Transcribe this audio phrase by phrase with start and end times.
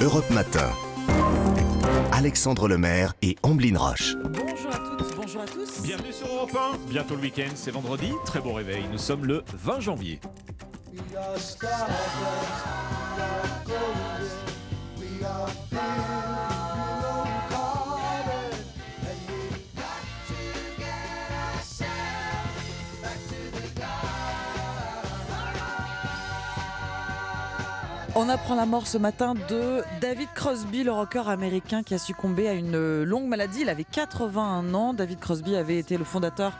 [0.00, 0.70] Europe Matin.
[2.12, 4.14] Alexandre Lemaire et Amblin Roche.
[4.22, 5.82] Bonjour à toutes, bonjour à tous.
[5.82, 6.88] Bienvenue sur Europe 1.
[6.88, 8.12] Bientôt le week-end, c'est vendredi.
[8.24, 8.84] Très bon réveil.
[8.92, 10.20] Nous sommes le 20 janvier.
[28.20, 32.48] On apprend la mort ce matin de David Crosby, le rocker américain qui a succombé
[32.48, 33.60] à une longue maladie.
[33.60, 34.92] Il avait 81 ans.
[34.92, 36.52] David Crosby avait été le fondateur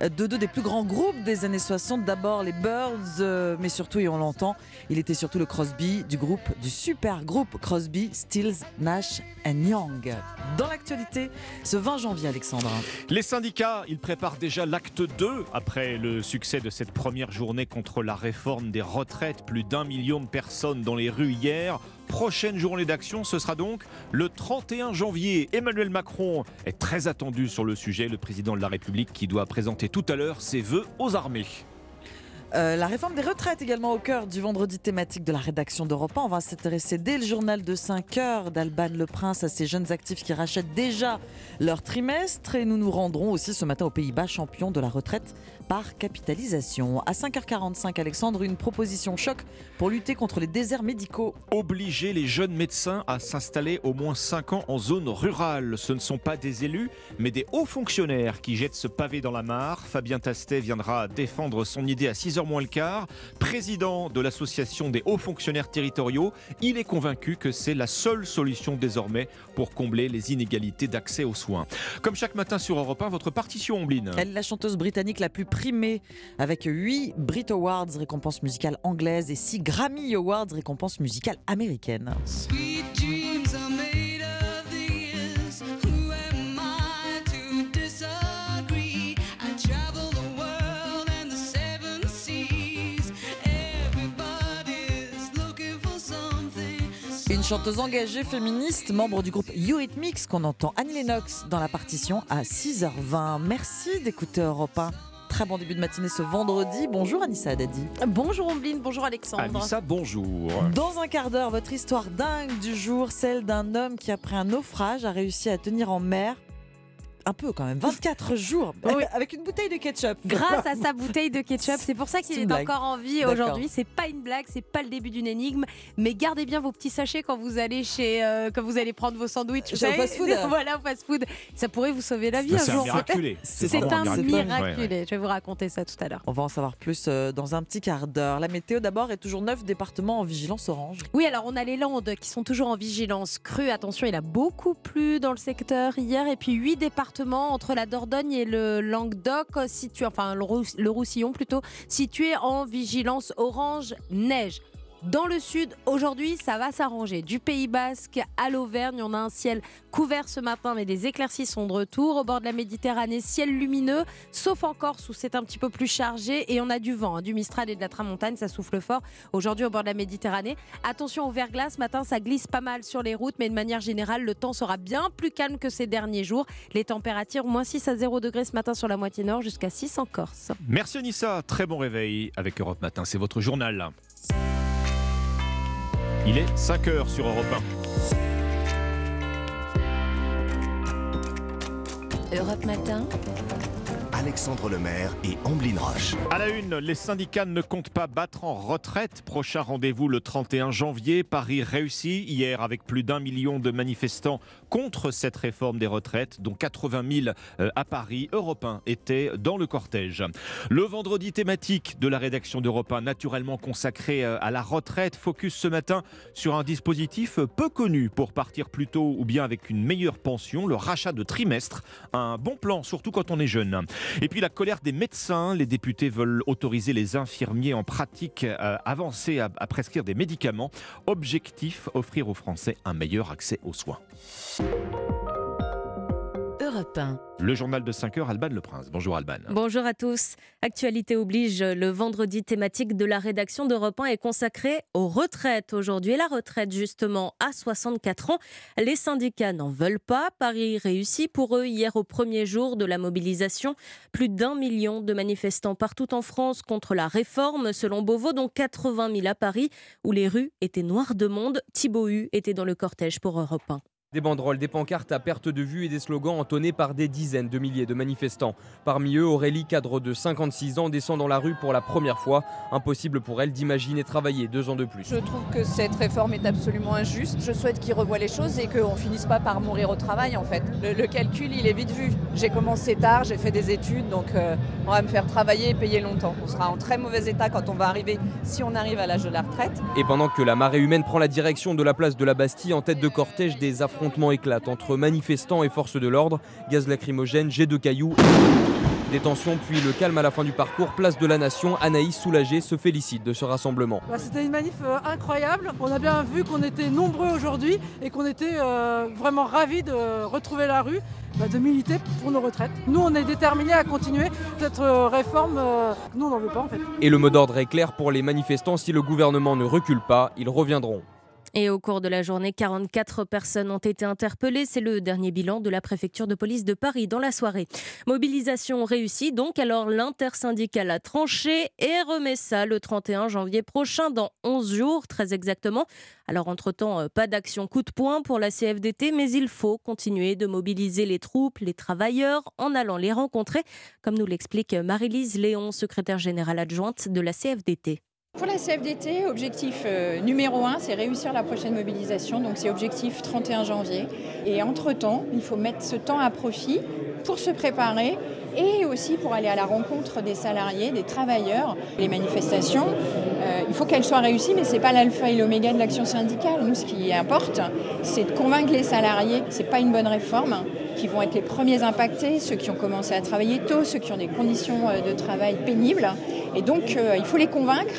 [0.00, 2.04] de deux des plus grands groupes des années 60.
[2.04, 4.56] D'abord les Birds, euh, mais surtout, et on l'entend,
[4.90, 10.14] il était surtout le Crosby du groupe, du super groupe Crosby, Stills, Nash Young.
[10.58, 11.30] Dans l'actualité,
[11.64, 12.70] ce 20 janvier, Alexandre.
[13.08, 18.02] Les syndicats, ils préparent déjà l'acte 2 après le succès de cette première journée contre
[18.02, 19.44] la réforme des retraites.
[19.46, 23.84] Plus d'un million de personnes dans les rues hier prochaine journée d'action, ce sera donc
[24.12, 25.48] le 31 janvier.
[25.52, 29.46] Emmanuel Macron est très attendu sur le sujet, le président de la République qui doit
[29.46, 31.46] présenter tout à l'heure ses vœux aux armées.
[32.54, 36.16] Euh, la réforme des retraites également au cœur du vendredi thématique de la rédaction d'Europe
[36.16, 36.22] 1.
[36.22, 39.90] On va s'intéresser dès le journal de 5 heures d'Alban Le Prince à ces jeunes
[39.90, 41.18] actifs qui rachètent déjà
[41.58, 42.54] leur trimestre.
[42.54, 45.34] Et nous nous rendrons aussi ce matin aux Pays-Bas, champion de la retraite
[45.68, 47.00] par capitalisation.
[47.00, 49.38] À 5h45, Alexandre, une proposition choc
[49.78, 51.34] pour lutter contre les déserts médicaux.
[51.50, 55.76] Obliger les jeunes médecins à s'installer au moins 5 ans en zone rurale.
[55.76, 59.30] Ce ne sont pas des élus, mais des hauts fonctionnaires qui jettent ce pavé dans
[59.30, 59.86] la mare.
[59.86, 63.06] Fabien Tastet viendra défendre son idée à 6h moins le quart.
[63.38, 68.76] Président de l'association des hauts fonctionnaires territoriaux, il est convaincu que c'est la seule solution
[68.76, 71.66] désormais pour combler les inégalités d'accès aux soins.
[72.02, 74.12] Comme chaque matin sur Europe 1, votre partition, Ombline.
[74.16, 75.44] Elle la chanteuse britannique la plus
[76.38, 82.14] avec 8 Brit Awards, récompense musicale anglaise, et 6 Grammy Awards, récompense musicale américaine.
[97.28, 102.22] Une chanteuse engagée féministe, membre du groupe Eurythmics, qu'on entend Annie Lennox dans la partition
[102.28, 103.40] à 6h20.
[103.42, 105.15] Merci d'écouter Europe 1.
[105.28, 106.86] Très bon début de matinée ce vendredi.
[106.90, 107.84] Bonjour Anissa Dadi.
[108.06, 109.42] Bonjour Ombline, bonjour Alexandre.
[109.42, 110.50] Anissa, bonjour.
[110.74, 114.44] Dans un quart d'heure, votre histoire dingue du jour, celle d'un homme qui après un
[114.44, 116.36] naufrage a réussi à tenir en mer
[117.26, 118.72] un peu quand même, 24 jours,
[119.12, 120.16] avec une bouteille de ketchup.
[120.24, 123.68] Grâce à sa bouteille de ketchup, c'est pour ça qu'il est, encore en vie aujourd'hui.
[123.68, 125.64] C'est pas une blague, c'est pas le début d'une énigme,
[125.96, 129.18] mais gardez bien vos petits sachets quand vous allez chez, euh, quand vous allez prendre
[129.18, 129.74] vos sandwichs.
[129.74, 130.30] Chez fast-food.
[130.48, 131.24] voilà, fast-food.
[131.56, 132.86] Ça pourrait vous sauver la vie un jour.
[133.42, 135.04] C'est un miraculé.
[135.04, 136.22] Je vais vous raconter ça tout à l'heure.
[136.28, 138.38] On va en savoir plus euh, dans un petit quart d'heure.
[138.38, 140.98] La météo d'abord est toujours neuf départements en vigilance orange.
[141.12, 143.70] Oui, alors on a les Landes qui sont toujours en vigilance crue.
[143.70, 147.86] Attention, il a beaucoup plu dans le secteur hier, et puis huit départements entre la
[147.86, 154.60] Dordogne et le Languedoc, situé, enfin le Roussillon plutôt, situé en vigilance orange neige.
[155.12, 157.22] Dans le sud, aujourd'hui, ça va s'arranger.
[157.22, 159.62] Du Pays Basque à l'Auvergne, on a un ciel
[159.92, 162.16] couvert ce matin, mais des éclaircies sont de retour.
[162.16, 165.70] Au bord de la Méditerranée, ciel lumineux, sauf en Corse où c'est un petit peu
[165.70, 166.52] plus chargé.
[166.52, 169.00] Et on a du vent, hein, du Mistral et de la Tramontagne, ça souffle fort.
[169.32, 171.70] Aujourd'hui, au bord de la Méditerranée, attention au verglas.
[171.70, 174.52] Ce matin, ça glisse pas mal sur les routes, mais de manière générale, le temps
[174.52, 176.46] sera bien plus calme que ces derniers jours.
[176.74, 179.98] Les températures, moins 6 à 0 degrés ce matin sur la moitié nord, jusqu'à 6
[179.98, 180.50] en Corse.
[180.68, 183.04] Merci Anissa, très bon réveil avec Europe Matin.
[183.04, 183.92] C'est votre journal.
[186.28, 187.46] Il est 5 heures sur Europe
[192.32, 192.36] 1.
[192.36, 193.06] Europe Matin.
[194.26, 196.16] Alexandre Lemaire et Amblin Roche.
[196.32, 199.22] À la une, les syndicats ne comptent pas battre en retraite.
[199.24, 201.22] Prochain rendez-vous le 31 janvier.
[201.22, 206.54] Paris réussit hier avec plus d'un million de manifestants contre cette réforme des retraites, dont
[206.54, 208.28] 80 000 euh, à Paris.
[208.32, 210.24] Europe 1 était dans le cortège.
[210.70, 215.54] Le vendredi thématique de la rédaction d'Europe 1, naturellement consacré euh, à la retraite, focus
[215.54, 216.02] ce matin
[216.34, 220.66] sur un dispositif peu connu pour partir plus tôt ou bien avec une meilleure pension,
[220.66, 221.84] le rachat de trimestre.
[222.12, 223.86] Un bon plan, surtout quand on est jeune.
[224.22, 225.54] Et puis la colère des médecins.
[225.54, 230.70] Les députés veulent autoriser les infirmiers en pratique euh, avancée à, à prescrire des médicaments.
[231.06, 233.98] Objectif, offrir aux Français un meilleur accès aux soins.
[236.76, 237.18] Europe Europe 1.
[237.40, 238.90] Le journal de 5 heures, Alban Le Prince.
[238.90, 239.38] Bonjour Alban.
[239.48, 240.36] Bonjour à tous.
[240.60, 246.12] Actualité oblige, le vendredi thématique de la rédaction d'Europe 1 est consacré aux retraites aujourd'hui.
[246.12, 248.38] Et la retraite, justement, à 64 ans.
[248.76, 250.28] Les syndicats n'en veulent pas.
[250.38, 253.74] Paris réussit pour eux hier au premier jour de la mobilisation.
[254.12, 259.14] Plus d'un million de manifestants partout en France contre la réforme, selon Beauvau, dont 80
[259.14, 259.70] 000 à Paris,
[260.04, 261.62] où les rues étaient noires de monde.
[261.72, 263.80] Thibaut Hu était dans le cortège pour Europe 1.
[264.16, 267.50] Des banderoles, des pancartes à perte de vue et des slogans entonnés par des dizaines
[267.50, 268.54] de milliers de manifestants.
[268.86, 272.42] Parmi eux, Aurélie, cadre de 56 ans, descend dans la rue pour la première fois.
[272.72, 275.04] Impossible pour elle d'imaginer travailler deux ans de plus.
[275.04, 277.36] Je trouve que cette réforme est absolument injuste.
[277.42, 280.44] Je souhaite qu'il revoie les choses et qu'on finisse pas par mourir au travail en
[280.44, 280.62] fait.
[280.82, 282.10] Le, calcul, il est vite vu.
[282.34, 285.74] J'ai commencé tard, j'ai fait des études, donc euh, on va me faire travailler et
[285.74, 286.34] payer longtemps.
[286.42, 289.24] On sera en très mauvais état quand on va arriver, si on arrive à l'âge
[289.24, 289.78] de la retraite.
[289.98, 292.72] Et pendant que la marée humaine prend la direction de la place de la Bastille
[292.72, 296.38] en tête de cortège des affrontements affrontements éclatent entre manifestants et forces de l'ordre,
[296.70, 298.14] gaz lacrymogène, jets de cailloux.
[299.10, 300.92] Des tensions, puis le calme à la fin du parcours.
[300.92, 304.00] Place de la Nation, Anaïs, soulagée, se félicite de ce rassemblement.
[304.08, 305.72] Bah, c'était une manif euh, incroyable.
[305.80, 310.24] On a bien vu qu'on était nombreux aujourd'hui et qu'on était euh, vraiment ravis de
[310.24, 311.00] retrouver la rue,
[311.38, 312.70] bah, de militer pour nos retraites.
[312.86, 314.28] Nous, on est déterminés à continuer
[314.60, 315.60] cette euh, réforme.
[316.14, 316.80] nous, on n'en veut pas en fait.
[317.00, 320.30] Et le mot d'ordre est clair pour les manifestants si le gouvernement ne recule pas,
[320.36, 321.02] ils reviendront.
[321.58, 324.66] Et au cours de la journée, 44 personnes ont été interpellées.
[324.66, 327.66] C'est le dernier bilan de la préfecture de police de Paris dans la soirée.
[328.06, 329.58] Mobilisation réussie donc.
[329.58, 335.32] Alors l'intersyndicale a tranché et remet ça le 31 janvier prochain, dans 11 jours très
[335.32, 335.86] exactement.
[336.26, 340.36] Alors entre-temps, euh, pas d'action coup de poing pour la CFDT, mais il faut continuer
[340.36, 343.62] de mobiliser les troupes, les travailleurs, en allant les rencontrer,
[344.02, 348.02] comme nous l'explique Marie-Lise Léon, secrétaire générale adjointe de la CFDT.
[348.36, 352.38] Pour la CFDT, objectif euh, numéro un, c'est réussir la prochaine mobilisation.
[352.38, 354.06] Donc c'est objectif 31 janvier.
[354.44, 356.80] Et entre-temps, il faut mettre ce temps à profit
[357.24, 358.18] pour se préparer
[358.54, 361.78] et aussi pour aller à la rencontre des salariés, des travailleurs.
[361.98, 365.72] Les manifestations, euh, il faut qu'elles soient réussies, mais ce n'est pas l'alpha et l'oméga
[365.72, 366.60] de l'action syndicale.
[366.62, 367.62] Nous, ce qui importe,
[368.02, 370.56] c'est de convaincre les salariés que ce n'est pas une bonne réforme,
[370.96, 374.12] qui vont être les premiers impactés, ceux qui ont commencé à travailler tôt, ceux qui
[374.12, 376.10] ont des conditions euh, de travail pénibles.
[376.54, 377.92] Et donc, il faut les convaincre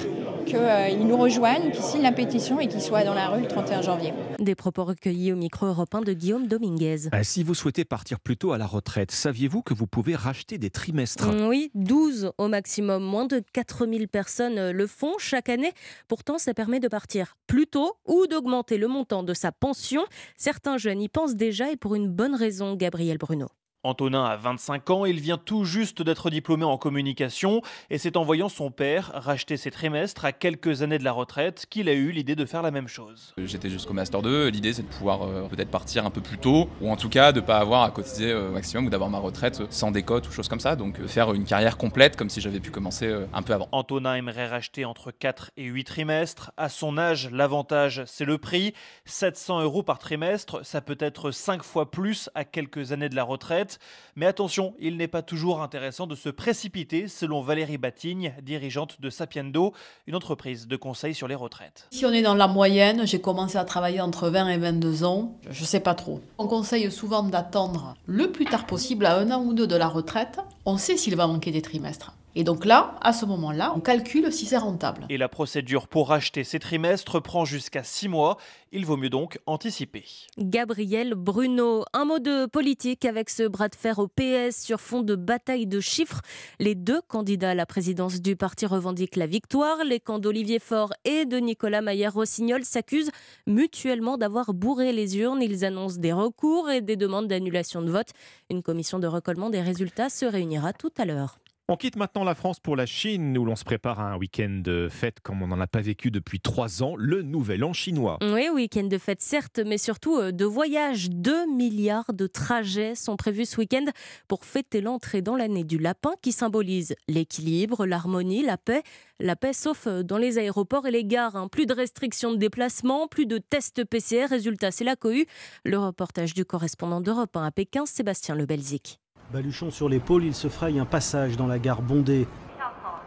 [0.48, 3.48] qu'ils euh, nous rejoignent, qu'ils signent la pétition et qu'ils soient dans la rue le
[3.48, 4.14] 31 janvier.
[4.40, 7.10] Des propos recueillis au micro européen de Guillaume Dominguez.
[7.14, 10.58] Euh, si vous souhaitez partir plus tôt à la retraite, saviez-vous que vous pouvez racheter
[10.58, 11.30] des trimestres?
[11.48, 13.04] Oui, 12 au maximum.
[13.04, 15.72] Moins de 4000 personnes euh, le font chaque année.
[16.08, 20.04] Pourtant, ça permet de partir plus tôt ou d'augmenter le montant de sa pension.
[20.38, 23.48] Certains jeunes y pensent déjà et pour une bonne raison, Gabriel Bruno.
[23.84, 28.24] Antonin a 25 ans, il vient tout juste d'être diplômé en communication et c'est en
[28.24, 32.12] voyant son père racheter ses trimestres à quelques années de la retraite qu'il a eu
[32.12, 33.36] l'idée de faire la même chose.
[33.38, 36.70] J'étais jusqu'au Master 2, l'idée c'est de pouvoir euh, peut-être partir un peu plus tôt
[36.82, 39.12] ou en tout cas de ne pas avoir à cotiser euh, au maximum ou d'avoir
[39.12, 42.32] ma retraite sans décote ou choses comme ça, donc euh, faire une carrière complète comme
[42.32, 43.70] si j'avais pu commencer un peu avant.
[43.72, 46.52] Antonin aimerait racheter entre 4 et 8 trimestres.
[46.58, 48.74] À son âge, l'avantage c'est le prix,
[49.06, 53.24] 700 euros par trimestre, ça peut être 5 fois plus à quelques années de la
[53.24, 53.67] retraite.
[54.16, 59.10] Mais attention, il n'est pas toujours intéressant de se précipiter, selon Valérie Batigne, dirigeante de
[59.10, 59.74] Sapiendo,
[60.08, 61.88] une entreprise de conseil sur les retraites.
[61.92, 65.38] Si on est dans la moyenne, j'ai commencé à travailler entre 20 et 22 ans,
[65.50, 66.22] je ne sais pas trop.
[66.38, 69.88] On conseille souvent d'attendre le plus tard possible, à un an ou deux de la
[69.88, 70.40] retraite.
[70.66, 72.14] On sait s'il va manquer des trimestres.
[72.40, 75.08] Et donc là, à ce moment-là, on calcule si c'est rentable.
[75.10, 78.38] Et la procédure pour racheter ces trimestres prend jusqu'à six mois.
[78.72, 80.06] Il vaut mieux donc anticiper.
[80.38, 85.02] Gabriel Bruno, un mot de politique avec ce bras de fer au PS sur fond
[85.02, 86.22] de bataille de chiffres.
[86.60, 89.84] Les deux candidats à la présidence du parti revendiquent la victoire.
[89.84, 93.10] Les camps d'Olivier Faure et de Nicolas Maillard-Rossignol s'accusent
[93.48, 95.42] mutuellement d'avoir bourré les urnes.
[95.42, 98.12] Ils annoncent des recours et des demandes d'annulation de vote.
[98.52, 101.40] Une commission de recollement des résultats se réunira tout à l'heure.
[101.70, 104.62] On quitte maintenant la France pour la Chine, où l'on se prépare à un week-end
[104.64, 108.20] de fête comme on n'en a pas vécu depuis trois ans, le Nouvel An chinois.
[108.22, 111.10] Oui, week-end de fête certes, mais surtout euh, de voyage.
[111.10, 113.84] 2 milliards de trajets sont prévus ce week-end
[114.30, 118.82] pour fêter l'entrée dans l'année du lapin qui symbolise l'équilibre, l'harmonie, la paix.
[119.20, 121.36] La paix sauf euh, dans les aéroports et les gares.
[121.36, 121.50] Hein.
[121.50, 124.28] Plus de restrictions de déplacement, plus de tests PCR.
[124.30, 125.26] Résultat, c'est la cohue.
[125.66, 129.02] Le reportage du correspondant d'Europe 1 à Pékin, Sébastien Le Belzic.
[129.34, 132.28] Baluchon sur l'épaule, il se fraye un passage dans la gare bondée.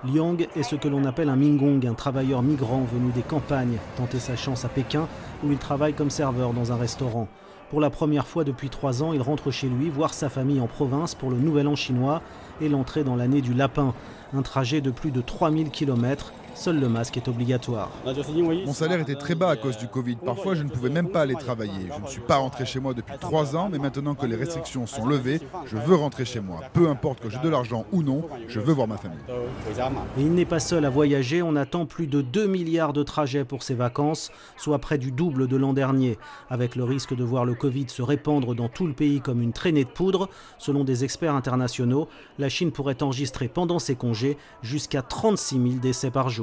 [0.04, 4.18] Liang est ce que l'on appelle un Mingong, un travailleur migrant venu des campagnes, tenter
[4.18, 5.08] sa chance à Pékin,
[5.42, 7.26] où il travaille comme serveur dans un restaurant.
[7.70, 10.66] Pour la première fois depuis trois ans, il rentre chez lui, voir sa famille en
[10.66, 12.20] province pour le Nouvel An chinois
[12.60, 13.94] et l'entrée dans l'année du lapin.
[14.34, 17.90] Un trajet de plus de 3000 km seul le masque est obligatoire.
[18.04, 20.16] Mon salaire était très bas à cause du Covid.
[20.16, 21.88] Parfois, je ne pouvais même pas aller travailler.
[21.96, 24.86] Je ne suis pas rentré chez moi depuis trois ans, mais maintenant que les restrictions
[24.86, 26.60] sont levées, je veux rentrer chez moi.
[26.72, 29.18] Peu importe que j'ai de l'argent ou non, je veux voir ma famille.
[30.18, 31.42] Et il n'est pas seul à voyager.
[31.42, 35.48] On attend plus de 2 milliards de trajets pour ses vacances, soit près du double
[35.48, 36.18] de l'an dernier.
[36.48, 39.52] Avec le risque de voir le Covid se répandre dans tout le pays comme une
[39.52, 40.28] traînée de poudre,
[40.58, 46.10] selon des experts internationaux, la Chine pourrait enregistrer pendant ses congés jusqu'à 36 000 décès
[46.10, 46.39] par jour.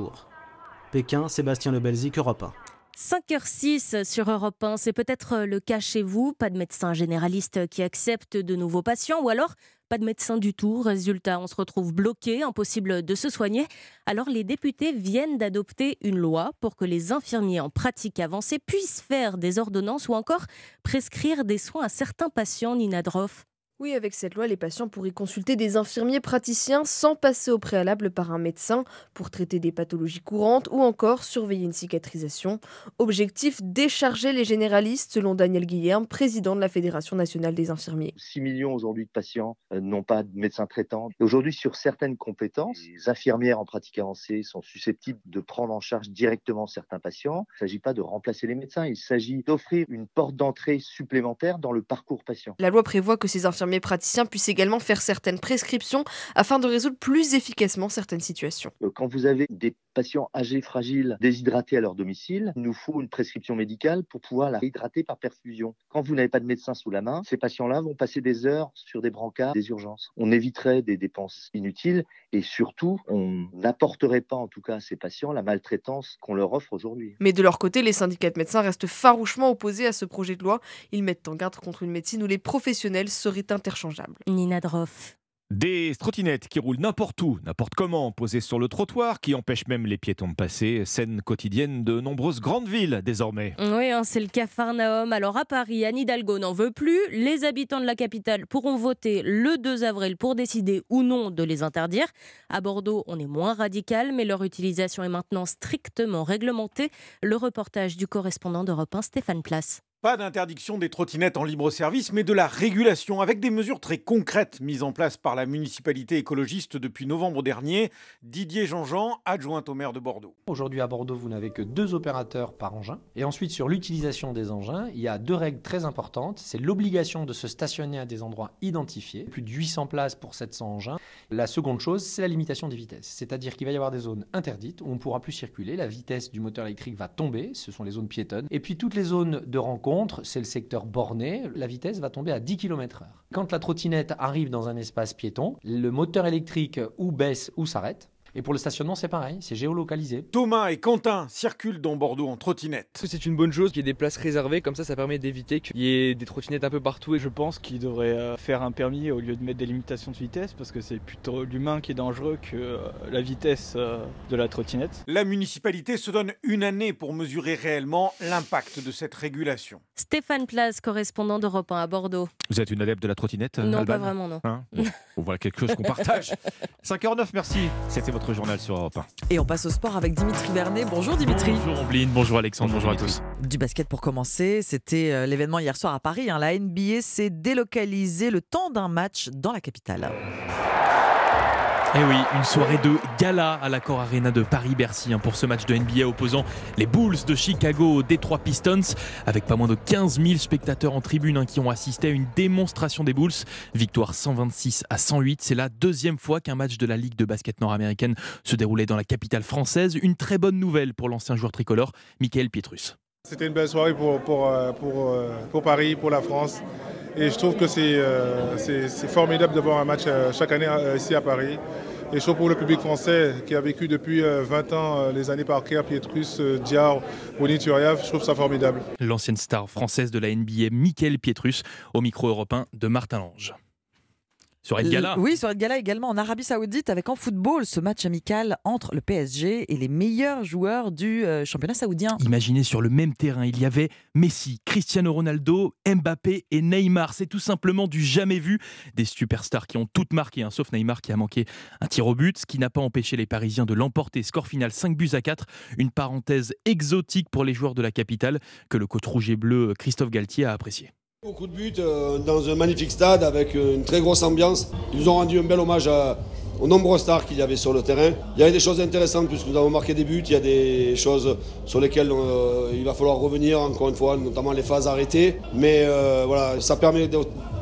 [0.91, 2.53] Pékin, Sébastien Lebelzik, Europe 1.
[2.97, 7.83] 5h06 sur Europe 1, c'est peut-être le cas chez vous, pas de médecin généraliste qui
[7.83, 9.53] accepte de nouveaux patients ou alors
[9.87, 10.81] pas de médecin du tout.
[10.81, 13.67] Résultat, on se retrouve bloqué, impossible de se soigner.
[14.07, 19.01] Alors les députés viennent d'adopter une loi pour que les infirmiers en pratique avancée puissent
[19.01, 20.45] faire des ordonnances ou encore
[20.81, 23.45] prescrire des soins à certains patients, Nina Droff.
[23.79, 28.09] Oui, avec cette loi, les patients pourraient consulter des infirmiers praticiens sans passer au préalable
[28.09, 32.59] par un médecin pour traiter des pathologies courantes ou encore surveiller une cicatrisation.
[32.97, 38.15] Objectif décharger les généralistes, selon Daniel Guillerme, président de la Fédération nationale des infirmiers.
[38.17, 41.09] 6 millions aujourd'hui de patients euh, n'ont pas de médecin traitant.
[41.19, 46.09] Aujourd'hui, sur certaines compétences, les infirmières en pratique avancée sont susceptibles de prendre en charge
[46.09, 47.45] directement certains patients.
[47.51, 51.59] Il ne s'agit pas de remplacer les médecins, il s'agit d'offrir une porte d'entrée supplémentaire
[51.59, 52.55] dans le parcours patient.
[52.57, 56.05] La loi prévoit que ces infirmiers praticiens puissent également faire certaines prescriptions
[56.35, 58.71] afin de résoudre plus efficacement certaines situations.
[58.81, 63.01] Euh, Quand vous avez des patients âgés, fragiles, déshydratés à leur domicile, il nous faut
[63.01, 65.75] une prescription médicale pour pouvoir la réhydrater par perfusion.
[65.89, 68.71] Quand vous n'avez pas de médecin sous la main, ces patients-là vont passer des heures
[68.75, 70.11] sur des brancards, des urgences.
[70.15, 74.95] On éviterait des dépenses inutiles et surtout, on n'apporterait pas en tout cas à ces
[74.95, 77.15] patients la maltraitance qu'on leur offre aujourd'hui.
[77.19, 80.43] Mais de leur côté, les syndicats de médecins restent farouchement opposés à ce projet de
[80.43, 80.61] loi.
[80.91, 84.15] Ils mettent en garde contre une médecine où les professionnels seraient interchangeables.
[84.27, 85.17] Nina Droff.
[85.49, 89.85] Des trottinettes qui roulent n'importe où, n'importe comment, posées sur le trottoir, qui empêchent même
[89.85, 93.55] les piétons de passer, scène quotidienne de nombreuses grandes villes désormais.
[93.57, 95.13] Oui, hein, c'est le Capharnaüm.
[95.13, 96.99] Alors à Paris, Anne Hidalgo n'en veut plus.
[97.11, 101.43] Les habitants de la capitale pourront voter le 2 avril pour décider ou non de
[101.43, 102.07] les interdire.
[102.49, 106.89] À Bordeaux, on est moins radical, mais leur utilisation est maintenant strictement réglementée.
[107.23, 109.81] Le reportage du correspondant d'Europe 1, Stéphane Place.
[110.03, 113.97] Pas d'interdiction des trottinettes en libre service, mais de la régulation avec des mesures très
[113.97, 117.91] concrètes mises en place par la municipalité écologiste depuis novembre dernier.
[118.21, 120.35] Didier Jean-Jean, adjoint au maire de Bordeaux.
[120.45, 122.99] Aujourd'hui à Bordeaux, vous n'avez que deux opérateurs par engin.
[123.15, 126.37] Et ensuite, sur l'utilisation des engins, il y a deux règles très importantes.
[126.37, 130.75] C'est l'obligation de se stationner à des endroits identifiés, plus de 800 places pour 700
[130.75, 130.97] engins.
[131.31, 133.07] La seconde chose, c'est la limitation des vitesses.
[133.07, 135.75] C'est-à-dire qu'il va y avoir des zones interdites où on ne pourra plus circuler.
[135.75, 138.45] La vitesse du moteur électrique va tomber, ce sont les zones piétonnes.
[138.51, 139.86] Et puis toutes les zones de rencontre
[140.23, 143.05] c'est le secteur borné, la vitesse va tomber à 10 km/h.
[143.33, 148.09] Quand la trottinette arrive dans un espace piéton, le moteur électrique ou baisse ou s'arrête.
[148.35, 150.23] Et pour le stationnement, c'est pareil, c'est géolocalisé.
[150.23, 152.89] Thomas et Quentin circulent dans Bordeaux en trottinette.
[153.05, 155.59] C'est une bonne chose qu'il y ait des places réservées, comme ça ça permet d'éviter
[155.59, 157.15] qu'il y ait des trottinettes un peu partout.
[157.15, 160.11] Et je pense qu'il devrait euh, faire un permis au lieu de mettre des limitations
[160.11, 162.77] de vitesse, parce que c'est plutôt l'humain qui est dangereux que euh,
[163.11, 165.03] la vitesse euh, de la trottinette.
[165.07, 169.81] La municipalité se donne une année pour mesurer réellement l'impact de cette régulation.
[169.95, 172.29] Stéphane Place, correspondant d'Europe 1 à Bordeaux.
[172.49, 173.85] Vous êtes une adepte de la trottinette Non, Alban?
[173.85, 174.41] pas vraiment, non.
[174.43, 174.63] Hein?
[174.73, 174.83] Bon,
[175.17, 176.33] on voit quelque chose qu'on partage.
[176.85, 177.59] 5h09, merci.
[177.89, 179.05] C'était votre journal sur Europe 1.
[179.29, 180.85] Et on passe au sport avec Dimitri Vernet.
[180.89, 181.51] Bonjour Dimitri.
[181.51, 183.21] Bonjour Ambline, bonjour Alexandre, bonjour, à tous.
[183.47, 186.29] Du basket pour commencer, c'était euh, l'événement hier soir à Paris.
[186.29, 186.39] hein.
[186.39, 190.11] La NBA s'est délocalisée le temps d'un match dans la capitale.
[191.95, 195.65] Eh oui, une soirée de gala à l'accord Arena de Paris-Bercy hein, pour ce match
[195.65, 196.43] de NBA opposant
[196.77, 198.81] les Bulls de Chicago aux Detroit Pistons,
[199.25, 202.27] avec pas moins de 15 000 spectateurs en tribune hein, qui ont assisté à une
[202.35, 203.31] démonstration des Bulls.
[203.73, 207.61] Victoire 126 à 108, c'est la deuxième fois qu'un match de la Ligue de basket
[207.61, 209.95] nord-américaine se déroulait dans la capitale française.
[209.95, 212.97] Une très bonne nouvelle pour l'ancien joueur tricolore, Michael Pietrus.
[213.23, 216.61] C'était une belle soirée pour, euh, euh, pour Paris, pour la France.
[217.19, 218.55] Et je trouve que c'est euh,
[219.07, 221.57] formidable d'avoir un match euh, chaque année euh, ici à Paris.
[222.13, 225.31] Et je trouve pour le public français qui a vécu depuis euh, 20 ans les
[225.31, 227.01] années par Kerr, Pietrus, Diar,
[227.39, 228.81] Boni Turiaf, je trouve ça formidable.
[228.99, 231.63] L'ancienne star française de la NBA, Michael Pietrus,
[231.95, 233.55] au micro européen de Martin Lange.
[234.69, 235.17] De gala.
[235.17, 238.93] Oui, soirée de gala également en Arabie Saoudite avec en football ce match amical entre
[238.93, 242.17] le PSG et les meilleurs joueurs du euh, championnat saoudien.
[242.19, 247.13] Imaginez sur le même terrain, il y avait Messi, Cristiano Ronaldo, Mbappé et Neymar.
[247.13, 248.59] C'est tout simplement du jamais vu.
[248.93, 251.45] Des superstars qui ont toutes marqué, hein, sauf Neymar qui a manqué
[251.79, 254.21] un tir au but, ce qui n'a pas empêché les Parisiens de l'emporter.
[254.21, 255.45] Score final 5 buts à 4.
[255.77, 259.73] Une parenthèse exotique pour les joueurs de la capitale que le coach rouge et bleu
[259.79, 260.91] Christophe Galtier a apprécié.
[261.23, 264.69] Beaucoup de buts euh, dans un magnifique stade avec euh, une très grosse ambiance.
[264.93, 266.19] Ils nous ont rendu un bel hommage à,
[266.59, 268.11] aux nombreuses stars qu'il y avait sur le terrain.
[268.35, 270.39] Il y avait des choses intéressantes puisque nous avons marqué des buts, il y a
[270.39, 274.87] des choses sur lesquelles euh, il va falloir revenir encore une fois, notamment les phases
[274.87, 275.35] arrêtées.
[275.53, 277.17] Mais euh, voilà, ça permet de,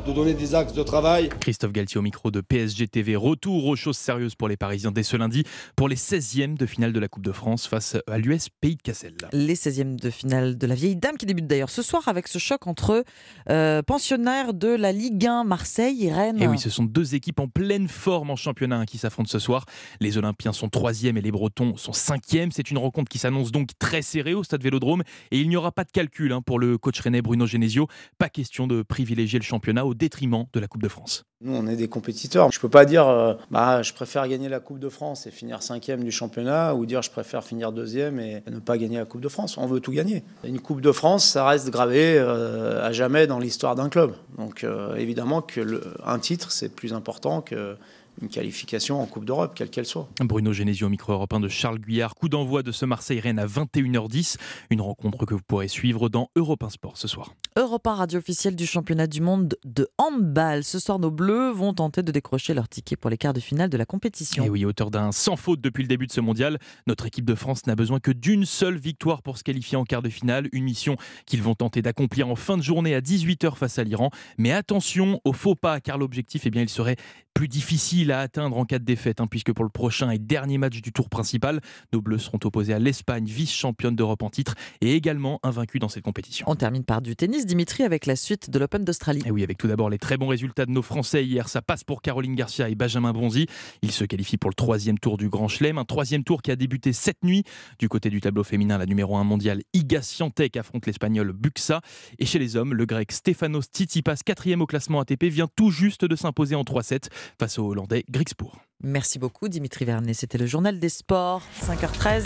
[0.06, 1.28] de donner des axes de travail.
[1.40, 3.16] Christophe Galtier au micro de PSG TV.
[3.16, 6.92] Retour aux choses sérieuses pour les Parisiens dès ce lundi pour les 16e de finale
[6.92, 9.14] de la Coupe de France face à l'US Pays de Cassel.
[9.32, 12.38] Les 16e de finale de la vieille dame qui débute d'ailleurs ce soir avec ce
[12.38, 13.04] choc entre
[13.50, 16.40] euh, pensionnaires de la Ligue 1 Marseille et Rennes.
[16.40, 19.38] Et oui, ce sont deux équipes en pleine forme en championnat hein, qui s'affrontent ce
[19.38, 19.66] soir.
[20.00, 22.50] Les Olympiens sont 3e et les Bretons sont 5e.
[22.52, 25.72] C'est une rencontre qui s'annonce donc très serrée au stade Vélodrome et il n'y aura
[25.72, 27.88] pas de calcul hein, pour le coach rennais Bruno Genesio.
[28.18, 31.24] Pas question de privilégier le championnat au détriment de la Coupe de France.
[31.42, 32.50] Nous, on est des compétiteurs.
[32.50, 35.62] Je peux pas dire, euh, bah, je préfère gagner la Coupe de France et finir
[35.62, 39.20] cinquième du championnat, ou dire je préfère finir deuxième et ne pas gagner la Coupe
[39.20, 39.58] de France.
[39.58, 40.24] On veut tout gagner.
[40.44, 44.14] Une Coupe de France, ça reste gravé euh, à jamais dans l'histoire d'un club.
[44.38, 47.76] Donc, euh, évidemment que un titre, c'est plus important que
[48.22, 50.08] une qualification en Coupe d'Europe, quelle qu'elle soit.
[50.20, 52.14] Bruno Genesio, micro européen de Charles Guyard.
[52.14, 54.36] Coup d'envoi de ce Marseille-Rennes à 21h10.
[54.70, 57.34] Une rencontre que vous pourrez suivre dans Europe 1 Sport ce soir.
[57.56, 60.64] Europe 1, radio officielle du championnat du monde de handball.
[60.64, 63.70] Ce soir, nos Bleus vont tenter de décrocher leur ticket pour les quarts de finale
[63.70, 64.44] de la compétition.
[64.44, 67.34] Et oui, auteur d'un sans faute depuis le début de ce mondial, notre équipe de
[67.34, 70.48] France n'a besoin que d'une seule victoire pour se qualifier en quart de finale.
[70.52, 70.96] Une mission
[71.26, 74.10] qu'ils vont tenter d'accomplir en fin de journée à 18h face à l'Iran.
[74.38, 76.96] Mais attention au faux pas, car l'objectif, eh bien, il serait
[77.36, 80.58] plus difficile à atteindre en cas de défaite, hein, puisque pour le prochain et dernier
[80.58, 81.60] match du tour principal,
[81.92, 86.04] nos Bleus seront opposés à l'Espagne, vice-championne d'Europe en titre, et également invaincue dans cette
[86.04, 86.46] compétition.
[86.48, 89.22] On termine par du tennis, Dimitri, avec la suite de l'Open d'Australie.
[89.26, 91.84] Et oui, avec tout d'abord les très bons résultats de nos Français hier, ça passe
[91.84, 93.46] pour Caroline Garcia et Benjamin Bonzi.
[93.82, 96.56] Ils se qualifient pour le troisième tour du Grand Chelem, un troisième tour qui a
[96.56, 97.44] débuté cette nuit.
[97.78, 101.80] Du côté du tableau féminin, la numéro 1 mondiale Iga Swiatek affronte l'Espagnol Buxa.
[102.18, 106.04] Et chez les hommes, le Grec Stefanos Tsitsipas, quatrième au classement ATP, vient tout juste
[106.04, 107.08] de s'imposer en 3-7
[107.38, 108.56] face au Hollandais Grixpour.
[108.82, 112.24] Merci beaucoup Dimitri Vernet, c'était le journal des sports, 5h13.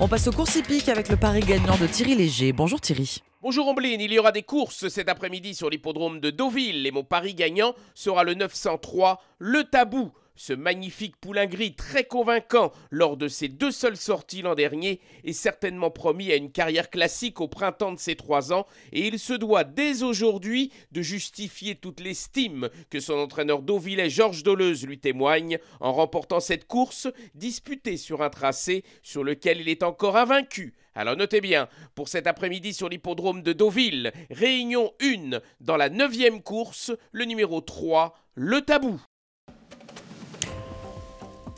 [0.00, 2.52] On passe aux courses hippiques avec le pari gagnant de Thierry Léger.
[2.52, 3.22] Bonjour Thierry.
[3.42, 7.04] Bonjour Ombline, il y aura des courses cet après-midi sur l'hippodrome de Deauville et mon
[7.04, 10.12] pari gagnant sera le 903, le tabou.
[10.36, 15.32] Ce magnifique poulain gris très convaincant lors de ses deux seules sorties l'an dernier est
[15.32, 19.32] certainement promis à une carrière classique au printemps de ses trois ans et il se
[19.32, 25.58] doit dès aujourd'hui de justifier toute l'estime que son entraîneur Deauvillais Georges Doleuse lui témoigne
[25.78, 30.74] en remportant cette course disputée sur un tracé sur lequel il est encore invaincu.
[30.96, 36.42] Alors notez bien, pour cet après-midi sur l'hippodrome de Deauville, réunion 1 dans la neuvième
[36.42, 39.00] course, le numéro 3, le tabou.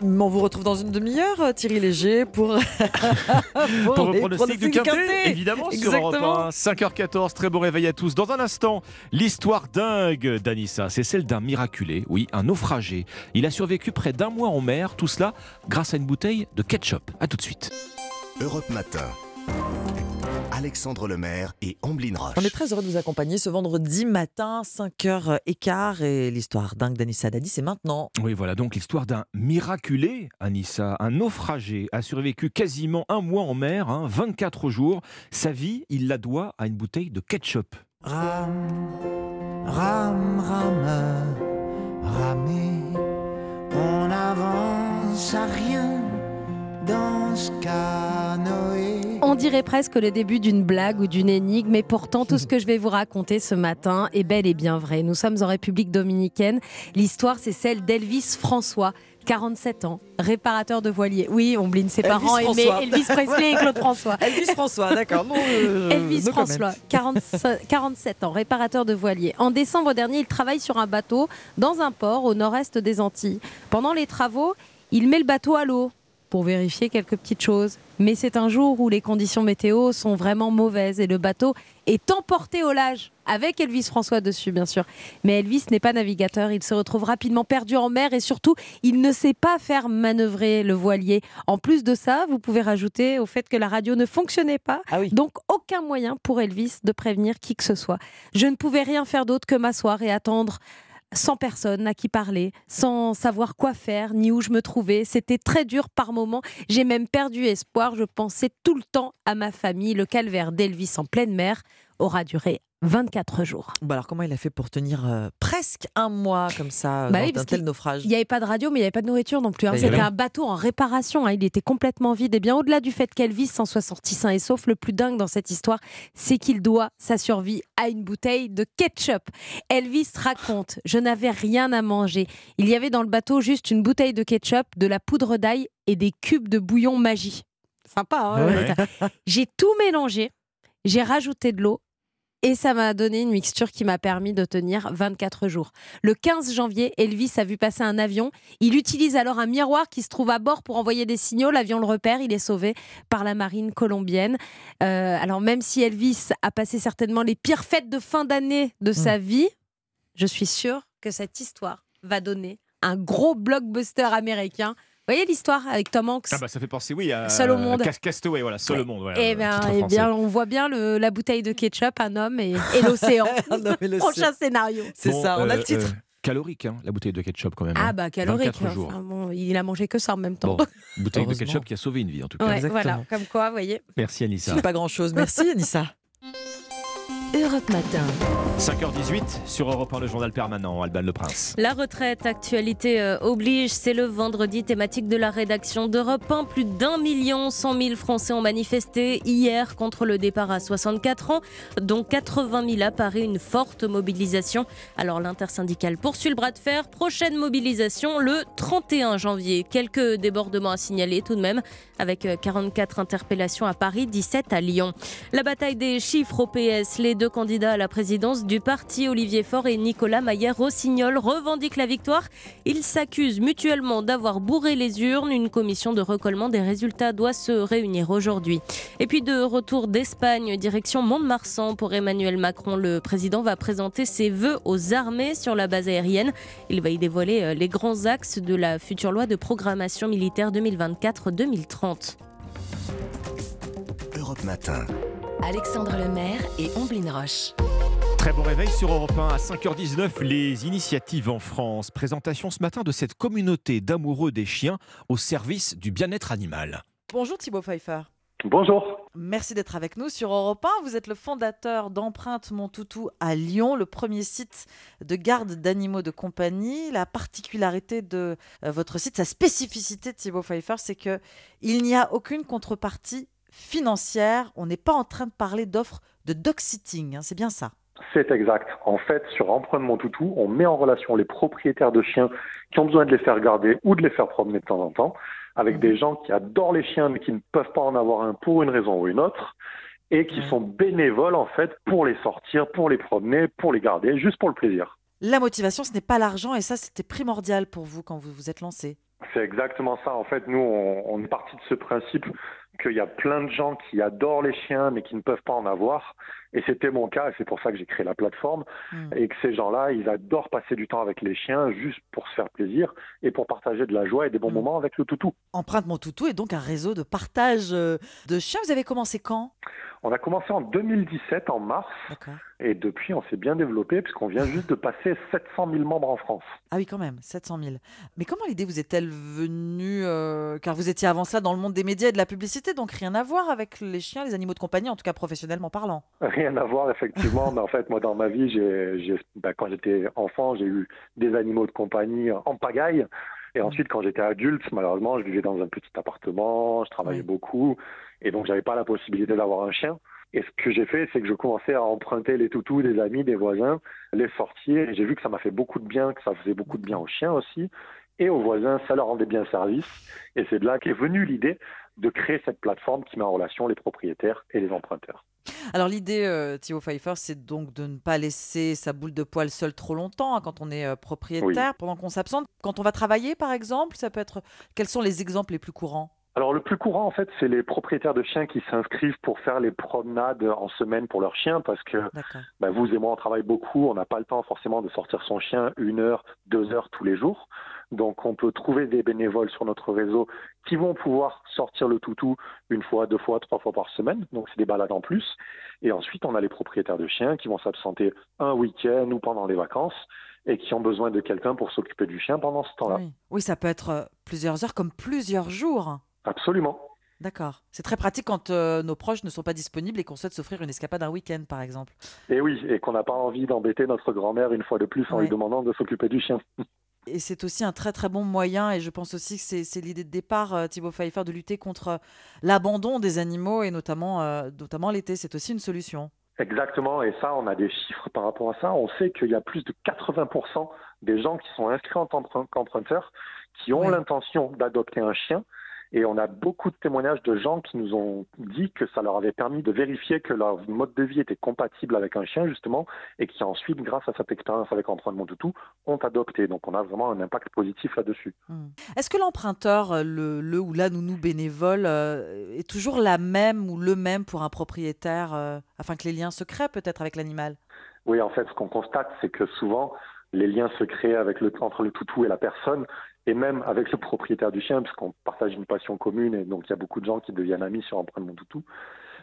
[0.02, 2.54] On vous retrouve dans une demi-heure, Thierry Léger, pour,
[3.84, 5.30] pour, pour le pronostic du Quintet, Quintet.
[5.30, 6.10] évidemment, Exactement.
[6.12, 6.50] sur Europe 1.
[6.50, 8.14] 5h14, très beau réveil à tous.
[8.14, 8.82] Dans un instant,
[9.12, 13.06] l'histoire dingue d'Anissa, c'est celle d'un miraculé, oui, un naufragé.
[13.34, 15.32] Il a survécu près d'un mois en mer, tout cela
[15.68, 17.10] grâce à une bouteille de ketchup.
[17.20, 17.70] A tout de suite.
[18.40, 19.06] Europe Matin.
[20.52, 22.34] Alexandre Lemaire et Amblin Roche.
[22.36, 26.02] On est très heureux de vous accompagner ce vendredi matin, 5h15.
[26.02, 28.10] Et l'histoire dingue d'Anissa Dadi, c'est maintenant.
[28.22, 33.54] Oui, voilà donc l'histoire d'un miraculé, Anissa, un naufragé, a survécu quasiment un mois en
[33.54, 35.00] mer, hein, 24 jours.
[35.30, 37.74] Sa vie, il la doit à une bouteille de ketchup.
[38.02, 38.68] Ram,
[39.66, 41.34] ram, rame,
[42.02, 42.98] ramé,
[43.72, 46.05] on avance à rien.
[49.22, 52.58] On dirait presque le début d'une blague ou d'une énigme, mais pourtant tout ce que
[52.58, 55.02] je vais vous raconter ce matin est bel et bien vrai.
[55.02, 56.60] Nous sommes en République dominicaine.
[56.94, 58.92] L'histoire, c'est celle d'Elvis François.
[59.26, 61.26] 47 ans, réparateur de voiliers.
[61.28, 62.82] Oui, on bline ses Elvis parents François.
[62.82, 64.16] Elvis Presley et Claude François.
[64.20, 65.26] Elvis François, d'accord.
[65.36, 66.32] Euh, Elvis no.
[66.32, 69.34] François, 45 47 ans, réparateur de voiliers.
[69.38, 73.40] En décembre dernier, il travaille sur un bateau dans un port au nord-est des Antilles.
[73.68, 74.54] Pendant les travaux,
[74.92, 75.90] il met le bateau à l'eau
[76.30, 77.78] pour vérifier quelques petites choses.
[77.98, 81.54] Mais c'est un jour où les conditions météo sont vraiment mauvaises et le bateau
[81.86, 84.84] est emporté au large, avec Elvis François dessus, bien sûr.
[85.24, 89.00] Mais Elvis n'est pas navigateur, il se retrouve rapidement perdu en mer et surtout, il
[89.00, 91.22] ne sait pas faire manœuvrer le voilier.
[91.46, 94.82] En plus de ça, vous pouvez rajouter au fait que la radio ne fonctionnait pas,
[95.12, 97.98] donc aucun moyen pour Elvis de prévenir qui que ce soit.
[98.34, 100.58] Je ne pouvais rien faire d'autre que m'asseoir et attendre
[101.12, 105.04] sans personne à qui parler, sans savoir quoi faire ni où je me trouvais.
[105.04, 106.42] C'était très dur par moments.
[106.68, 107.94] J'ai même perdu espoir.
[107.94, 109.94] Je pensais tout le temps à ma famille.
[109.94, 111.62] Le calvaire d'Elvis en pleine mer
[111.98, 113.72] aura duré 24 jours.
[113.82, 117.18] Bah alors comment il a fait pour tenir euh, presque un mois comme ça Bah
[117.18, 118.04] dans oui, un parce tel qu'il- naufrage?
[118.04, 119.66] Il n'y avait pas de radio, mais il n'y avait pas de nourriture non plus.
[119.66, 119.72] hein.
[119.72, 121.26] Bah, C'était un bateau en réparation.
[121.26, 121.32] hein.
[121.32, 122.34] Il était complètement vide.
[122.34, 125.16] Et bien au-delà du fait qu'Elvis s'en soit sorti sain et sauf, le plus dingue
[125.18, 125.78] dans cette histoire,
[126.14, 129.22] c'est qu'il doit sa survie à une bouteille de ketchup.
[129.68, 132.26] Elvis raconte Je n'avais rien à manger.
[132.58, 135.68] Il y avait dans le bateau juste une bouteille de ketchup, de la poudre d'ail
[135.88, 137.42] et des cubes de bouillon magie.
[137.92, 139.08] Sympa, hein Ouais.
[139.26, 140.30] J'ai tout mélangé,
[140.84, 141.80] j'ai rajouté de l'eau
[142.42, 145.72] et ça m'a donné une mixture qui m'a permis de tenir 24 jours.
[146.02, 148.30] Le 15 janvier, Elvis a vu passer un avion.
[148.60, 151.50] Il utilise alors un miroir qui se trouve à bord pour envoyer des signaux.
[151.50, 152.20] L'avion le repère.
[152.20, 152.74] Il est sauvé
[153.08, 154.36] par la marine colombienne.
[154.82, 158.92] Euh, alors même si Elvis a passé certainement les pires fêtes de fin d'année de
[158.92, 159.48] sa vie,
[160.14, 164.74] je suis sûre que cette histoire va donner un gros blockbuster américain.
[165.08, 167.56] Vous voyez l'histoire avec Tom Hanks Ah bah ça fait penser, oui, à Seul au
[167.58, 167.80] monde.
[167.80, 169.02] Cas- Castaway, voilà, seul au monde.
[169.02, 172.00] Voilà, eh le bien, titre eh bien, on voit bien le- la bouteille de ketchup,
[172.00, 173.26] un homme et, et l'océan.
[173.52, 174.10] Un homme et l'océan.
[174.10, 174.82] Prochain scénario.
[175.04, 175.80] Bon, euh, euh,
[176.22, 177.74] calorique, hein, la bouteille de ketchup quand même.
[177.76, 177.92] Ah hein.
[177.92, 178.46] bah calorique.
[178.46, 178.88] 24 jours.
[178.88, 180.56] Enfin, bon, il a mangé que ça en même temps.
[180.56, 180.66] Bon,
[180.96, 182.46] bouteille de ketchup qui a sauvé une vie en tout cas.
[182.48, 183.82] Ouais, voilà, comme quoi, vous voyez.
[183.96, 184.56] Merci Anissa.
[184.56, 185.14] C'est pas grand chose.
[185.14, 185.86] Merci Anissa.
[187.34, 188.04] Europe Matin.
[188.58, 191.54] 5h18 sur Europe 1, le journal permanent, Alban Le Prince.
[191.58, 196.44] La retraite, actualité euh, oblige, c'est le vendredi thématique de la rédaction d'Europe 1.
[196.44, 201.40] Plus d'un million cent mille Français ont manifesté hier contre le départ à 64 ans,
[201.80, 204.64] dont 80 000 à Paris, une forte mobilisation.
[204.96, 206.88] Alors l'intersyndicale poursuit le bras de fer.
[206.88, 209.66] Prochaine mobilisation le 31 janvier.
[209.68, 211.60] Quelques débordements à signaler tout de même,
[211.98, 214.92] avec euh, 44 interpellations à Paris, 17 à Lyon.
[215.32, 219.42] La bataille des chiffres au PS, les deux candidats à la présidence du parti, Olivier
[219.42, 222.24] Faure et Nicolas Maillère-Rossignol, revendiquent la victoire.
[222.64, 225.32] Ils s'accusent mutuellement d'avoir bourré les urnes.
[225.32, 228.60] Une commission de recollement des résultats doit se réunir aujourd'hui.
[229.00, 232.76] Et puis de retour d'Espagne, direction Mont-de-Marsan pour Emmanuel Macron.
[232.76, 236.32] Le président va présenter ses vœux aux armées sur la base aérienne.
[236.68, 240.52] Il va y dévoiler euh, les grands axes de la future loi de programmation militaire
[240.52, 242.16] 2024-2030.
[244.16, 244.84] Europe Matin.
[245.42, 247.52] Alexandre Lemaire et Omblin Roche.
[248.18, 251.90] Très bon réveil sur Europe 1 à 5h19, les initiatives en France.
[251.90, 256.82] Présentation ce matin de cette communauté d'amoureux des chiens au service du bien-être animal.
[257.12, 258.02] Bonjour Thibaut Pfeiffer.
[258.44, 259.10] Bonjour.
[259.14, 260.84] Merci d'être avec nous sur Europe 1.
[260.84, 264.66] Vous êtes le fondateur d'Empreinte Mon Toutou à Lyon, le premier site
[265.04, 266.90] de garde d'animaux de compagnie.
[266.92, 271.18] La particularité de euh, votre site, sa spécificité, Thibaut Pfeiffer, c'est que
[271.62, 274.52] il n'y a aucune contrepartie financière.
[274.54, 277.16] On n'est pas en train de parler d'offres de dog sitting.
[277.16, 277.70] hein, c'est bien ça.
[278.12, 278.68] C'est exact.
[278.84, 282.28] En fait, sur Empreinte Mon Toutou, on met en relation les propriétaires de chiens
[282.70, 284.90] qui ont besoin de les faire garder ou de les faire promener de temps en
[284.90, 285.14] temps,
[285.54, 288.34] avec des gens qui adorent les chiens mais qui ne peuvent pas en avoir un
[288.34, 289.56] pour une raison ou une autre,
[290.10, 294.18] et qui sont bénévoles en fait pour les sortir, pour les promener, pour les garder,
[294.18, 294.98] juste pour le plaisir.
[295.22, 298.50] La motivation, ce n'est pas l'argent et ça, c'était primordial pour vous quand vous vous
[298.50, 298.98] êtes lancé.
[299.32, 300.14] C'est exactement ça.
[300.14, 302.26] En fait, nous, on, on est parti de ce principe
[302.76, 305.54] qu'il y a plein de gens qui adorent les chiens mais qui ne peuvent pas
[305.54, 306.14] en avoir.
[306.52, 308.64] Et c'était mon cas, et c'est pour ça que j'ai créé la plateforme.
[309.14, 312.34] Et que ces gens-là, ils adorent passer du temps avec les chiens juste pour se
[312.34, 315.34] faire plaisir et pour partager de la joie et des bons moments avec le toutou.
[315.52, 318.60] Empreinte Mon Toutou est donc un réseau de partage euh, de chiens.
[318.64, 319.52] Vous avez commencé quand?
[320.08, 321.88] On a commencé en 2017, en mars.
[322.60, 326.16] Et depuis, on s'est bien développé puisqu'on vient juste de passer 700 000 membres en
[326.16, 326.44] France.
[326.70, 327.76] Ah oui, quand même, 700 000.
[328.16, 331.72] Mais comment l'idée vous est-elle venue euh, Car vous étiez avant ça dans le monde
[331.72, 334.54] des médias et de la publicité, donc rien à voir avec les chiens, les animaux
[334.54, 336.04] de compagnie, en tout cas professionnellement parlant?
[336.20, 337.50] Rien à voir, effectivement.
[337.50, 340.86] mais en fait, moi, dans ma vie, j'ai, j'ai- bah, quand j'étais enfant, j'ai eu
[341.16, 343.06] des animaux de compagnie en pagaille.
[343.56, 347.78] Et ensuite, quand j'étais adulte, malheureusement, je vivais dans un petit appartement, je travaillais beaucoup,
[348.20, 349.98] et donc j'avais pas la possibilité d'avoir un chien.
[350.34, 353.24] Et ce que j'ai fait, c'est que je commençais à emprunter les toutous des amis,
[353.24, 353.80] des voisins,
[354.12, 356.52] les sortir, et j'ai vu que ça m'a fait beaucoup de bien, que ça faisait
[356.52, 357.70] beaucoup de bien aux chiens aussi,
[358.18, 359.88] et aux voisins, ça leur rendait bien service.
[360.36, 361.58] Et c'est de là qu'est venue l'idée
[361.96, 365.24] de créer cette plateforme qui met en relation les propriétaires et les emprunteurs.
[365.72, 369.50] Alors l'idée, euh, Thibaut Pfeiffer, c'est donc de ne pas laisser sa boule de poil
[369.50, 372.46] seule trop longtemps hein, quand on est euh, propriétaire, pendant qu'on s'absente.
[372.62, 374.42] Quand on va travailler, par exemple, ça peut être...
[374.74, 376.15] Quels sont les exemples les plus courants?
[376.36, 379.58] Alors le plus courant en fait, c'est les propriétaires de chiens qui s'inscrivent pour faire
[379.58, 381.96] les promenades en semaine pour leurs chiens parce que
[382.60, 385.22] bah, vous et moi on travaille beaucoup, on n'a pas le temps forcément de sortir
[385.22, 387.48] son chien une heure, deux heures tous les jours.
[387.90, 390.28] Donc on peut trouver des bénévoles sur notre réseau
[390.66, 392.36] qui vont pouvoir sortir le toutou
[392.68, 394.26] une fois, deux fois, trois fois par semaine.
[394.32, 395.24] Donc c'est des balades en plus.
[395.80, 399.46] Et ensuite on a les propriétaires de chiens qui vont s'absenter un week-end ou pendant
[399.46, 399.94] les vacances
[400.44, 402.96] et qui ont besoin de quelqu'un pour s'occuper du chien pendant ce temps-là.
[402.96, 403.12] Oui.
[403.30, 405.98] Oui, ça peut être euh, plusieurs heures comme plusieurs jours.
[406.26, 406.78] Absolument.
[407.20, 407.62] D'accord.
[407.72, 410.60] C'est très pratique quand euh, nos proches ne sont pas disponibles et qu'on souhaite s'offrir
[410.60, 411.94] une escapade un week-end, par exemple.
[412.28, 415.16] Et oui, et qu'on n'a pas envie d'embêter notre grand-mère une fois de plus en
[415.16, 415.22] Ouais.
[415.22, 416.38] lui demandant de s'occuper du chien.
[417.08, 420.02] Et c'est aussi un très très bon moyen, et je pense aussi que c'est l'idée
[420.02, 422.00] de départ, euh, Thibaut Pfeiffer, de lutter contre
[422.42, 425.14] l'abandon des animaux, et notamment, euh, notamment l'été.
[425.14, 426.10] C'est aussi une solution.
[426.40, 428.72] Exactement, et ça, on a des chiffres par rapport à ça.
[428.72, 430.68] On sait qu'il y a plus de 80%
[431.02, 433.12] des gens qui sont inscrits en tant qu'emprunteurs
[433.62, 435.44] qui ont l'intention d'adopter un chien.
[435.96, 439.16] Et on a beaucoup de témoignages de gens qui nous ont dit que ça leur
[439.16, 442.84] avait permis de vérifier que leur mode de vie était compatible avec un chien, justement,
[443.18, 445.54] et qui ensuite, grâce à cette expérience avec Empreinte Mon Toutou,
[445.86, 446.48] ont adopté.
[446.48, 448.34] Donc on a vraiment un impact positif là-dessus.
[448.98, 453.70] Est-ce que l'emprunteur, euh, le, le ou la nounou bénévole, euh, est toujours la même
[453.70, 457.16] ou le même pour un propriétaire, euh, afin que les liens se créent peut-être avec
[457.16, 457.56] l'animal?
[458.04, 459.94] Oui, en fait, ce qu'on constate, c'est que souvent,
[460.34, 462.84] les liens se créent avec le, entre le toutou et la personne,
[463.26, 466.70] et même avec le propriétaire du chien, puisqu'on partage une passion commune, et donc il
[466.70, 468.62] y a beaucoup de gens qui deviennent amis sur Empreinte Mon Toutou.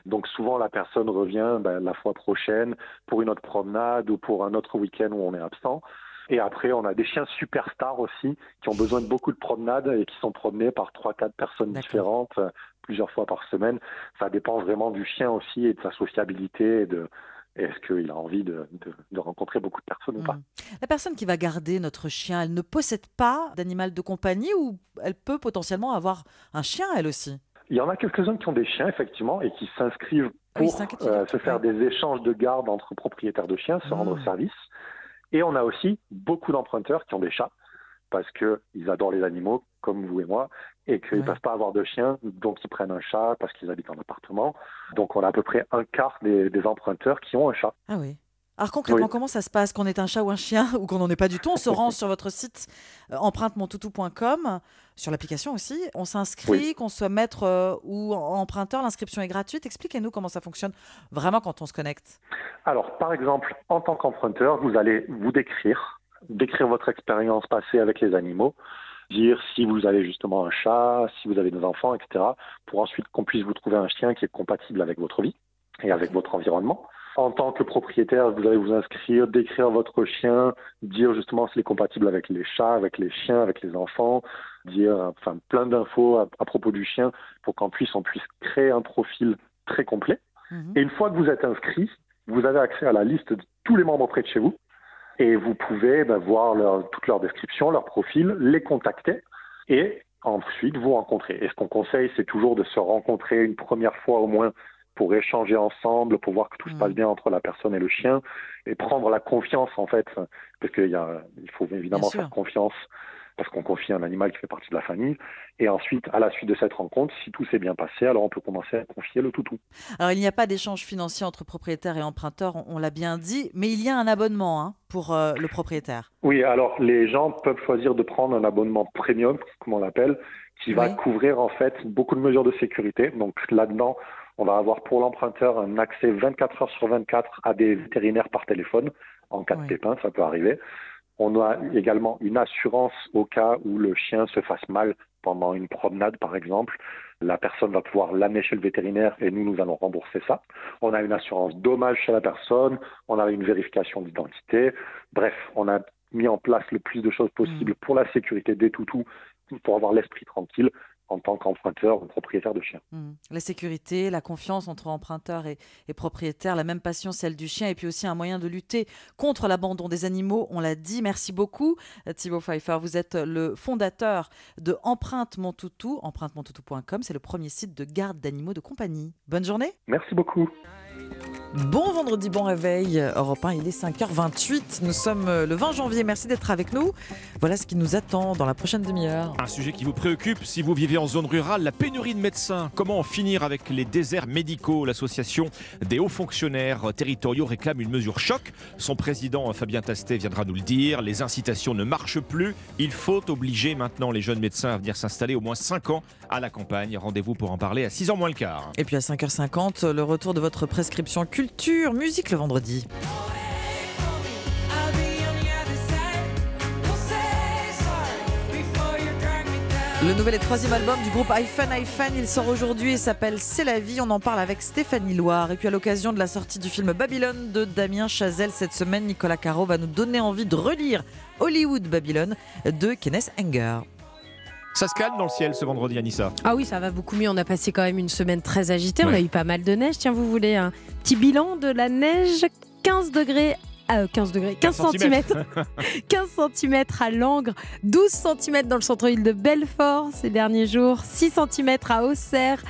[0.05, 4.43] Donc souvent, la personne revient ben, la fois prochaine pour une autre promenade ou pour
[4.43, 5.81] un autre week-end où on est absent.
[6.29, 9.87] Et après, on a des chiens superstars aussi qui ont besoin de beaucoup de promenades
[9.87, 12.37] et qui sont promenés par trois, quatre personnes différentes
[12.81, 13.79] plusieurs fois par semaine.
[14.19, 17.09] Ça dépend vraiment du chien aussi et de sa sociabilité et de
[17.55, 20.37] est-ce qu'il a envie de, de- de rencontrer beaucoup de personnes ou pas?
[20.81, 24.79] La personne qui va garder notre chien, elle ne possède pas d'animal de compagnie ou
[25.03, 27.39] elle peut potentiellement avoir un chien elle aussi?
[27.69, 30.67] Il y en a quelques-uns qui ont des chiens, effectivement, et qui s'inscrivent Ah oui,
[30.67, 34.23] pour euh, se faire des échanges de garde entre propriétaires de chiens, se rendre Mm.
[34.23, 34.51] service.
[35.31, 37.49] Et on a aussi beaucoup d'emprunteurs qui ont des chats,
[38.13, 40.49] parce qu'ils adorent les animaux, comme vous et moi,
[40.87, 43.71] et qu'ils ne peuvent pas avoir de chien, donc ils prennent un chat parce qu'ils
[43.71, 44.53] habitent en appartement.
[44.95, 47.73] Donc on a à peu près un quart des, des emprunteurs qui ont un chat.
[47.89, 48.15] Ah oui.
[48.55, 49.11] Alors concrètement, Oui.
[49.11, 51.15] comment ça se passe Qu'on est un chat ou un chien ou qu'on n'en est
[51.15, 51.49] pas du tout?
[51.51, 52.67] On se rend sur votre site
[53.11, 54.59] euh, empruntemontoutou.com,
[54.95, 55.79] sur l'application aussi.
[55.95, 56.73] On s'inscrit, Oui.
[56.77, 58.83] qu'on soit maître euh, ou emprunteur.
[58.83, 59.65] L'inscription est gratuite.
[59.65, 60.71] Expliquez-nous comment ça fonctionne
[61.11, 62.19] vraiment quand on se connecte.
[62.65, 68.01] Alors, par exemple, en tant qu'emprunteur, vous allez vous décrire, décrire votre expérience passée avec
[68.01, 68.55] les animaux,
[69.09, 72.23] dire si vous avez justement un chat, si vous avez des enfants, etc.,
[72.65, 75.35] pour ensuite qu'on puisse vous trouver un chien qui est compatible avec votre vie
[75.83, 76.87] et avec votre environnement.
[77.15, 81.63] En tant que propriétaire, vous allez vous inscrire, décrire votre chien, dire justement s'il est
[81.63, 84.23] compatible avec les chats, avec les chiens, avec les enfants,
[84.65, 87.11] dire enfin plein d'infos à, à propos du chien
[87.43, 90.19] pour qu'en plus on puisse créer un profil très complet.
[90.75, 91.89] Et une fois que vous êtes inscrit,
[92.27, 94.55] vous avez accès à la liste de tous les membres près de chez vous
[95.19, 99.23] et vous pouvez ben, voir leur, toute leur description, leur profil, les contacter
[99.67, 101.37] et ensuite vous rencontrer.
[101.41, 104.53] Et ce qu'on conseille, c'est toujours de se rencontrer une première fois au moins
[104.95, 107.87] pour échanger ensemble, pour voir que tout se passe bien entre la personne et le
[107.87, 108.21] chien
[108.65, 110.99] et prendre la confiance en fait, parce qu'il
[111.41, 112.73] il faut évidemment faire confiance
[113.37, 115.17] parce qu'on confie un animal qui fait partie de la famille.
[115.59, 118.29] Et ensuite, à la suite de cette rencontre, si tout s'est bien passé, alors on
[118.29, 119.59] peut commencer à confier le toutou.
[119.99, 123.17] Alors il n'y a pas d'échange financier entre propriétaire et emprunteur, on, on l'a bien
[123.17, 126.11] dit, mais il y a un abonnement hein, pour euh, le propriétaire.
[126.23, 130.17] Oui, alors les gens peuvent choisir de prendre un abonnement premium, comme on l'appelle,
[130.63, 130.95] qui va Oui.
[130.97, 133.09] couvrir en fait beaucoup de mesures de sécurité.
[133.11, 133.97] Donc là-dedans,
[134.37, 138.45] on va avoir pour l'emprunteur un accès 24 heures sur 24 à des vétérinaires par
[138.45, 138.89] téléphone.
[139.29, 140.59] En cas de pépin, ça peut arriver.
[141.19, 145.67] On a également une assurance au cas où le chien se fasse mal pendant une
[145.67, 146.77] promenade, par exemple.
[147.21, 150.41] La personne va pouvoir l'amener chez le vétérinaire et nous, nous allons rembourser ça.
[150.81, 152.79] On a une assurance dommage chez la personne.
[153.07, 154.71] On a une vérification d'identité.
[155.13, 155.79] Bref, on a
[156.11, 159.05] mis en place le plus de choses possibles pour la sécurité des toutous,
[159.63, 160.69] pour avoir l'esprit tranquille
[161.13, 162.79] en tant qu'emprunteur ou propriétaire de chien.
[162.91, 163.11] Mm.
[163.31, 167.67] La sécurité, la confiance entre emprunteur et, et propriétaire, la même passion, celle du chien,
[167.69, 170.47] et puis aussi un moyen de lutter contre l'abandon des animaux.
[170.49, 171.01] On l'a dit.
[171.01, 171.77] Merci beaucoup,
[172.15, 172.77] Thibaut Pfeiffer.
[172.79, 175.99] Vous êtes le fondateur de Empreinte Mon Toutou.
[176.03, 179.13] EmprunteMonToutou.com, c'est le premier site de garde d'animaux de compagnie.
[179.27, 179.73] Bonne journée.
[179.87, 180.49] Merci beaucoup.
[181.55, 182.99] Bon vendredi, bon réveil.
[183.15, 184.79] Europe 1, il est 5h28.
[184.81, 186.03] Nous sommes euh, le 20 janvier.
[186.03, 186.93] Merci d'être avec nous.
[187.41, 189.35] Voilà ce qui nous attend dans la prochaine demi-heure.
[189.39, 192.71] Un sujet qui vous préoccupe si vous vivez en zone rurale, la pénurie de médecins.
[192.73, 194.83] Comment en finir avec les déserts médicaux?
[194.83, 195.51] L'association
[195.87, 198.51] des hauts fonctionnaires territoriaux réclame une mesure choc.
[198.79, 201.03] Son président Fabien Tastet viendra nous le dire.
[201.03, 202.55] Les incitations ne marchent plus.
[202.79, 206.39] Il faut obliger maintenant les jeunes médecins à venir s'installer au moins 5 ans à
[206.39, 206.97] la campagne.
[206.97, 208.71] Rendez-vous pour en parler à 6h moins le quart.
[208.79, 212.85] Et puis à 5h50, le retour de votre prescription culture, musique le vendredi.
[220.05, 223.65] Le nouvel et troisième album du groupe iPhone iPhone, il sort aujourd'hui et s'appelle C'est
[223.65, 223.99] la vie.
[223.99, 225.51] On en parle avec Stéphanie Loire.
[225.51, 229.05] Et puis à l'occasion de la sortie du film Babylone de Damien Chazelle cette semaine,
[229.05, 231.03] Nicolas Caro va nous donner envie de relire
[231.41, 233.79] Hollywood Babylone de Kenneth Anger.
[234.73, 237.29] Ça se calme dans le ciel ce vendredi, Anissa Ah oui, ça va beaucoup mieux.
[237.29, 239.05] On a passé quand même une semaine très agitée.
[239.05, 239.97] On a eu pas mal de neige.
[239.99, 240.71] Tiens, vous voulez un
[241.03, 242.45] petit bilan de la neige?
[242.81, 243.55] 15 degrés.
[243.91, 245.21] euh, 15 degrés, 15 cm.
[246.09, 251.33] 15 cm à Langres, 12 cm dans le centre-ville de Belfort ces derniers jours, 6
[251.51, 252.61] cm à Auxerre,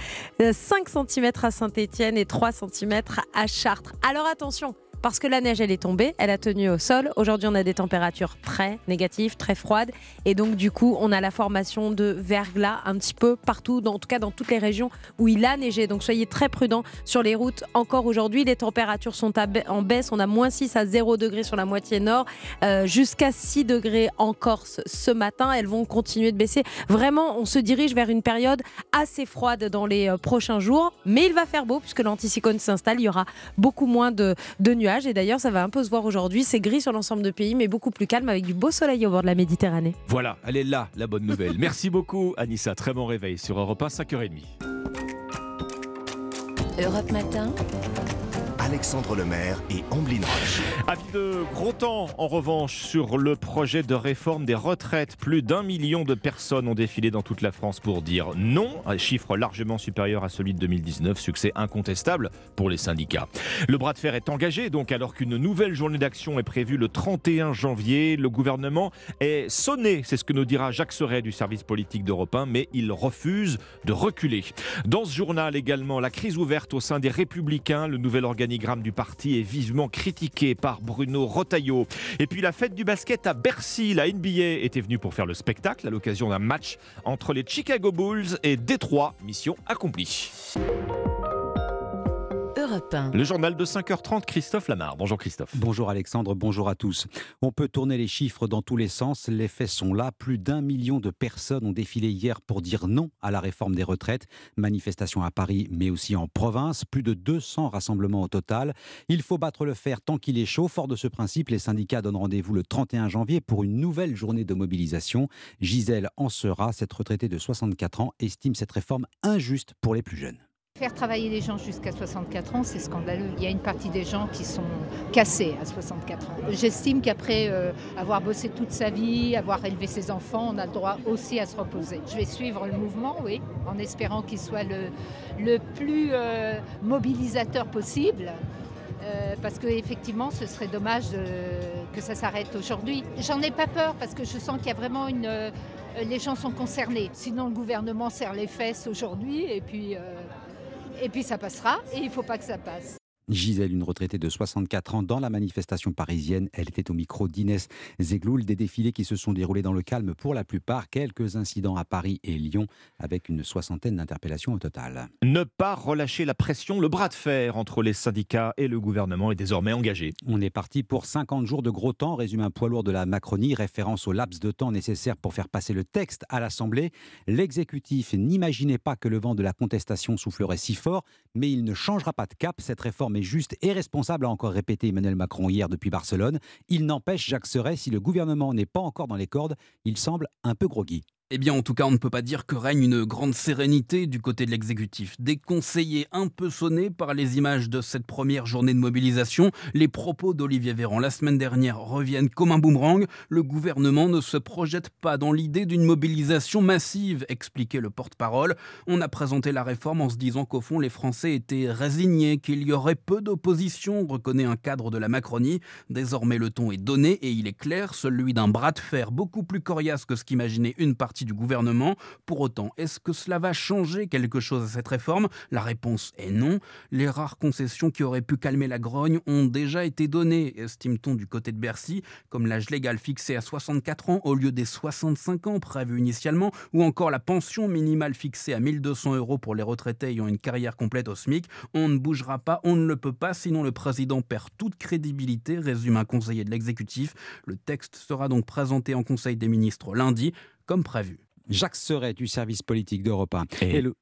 [0.42, 3.02] euh, 5 cm à Saint-Étienne et 3 cm
[3.34, 3.94] à Chartres.
[4.08, 7.12] Alors attention, parce que la neige elle est tombée, elle a tenu au sol.
[7.18, 9.92] Aujourd'hui, on a des températures très négatives, très froides
[10.24, 14.00] et donc du coup, on a la formation de verglas un petit peu partout, en
[14.00, 14.90] tout cas dans toutes les régions
[15.20, 15.88] où il a neigé.
[15.88, 17.66] Donc soyez très prudents sur les routes.
[17.74, 19.34] Encore aujourd'hui, les températures sont
[19.68, 20.14] en baisse.
[20.14, 22.26] On a moins 6 à 0 degrés sur la moitié nord,
[22.64, 25.52] euh, jusqu'à 6 degrés en Corse ce matin.
[25.52, 26.64] Elles vont continuer de baisser.
[26.88, 28.62] Vraiment, on se dirige vers une période
[28.94, 30.94] assez froide dans les euh, prochains jours.
[31.06, 33.02] Mais il va faire beau puisque l'anticyclone s'installe.
[33.02, 33.26] Il y aura
[33.58, 34.93] beaucoup moins de nuages.
[35.02, 36.44] Et d'ailleurs, ça va un peu se voir aujourd'hui.
[36.44, 39.10] C'est gris sur l'ensemble du pays, mais beaucoup plus calme avec du beau soleil au
[39.10, 39.96] bord de la Méditerranée.
[40.08, 41.58] Voilà, elle est là, la bonne nouvelle.
[41.58, 42.76] Merci beaucoup, Anissa.
[42.76, 44.30] Très bon réveil sur Europe 1, 5h30.
[46.80, 47.52] Europe Matin.
[48.66, 50.62] Alexandre Lemaire et Amblin Roche.
[50.88, 55.18] Avis de gros temps, en revanche, sur le projet de réforme des retraites.
[55.18, 58.98] Plus d'un million de personnes ont défilé dans toute la France pour dire non, un
[58.98, 61.20] chiffre largement supérieur à celui de 2019.
[61.20, 63.28] Succès incontestable pour les syndicats.
[63.68, 66.88] Le bras de fer est engagé, donc, alors qu'une nouvelle journée d'action est prévue le
[66.88, 68.16] 31 janvier.
[68.16, 72.34] Le gouvernement est sonné, c'est ce que nous dira Jacques Serret du service politique d'Europe
[72.34, 74.46] 1, mais il refuse de reculer.
[74.86, 77.88] Dans ce journal également, la crise ouverte au sein des Républicains.
[77.88, 78.24] Le nouvel
[78.58, 81.88] du parti est vivement critiqué par Bruno Rotaillot.
[82.20, 85.34] Et puis la fête du basket à Bercy, la NBA était venue pour faire le
[85.34, 89.16] spectacle à l'occasion d'un match entre les Chicago Bulls et Détroit.
[89.24, 90.32] Mission accomplie.
[92.84, 93.12] Europe 1.
[93.12, 94.98] Le journal de 5h30, Christophe Lamar.
[94.98, 95.56] Bonjour Christophe.
[95.56, 97.08] Bonjour Alexandre, bonjour à tous.
[97.42, 100.12] On peut tourner les chiffres dans tous les sens, les faits sont là.
[100.12, 103.84] Plus d'un million de personnes ont défilé hier pour dire non à la réforme des
[103.84, 104.26] retraites.
[104.58, 106.84] Manifestation à Paris, mais aussi en province.
[106.86, 108.74] Plus de 200 rassemblements au total.
[109.08, 110.68] Il faut battre le fer tant qu'il est chaud.
[110.68, 114.44] Fort de ce principe, les syndicats donnent rendez-vous le 31 janvier pour une nouvelle journée
[114.44, 115.30] de mobilisation.
[115.62, 120.18] Gisèle en sera, cette retraitée de 64 ans, estime cette réforme injuste pour les plus
[120.18, 120.40] jeunes.
[120.80, 123.30] Faire travailler les gens jusqu'à 64 ans, c'est scandaleux.
[123.38, 124.64] Il y a une partie des gens qui sont
[125.12, 126.36] cassés à 64 ans.
[126.50, 130.72] J'estime qu'après euh, avoir bossé toute sa vie, avoir élevé ses enfants, on a le
[130.72, 132.02] droit aussi à se reposer.
[132.08, 138.34] Je vais suivre le mouvement, oui, en espérant qu'il soit le, plus euh, mobilisateur possible.
[139.04, 141.04] Euh, parce qu'effectivement, ce serait dommage
[141.94, 143.04] que ça s'arrête aujourd'hui.
[143.20, 145.28] J'en ai pas peur parce que je sens qu'il y a vraiment une.
[145.28, 145.52] euh,
[146.04, 147.10] les gens sont concernés.
[147.14, 149.96] Sinon, le gouvernement serre les fesses aujourd'hui et puis.
[151.02, 152.98] Et puis ça passera et il faut pas que ça passe.
[153.30, 156.50] Gisèle, une retraitée de 64 ans, dans la manifestation parisienne.
[156.54, 157.68] Elle était au micro d'Inès
[158.00, 158.46] Zegloul.
[158.46, 160.90] Des défilés qui se sont déroulés dans le calme pour la plupart.
[160.90, 162.68] Quelques incidents à Paris et Lyon,
[163.00, 165.10] avec une soixantaine d'interpellations au total.
[165.24, 169.32] Ne pas relâcher la pression, le bras de fer entre les syndicats et le gouvernement
[169.32, 170.14] est désormais engagé.
[170.26, 173.06] On est parti pour 50 jours de gros temps, résume un poids lourd de la
[173.06, 176.92] Macronie, référence au laps de temps nécessaire pour faire passer le texte à l'Assemblée.
[177.28, 181.04] L'exécutif n'imaginait pas que le vent de la contestation soufflerait si fort,
[181.36, 182.60] mais il ne changera pas de cap.
[182.60, 186.40] Cette réforme est juste et responsable, a encore répété Emmanuel Macron hier depuis Barcelone.
[186.70, 190.28] Il n'empêche, Jacques Serret, si le gouvernement n'est pas encore dans les cordes, il semble
[190.44, 191.04] un peu groggy.
[191.36, 194.06] Eh bien, en tout cas, on ne peut pas dire que règne une grande sérénité
[194.06, 195.16] du côté de l'exécutif.
[195.18, 199.88] Des conseillers un peu sonnés par les images de cette première journée de mobilisation, les
[199.88, 203.08] propos d'Olivier Véran la semaine dernière reviennent comme un boomerang.
[203.30, 208.56] Le gouvernement ne se projette pas dans l'idée d'une mobilisation massive, expliquait le porte-parole.
[208.86, 212.62] On a présenté la réforme en se disant qu'au fond, les Français étaient résignés, qu'il
[212.62, 215.62] y aurait peu d'opposition, reconnaît un cadre de la Macronie.
[215.90, 219.42] Désormais, le ton est donné et il est clair, celui d'un bras de fer beaucoup
[219.42, 221.96] plus coriace que ce qu'imaginait une partie du gouvernement.
[222.26, 225.28] Pour autant, est-ce que cela va changer quelque chose à cette réforme?
[225.52, 226.60] La réponse est non.
[226.92, 231.28] Les rares concessions qui auraient pu calmer la grogne ont déjà été données, estime-t-on du
[231.28, 235.60] côté de Bercy, comme l'âge légal fixé à 64 ans au lieu des 65 ans
[235.60, 240.28] prévus initialement, ou encore la pension minimale fixée à 1200 euros pour les retraités ayant
[240.28, 241.46] une carrière complète au SMIC.
[241.74, 245.58] On ne bougera pas, on ne le peut pas, sinon le président perd toute crédibilité,
[245.58, 247.14] résume un conseiller de l'exécutif.
[247.46, 250.34] Le texte sera donc présenté en Conseil des ministres lundi
[250.66, 251.20] comme prévu.
[251.50, 253.44] Jacques Serret du service politique d'Europe 1.
[253.62, 253.96] Et, Et le-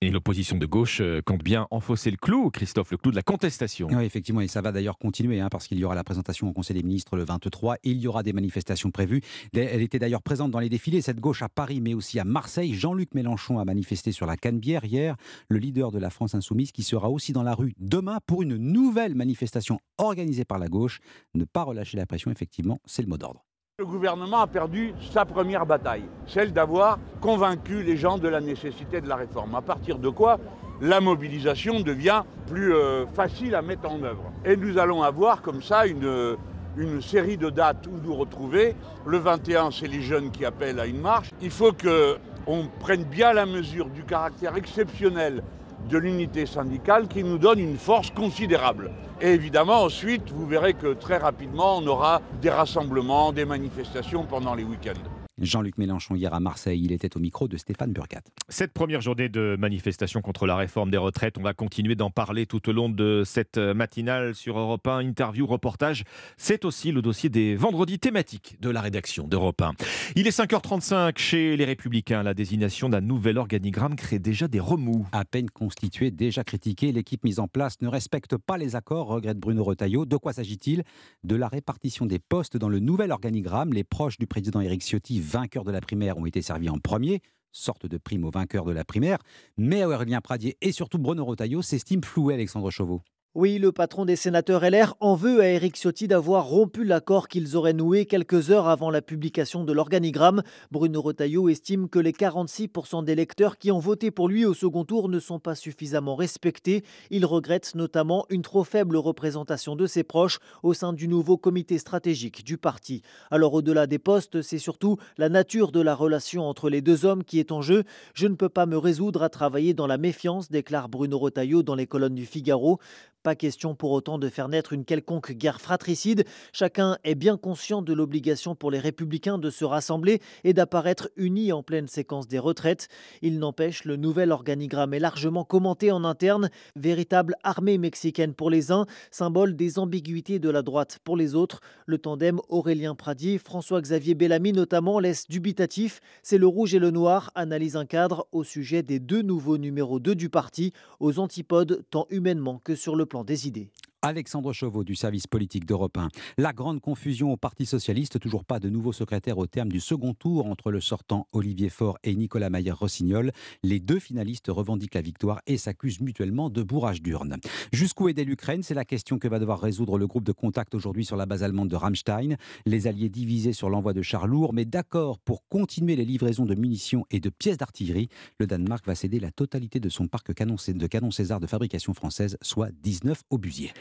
[0.00, 3.22] et l'opposition de gauche euh, compte bien enfoncer le clou, Christophe, le clou de la
[3.22, 3.88] contestation.
[3.90, 6.52] Oui, effectivement, et ça va d'ailleurs continuer, hein, parce qu'il y aura la présentation au
[6.52, 9.22] Conseil des ministres le 23, et il y aura des manifestations prévues.
[9.52, 12.74] Elle était d'ailleurs présente dans les défilés, cette gauche à Paris, mais aussi à Marseille.
[12.74, 15.16] Jean-Luc Mélenchon a manifesté sur la Canebière hier,
[15.48, 18.56] le leader de la France insoumise, qui sera aussi dans la rue demain pour une
[18.56, 21.00] nouvelle manifestation organisée par la gauche.
[21.34, 23.44] Ne pas relâcher la pression, effectivement, c'est le mot d'ordre.
[23.80, 29.00] Le gouvernement a perdu sa première bataille, celle d'avoir convaincu les gens de la nécessité
[29.00, 29.54] de la réforme.
[29.54, 30.40] À partir de quoi
[30.80, 34.32] la mobilisation devient plus euh, facile à mettre en œuvre.
[34.44, 36.36] Et nous allons avoir comme ça une,
[36.76, 38.74] une série de dates où nous retrouver.
[39.06, 41.30] Le 21, c'est les jeunes qui appellent à une marche.
[41.40, 45.44] Il faut qu'on prenne bien la mesure du caractère exceptionnel
[45.88, 48.90] de l'unité syndicale qui nous donne une force considérable.
[49.20, 54.54] Et évidemment, ensuite, vous verrez que très rapidement, on aura des rassemblements, des manifestations pendant
[54.54, 55.17] les week-ends.
[55.40, 58.22] Jean-Luc Mélenchon hier à Marseille, il était au micro de Stéphane Burgat.
[58.48, 62.46] Cette première journée de manifestation contre la réforme des retraites, on va continuer d'en parler
[62.46, 66.04] tout au long de cette matinale sur Europe 1, interview, reportage.
[66.36, 69.72] C'est aussi le dossier des vendredis thématiques de la rédaction d'Europe 1.
[70.16, 72.22] Il est 5h35 chez les Républicains.
[72.22, 75.06] La désignation d'un nouvel organigramme crée déjà des remous.
[75.12, 79.38] À peine constituée, déjà critiquée, l'équipe mise en place ne respecte pas les accords, regrette
[79.38, 80.04] Bruno Retailleau.
[80.04, 80.82] De quoi s'agit-il?
[81.24, 83.72] De la répartition des postes dans le nouvel organigramme.
[83.72, 87.20] Les proches du président Éric Ciotti vainqueurs de la primaire ont été servis en premier,
[87.52, 89.18] sorte de prime aux vainqueurs de la primaire,
[89.56, 93.02] mais Aurélien Pradier et surtout Bruno Rotaillot s'estiment floués, Alexandre Chauveau.
[93.34, 97.56] Oui, le patron des sénateurs LR en veut à Éric Ciotti d'avoir rompu l'accord qu'ils
[97.58, 100.42] auraient noué quelques heures avant la publication de l'organigramme.
[100.70, 104.86] Bruno Retailleau estime que les 46% des lecteurs qui ont voté pour lui au second
[104.86, 106.84] tour ne sont pas suffisamment respectés.
[107.10, 111.76] Il regrette notamment une trop faible représentation de ses proches au sein du nouveau comité
[111.76, 113.02] stratégique du parti.
[113.30, 117.24] Alors au-delà des postes, c'est surtout la nature de la relation entre les deux hommes
[117.24, 117.84] qui est en jeu.
[118.14, 121.74] Je ne peux pas me résoudre à travailler dans la méfiance, déclare Bruno Retailleau dans
[121.74, 122.80] les colonnes du Figaro.
[123.24, 126.24] Pas question pour autant de faire naître une quelconque guerre fratricide.
[126.52, 131.50] Chacun est bien conscient de l'obligation pour les républicains de se rassembler et d'apparaître unis
[131.50, 132.86] en pleine séquence des retraites.
[133.20, 136.48] Il n'empêche, le nouvel organigramme est largement commenté en interne.
[136.76, 141.60] Véritable armée mexicaine pour les uns, symbole des ambiguïtés de la droite pour les autres.
[141.86, 145.98] Le tandem Aurélien Pradier, François-Xavier Bellamy notamment laisse dubitatif.
[146.22, 149.98] C'est le rouge et le noir, analyse un cadre au sujet des deux nouveaux numéros
[149.98, 153.70] 2 du parti, aux antipodes tant humainement que sur le plan des idées.
[154.08, 156.08] Alexandre Chauveau du service politique d'Europe 1.
[156.38, 160.14] La grande confusion au Parti socialiste, toujours pas de nouveau secrétaire au terme du second
[160.14, 163.32] tour entre le sortant Olivier Faure et Nicolas Mayer-Rossignol.
[163.62, 167.36] Les deux finalistes revendiquent la victoire et s'accusent mutuellement de bourrage d'urne.
[167.70, 168.62] Jusqu'où aider l'Ukraine?
[168.62, 171.42] C'est la question que va devoir résoudre le groupe de contact aujourd'hui sur la base
[171.42, 172.36] allemande de Rammstein.
[172.64, 176.54] Les alliés divisés sur l'envoi de chars lourds, mais d'accord pour continuer les livraisons de
[176.54, 178.08] munitions et de pièces d'artillerie.
[178.40, 182.38] Le Danemark va céder la totalité de son parc de canons César de fabrication française,
[182.40, 183.74] soit 19 obusiers.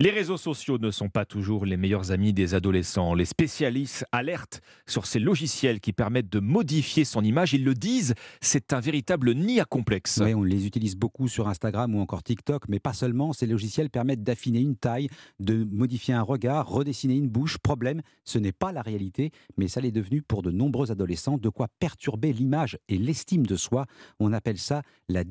[0.00, 3.14] Les réseaux sociaux ne sont pas toujours les meilleurs amis des adolescents.
[3.14, 7.54] Les spécialistes alertent sur ces logiciels qui permettent de modifier son image.
[7.54, 10.20] Ils le disent, c'est un véritable nid complexe.
[10.20, 13.32] Oui, on les utilise beaucoup sur Instagram ou encore TikTok, mais pas seulement.
[13.32, 15.06] Ces logiciels permettent d'affiner une taille,
[15.38, 17.58] de modifier un regard, redessiner une bouche.
[17.58, 21.48] Problème, ce n'est pas la réalité, mais ça l'est devenu pour de nombreux adolescents, de
[21.48, 23.86] quoi perturber l'image et l'estime de soi.
[24.18, 25.22] On appelle ça la,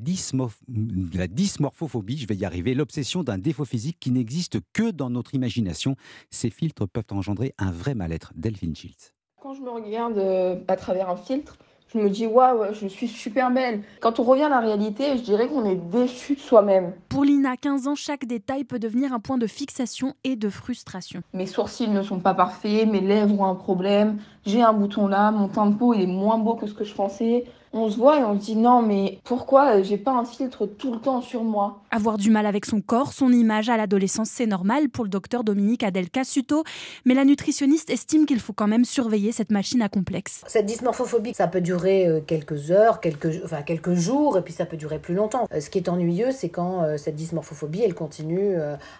[1.12, 5.34] la dysmorphophobie, je vais y arriver, l'obsession d'un défaut physique qui n'existe que dans notre
[5.34, 5.96] imagination.
[6.30, 8.32] Ces filtres peuvent engendrer un vrai mal-être.
[8.34, 9.14] Delphine Schiltz.
[9.40, 11.58] Quand je me regarde euh, à travers un filtre,
[11.94, 13.82] je me dis waouh, je suis super belle.
[14.00, 16.92] Quand on revient à la réalité, je dirais qu'on est déçu de soi-même.
[17.08, 21.22] Pour Lina, 15 ans, chaque détail peut devenir un point de fixation et de frustration.
[21.32, 25.30] Mes sourcils ne sont pas parfaits, mes lèvres ont un problème, j'ai un bouton là,
[25.30, 27.44] mon teint de peau il est moins beau que ce que je pensais
[27.74, 30.92] on se voit et on se dit non mais pourquoi j'ai pas un filtre tout
[30.92, 31.82] le temps sur moi?
[31.90, 35.44] Avoir du mal avec son corps, son image à l'adolescence, c'est normal pour le docteur
[35.44, 36.64] Dominique Adel Cassuto,
[37.04, 40.42] mais la nutritionniste estime qu'il faut quand même surveiller cette machine à complexe.
[40.46, 44.66] Cette dysmorphophobie, ça peut durer euh, quelques heures, quelques, enfin, quelques jours, et puis ça
[44.66, 45.48] peut durer plus longtemps.
[45.52, 48.54] Euh, ce qui est ennuyeux, c'est quand euh, cette dysmorphophobie, elle continue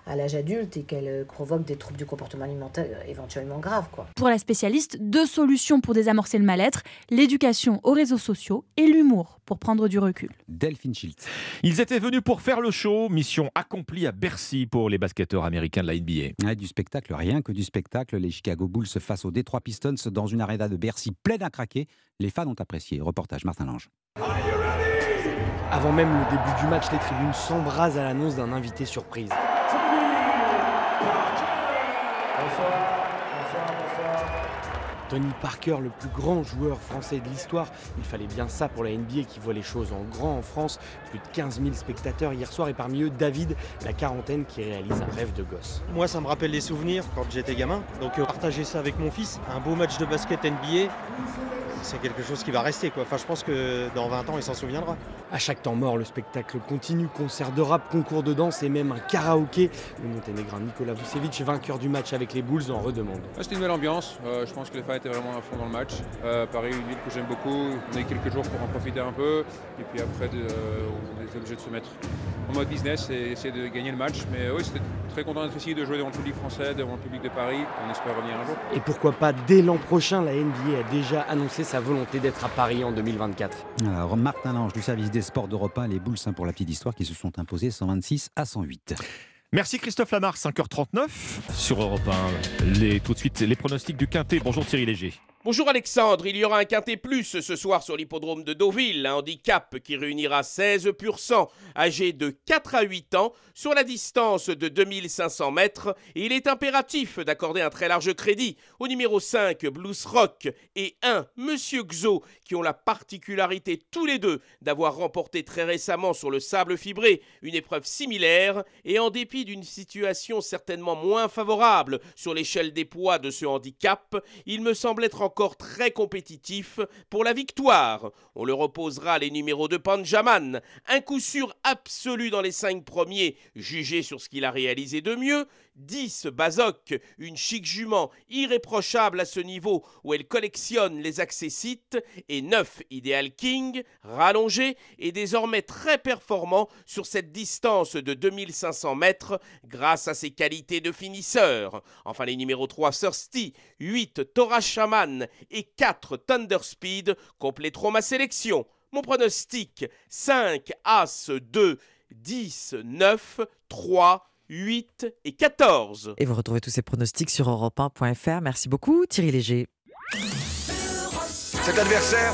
[0.07, 3.87] à l'âge adulte et qu'elle provoque des troubles du comportement alimentaire éventuellement graves.
[3.93, 4.07] Quoi.
[4.17, 9.41] Pour la spécialiste, deux solutions pour désamorcer le mal-être, l'éducation aux réseaux sociaux et l'humour
[9.45, 10.31] pour prendre du recul.
[10.49, 11.27] Delphine Schiltz.
[11.63, 15.83] Ils étaient venus pour faire le show, mission accomplie à Bercy pour les basketteurs américains
[15.83, 16.55] de la NBA.
[16.55, 18.17] du spectacle, rien que du spectacle.
[18.17, 21.51] Les Chicago Bulls se face aux Detroit Pistons dans une arena de Bercy pleine à
[21.51, 21.87] craquer.
[22.21, 23.01] Les fans ont apprécié.
[23.01, 23.91] Reportage Martin Lange.
[25.71, 29.31] Avant même le début du match, les tribunes s'embrasent à l'annonce d'un invité surprise.
[35.15, 37.69] Tony Parker, le plus grand joueur français de l'histoire.
[37.99, 40.81] Il fallait bien ça pour la NBA qui voit les choses en grand en France.
[41.11, 43.55] Plus de 15 000 spectateurs hier soir et parmi eux David,
[43.85, 45.85] la quarantaine qui réalise un rêve de gosse.
[45.95, 47.81] Moi ça me rappelle les souvenirs quand j'étais gamin.
[48.01, 50.91] Donc euh, partager ça avec mon fils, un beau match de basket NBA,
[51.85, 52.91] c'est quelque chose qui va rester.
[52.99, 54.97] Enfin, je pense que dans 20 ans, il s'en souviendra.
[55.35, 58.93] À chaque temps mort, le spectacle continue, concert de rap, concours de danse et même
[58.93, 59.69] un karaoké.
[60.01, 63.19] Le monténégrin Nikola Vucevic, vainqueur du match avec les Bulls, en redemande.
[63.41, 65.65] C'était une belle ambiance, euh, je pense que les fans étaient vraiment à fond dans
[65.65, 65.95] le match.
[66.25, 69.01] Euh, Paris, une ville que j'aime beaucoup, on a eu quelques jours pour en profiter
[69.01, 69.45] un peu.
[69.81, 70.87] Et puis après, de, euh,
[71.19, 71.89] on était obligé de se mettre
[72.49, 74.19] en mode business et essayer de gagner le match.
[74.31, 74.83] Mais oui, c'était
[75.13, 77.59] très content d'être ici, de jouer devant le public français, devant le public de Paris.
[77.85, 78.57] On espère revenir un jour.
[78.73, 82.49] Et pourquoi pas dès l'an prochain, la NBA a déjà annoncé sa volonté d'être à
[82.49, 83.57] Paris en 2024.
[83.85, 86.71] Alors, Martin Lange du service des sports d'Europe 1, les Bulls, hein, pour la petite
[86.71, 88.95] histoire, qui se sont imposés 126 à 108.
[89.53, 91.09] Merci Christophe Lamar, 5h39
[91.53, 92.09] sur Europe
[92.63, 92.67] 1.
[92.79, 94.41] Les, tout de suite, les pronostics du Quintet.
[94.41, 95.15] Bonjour Thierry Léger.
[95.45, 99.17] Bonjour Alexandre, il y aura un quintet plus ce soir sur l'hippodrome de Deauville, un
[99.17, 101.19] handicap qui réunira 16 pur
[101.77, 107.19] âgés de 4 à 8 ans sur la distance de 2500 mètres il est impératif
[107.19, 112.55] d'accorder un très large crédit au numéro 5 Blues Rock et 1 Monsieur Xo qui
[112.55, 117.55] ont la particularité tous les deux d'avoir remporté très récemment sur le sable fibré une
[117.55, 123.31] épreuve similaire et en dépit d'une situation certainement moins favorable sur l'échelle des poids de
[123.31, 124.17] ce handicap,
[124.47, 126.79] il me semble être encore très compétitif
[127.11, 128.13] pour la victoire.
[128.37, 133.37] On le reposera les numéros de Panjaman, un coup sûr absolu dans les cinq premiers,
[133.57, 135.49] jugé sur ce qu'il a réalisé de mieux.
[135.77, 141.99] 10 Bazoc, une chic jument irréprochable à ce niveau où elle collectionne les accessites,
[142.29, 149.41] et 9 Ideal King, rallongé et désormais très performant sur cette distance de 2500 mètres
[149.65, 151.83] grâce à ses qualités de finisseur.
[152.05, 158.67] Enfin les numéros 3 Thirsty, 8 Torah Shaman et 4 Thunder Speed compléteront ma sélection.
[158.93, 161.79] Mon pronostic 5 As 2
[162.13, 166.15] 10 9 3 8 et 14.
[166.19, 168.41] Et vous retrouvez tous ces pronostics sur europe1.fr.
[168.41, 169.67] Merci beaucoup Thierry Léger.
[171.65, 172.31] Cet adversaire,